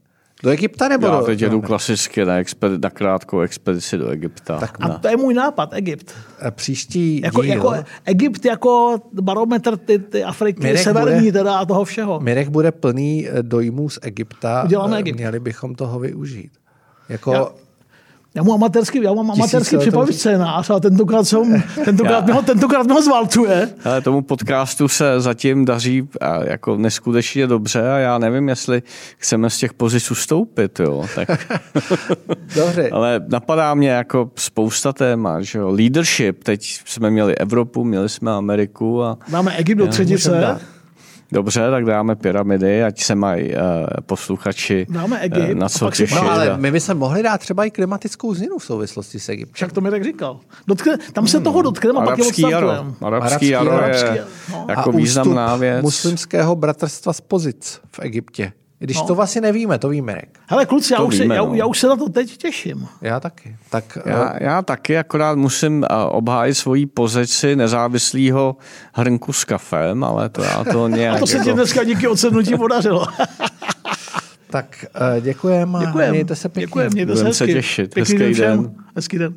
Do 0.43 0.51
Egypta 0.51 0.89
nebo 0.89 1.07
Já 1.07 1.19
do... 1.21 1.27
teď 1.27 1.41
jedu 1.41 1.61
klasicky 1.61 2.25
na, 2.25 2.43
expedi- 2.43 2.83
na 2.83 2.91
krátkou 2.91 3.41
expedici 3.41 3.99
do 3.99 4.09
Egypta. 4.09 4.59
Tak 4.59 4.77
a 4.81 4.89
to 4.89 5.09
je 5.09 5.17
můj 5.17 5.35
nápad, 5.35 5.73
Egypt. 5.73 6.15
A 6.43 6.51
příští 6.51 7.21
jako, 7.25 7.43
díl... 7.43 7.53
jako 7.53 7.75
Egypt 8.05 8.45
jako 8.45 8.99
barometr 9.13 9.77
ty, 9.77 9.99
ty 9.99 10.25
Afriky, 10.25 10.63
Mirek 10.63 10.83
severní 10.83 11.21
bude, 11.21 11.33
teda 11.33 11.59
a 11.59 11.65
toho 11.65 11.85
všeho. 11.85 12.21
Mirek 12.21 12.49
bude 12.49 12.73
plný 12.73 13.29
eh, 13.29 13.43
dojmů 13.43 13.89
z 13.89 13.99
Egypta. 14.03 14.63
Uděláme 14.65 14.99
Egypt. 14.99 15.17
Měli 15.17 15.41
bychom 15.41 15.75
toho 15.75 15.99
využít. 15.99 16.53
Jako, 17.09 17.33
já, 17.33 17.47
já 18.37 18.43
mu 18.43 18.55
amatérský, 18.55 19.03
já 19.03 19.13
mám 19.13 19.31
amatérský 19.31 19.79
připravit 19.79 20.13
scénář 20.13 20.71
a 20.71 20.81
tentokrát, 20.81 21.25
jsem, 21.25 21.63
tentokrát, 21.85 22.25
mě 22.25 22.33
ho, 22.35 22.43
tentokrát 22.43 22.83
mě 22.83 22.93
ho 22.93 23.03
zvalcuje. 23.03 23.69
Ale 23.85 24.01
tomu 24.01 24.23
podcastu 24.23 24.89
se 24.89 25.21
zatím 25.21 25.65
daří 25.65 26.09
jako 26.45 26.77
neskutečně 26.77 27.47
dobře 27.47 27.91
a 27.91 27.99
já 27.99 28.19
nevím, 28.19 28.49
jestli 28.49 28.83
chceme 29.17 29.51
z 29.51 29.59
těch 29.59 29.75
pozic 29.75 30.11
ustoupit. 30.11 30.81
Jo. 30.81 31.05
Tak... 31.15 31.29
Dobře. 32.55 32.91
Ale 32.91 33.21
napadá 33.29 33.75
mě 33.75 33.91
jako 33.91 34.31
spousta 34.37 34.93
témat. 34.93 35.43
Že 35.43 35.59
jo. 35.59 35.71
Leadership, 35.71 36.45
teď 36.45 36.81
jsme 36.85 37.11
měli 37.11 37.37
Evropu, 37.37 37.85
měli 37.85 38.09
jsme 38.09 38.33
Ameriku. 38.33 39.03
A... 39.03 39.19
Máme 39.29 39.57
Egypt 39.57 39.79
do 39.79 39.87
třetice. 39.87 40.59
Dobře, 41.33 41.71
tak 41.71 41.85
dáme 41.85 42.17
pyramidy, 42.17 42.85
ať 42.85 43.03
se 43.03 43.15
mají 43.15 43.55
uh, 43.55 43.61
posluchači 44.07 44.87
dáme 44.91 45.21
Egypt, 45.21 45.49
uh, 45.49 45.55
na 45.55 45.69
co 45.69 45.91
těšit. 45.91 46.17
No, 46.17 46.31
ale 46.31 46.57
my 46.57 46.71
bychom 46.71 46.95
mohli 46.95 47.23
dát 47.23 47.39
třeba 47.41 47.65
i 47.65 47.71
klimatickou 47.71 48.35
změnu 48.35 48.59
v 48.59 48.65
souvislosti 48.65 49.21
s 49.21 49.29
Egyptem. 49.29 49.55
Však 49.55 49.73
to 49.73 49.81
mi 49.81 49.91
tak 49.91 50.05
říkal. 50.05 50.41
Dotkne, 50.67 50.99
tam 51.13 51.27
se 51.27 51.37
hmm. 51.37 51.45
toho 51.45 51.63
dotkneme 51.63 52.01
a 52.01 52.05
pak 52.05 52.19
je 52.19 52.51
jaro. 52.51 52.71
Arabský 53.03 53.49
jaro 53.49 53.73
je 53.73 53.79
arabský, 53.79 54.21
no. 54.53 54.67
jako 54.69 54.91
a 54.91 54.97
významná 54.97 55.57
věc. 55.57 55.83
muslimského 55.83 56.57
bratrstva 56.57 57.13
z 57.13 57.21
pozic 57.21 57.81
v 57.91 57.99
Egyptě. 58.03 58.53
Když 58.79 58.97
no. 58.97 59.07
to 59.07 59.15
vlastně 59.15 59.41
nevíme, 59.41 59.79
to 59.79 59.89
víme. 59.89 60.21
Hele, 60.47 60.67
kluci, 60.67 60.93
já 60.93 61.03
už, 61.03 61.15
víme, 61.15 61.35
se, 61.35 61.37
já, 61.37 61.45
no. 61.45 61.55
já 61.55 61.67
už 61.67 61.79
se 61.79 61.87
na 61.87 61.97
to 61.97 62.09
teď 62.09 62.37
těším. 62.37 62.89
Já 63.03 63.21
taky. 63.21 63.57
Tak, 63.71 63.99
já, 64.05 64.31
uh... 64.31 64.39
já 64.41 64.63
taky, 64.63 64.99
akorát 64.99 65.39
musím 65.39 65.79
uh, 65.79 65.87
obhájit 66.09 66.57
svoji 66.57 66.87
pozici 66.87 67.57
nezávislého 67.57 68.57
hrnku 68.93 69.33
s 69.33 69.45
kafem, 69.45 70.05
ale 70.05 70.29
to 70.29 70.43
já 70.43 70.65
to 70.65 70.89
nějak... 70.99 71.17
A 71.17 71.19
to 71.19 71.27
se 71.27 71.37
jako... 71.37 71.49
ti 71.49 71.55
dneska 71.55 71.85
díky 71.85 72.09
odsednutí 72.09 72.57
podařilo. 72.57 73.07
tak 74.51 74.87
uh, 75.17 75.23
děkujeme. 75.23 75.79
Děkujem. 75.87 76.11
Mějte 76.11 76.37
se 76.37 76.49
pěkně. 76.49 76.67
Děkujem, 76.67 76.93
mějte 76.93 77.17
se 77.17 77.25
hezky. 77.25 77.47
se 77.47 77.53
těšit. 77.53 77.97
Hezký 77.97 78.35
den. 78.35 78.75
Hezký 78.97 79.19
den. 79.19 79.35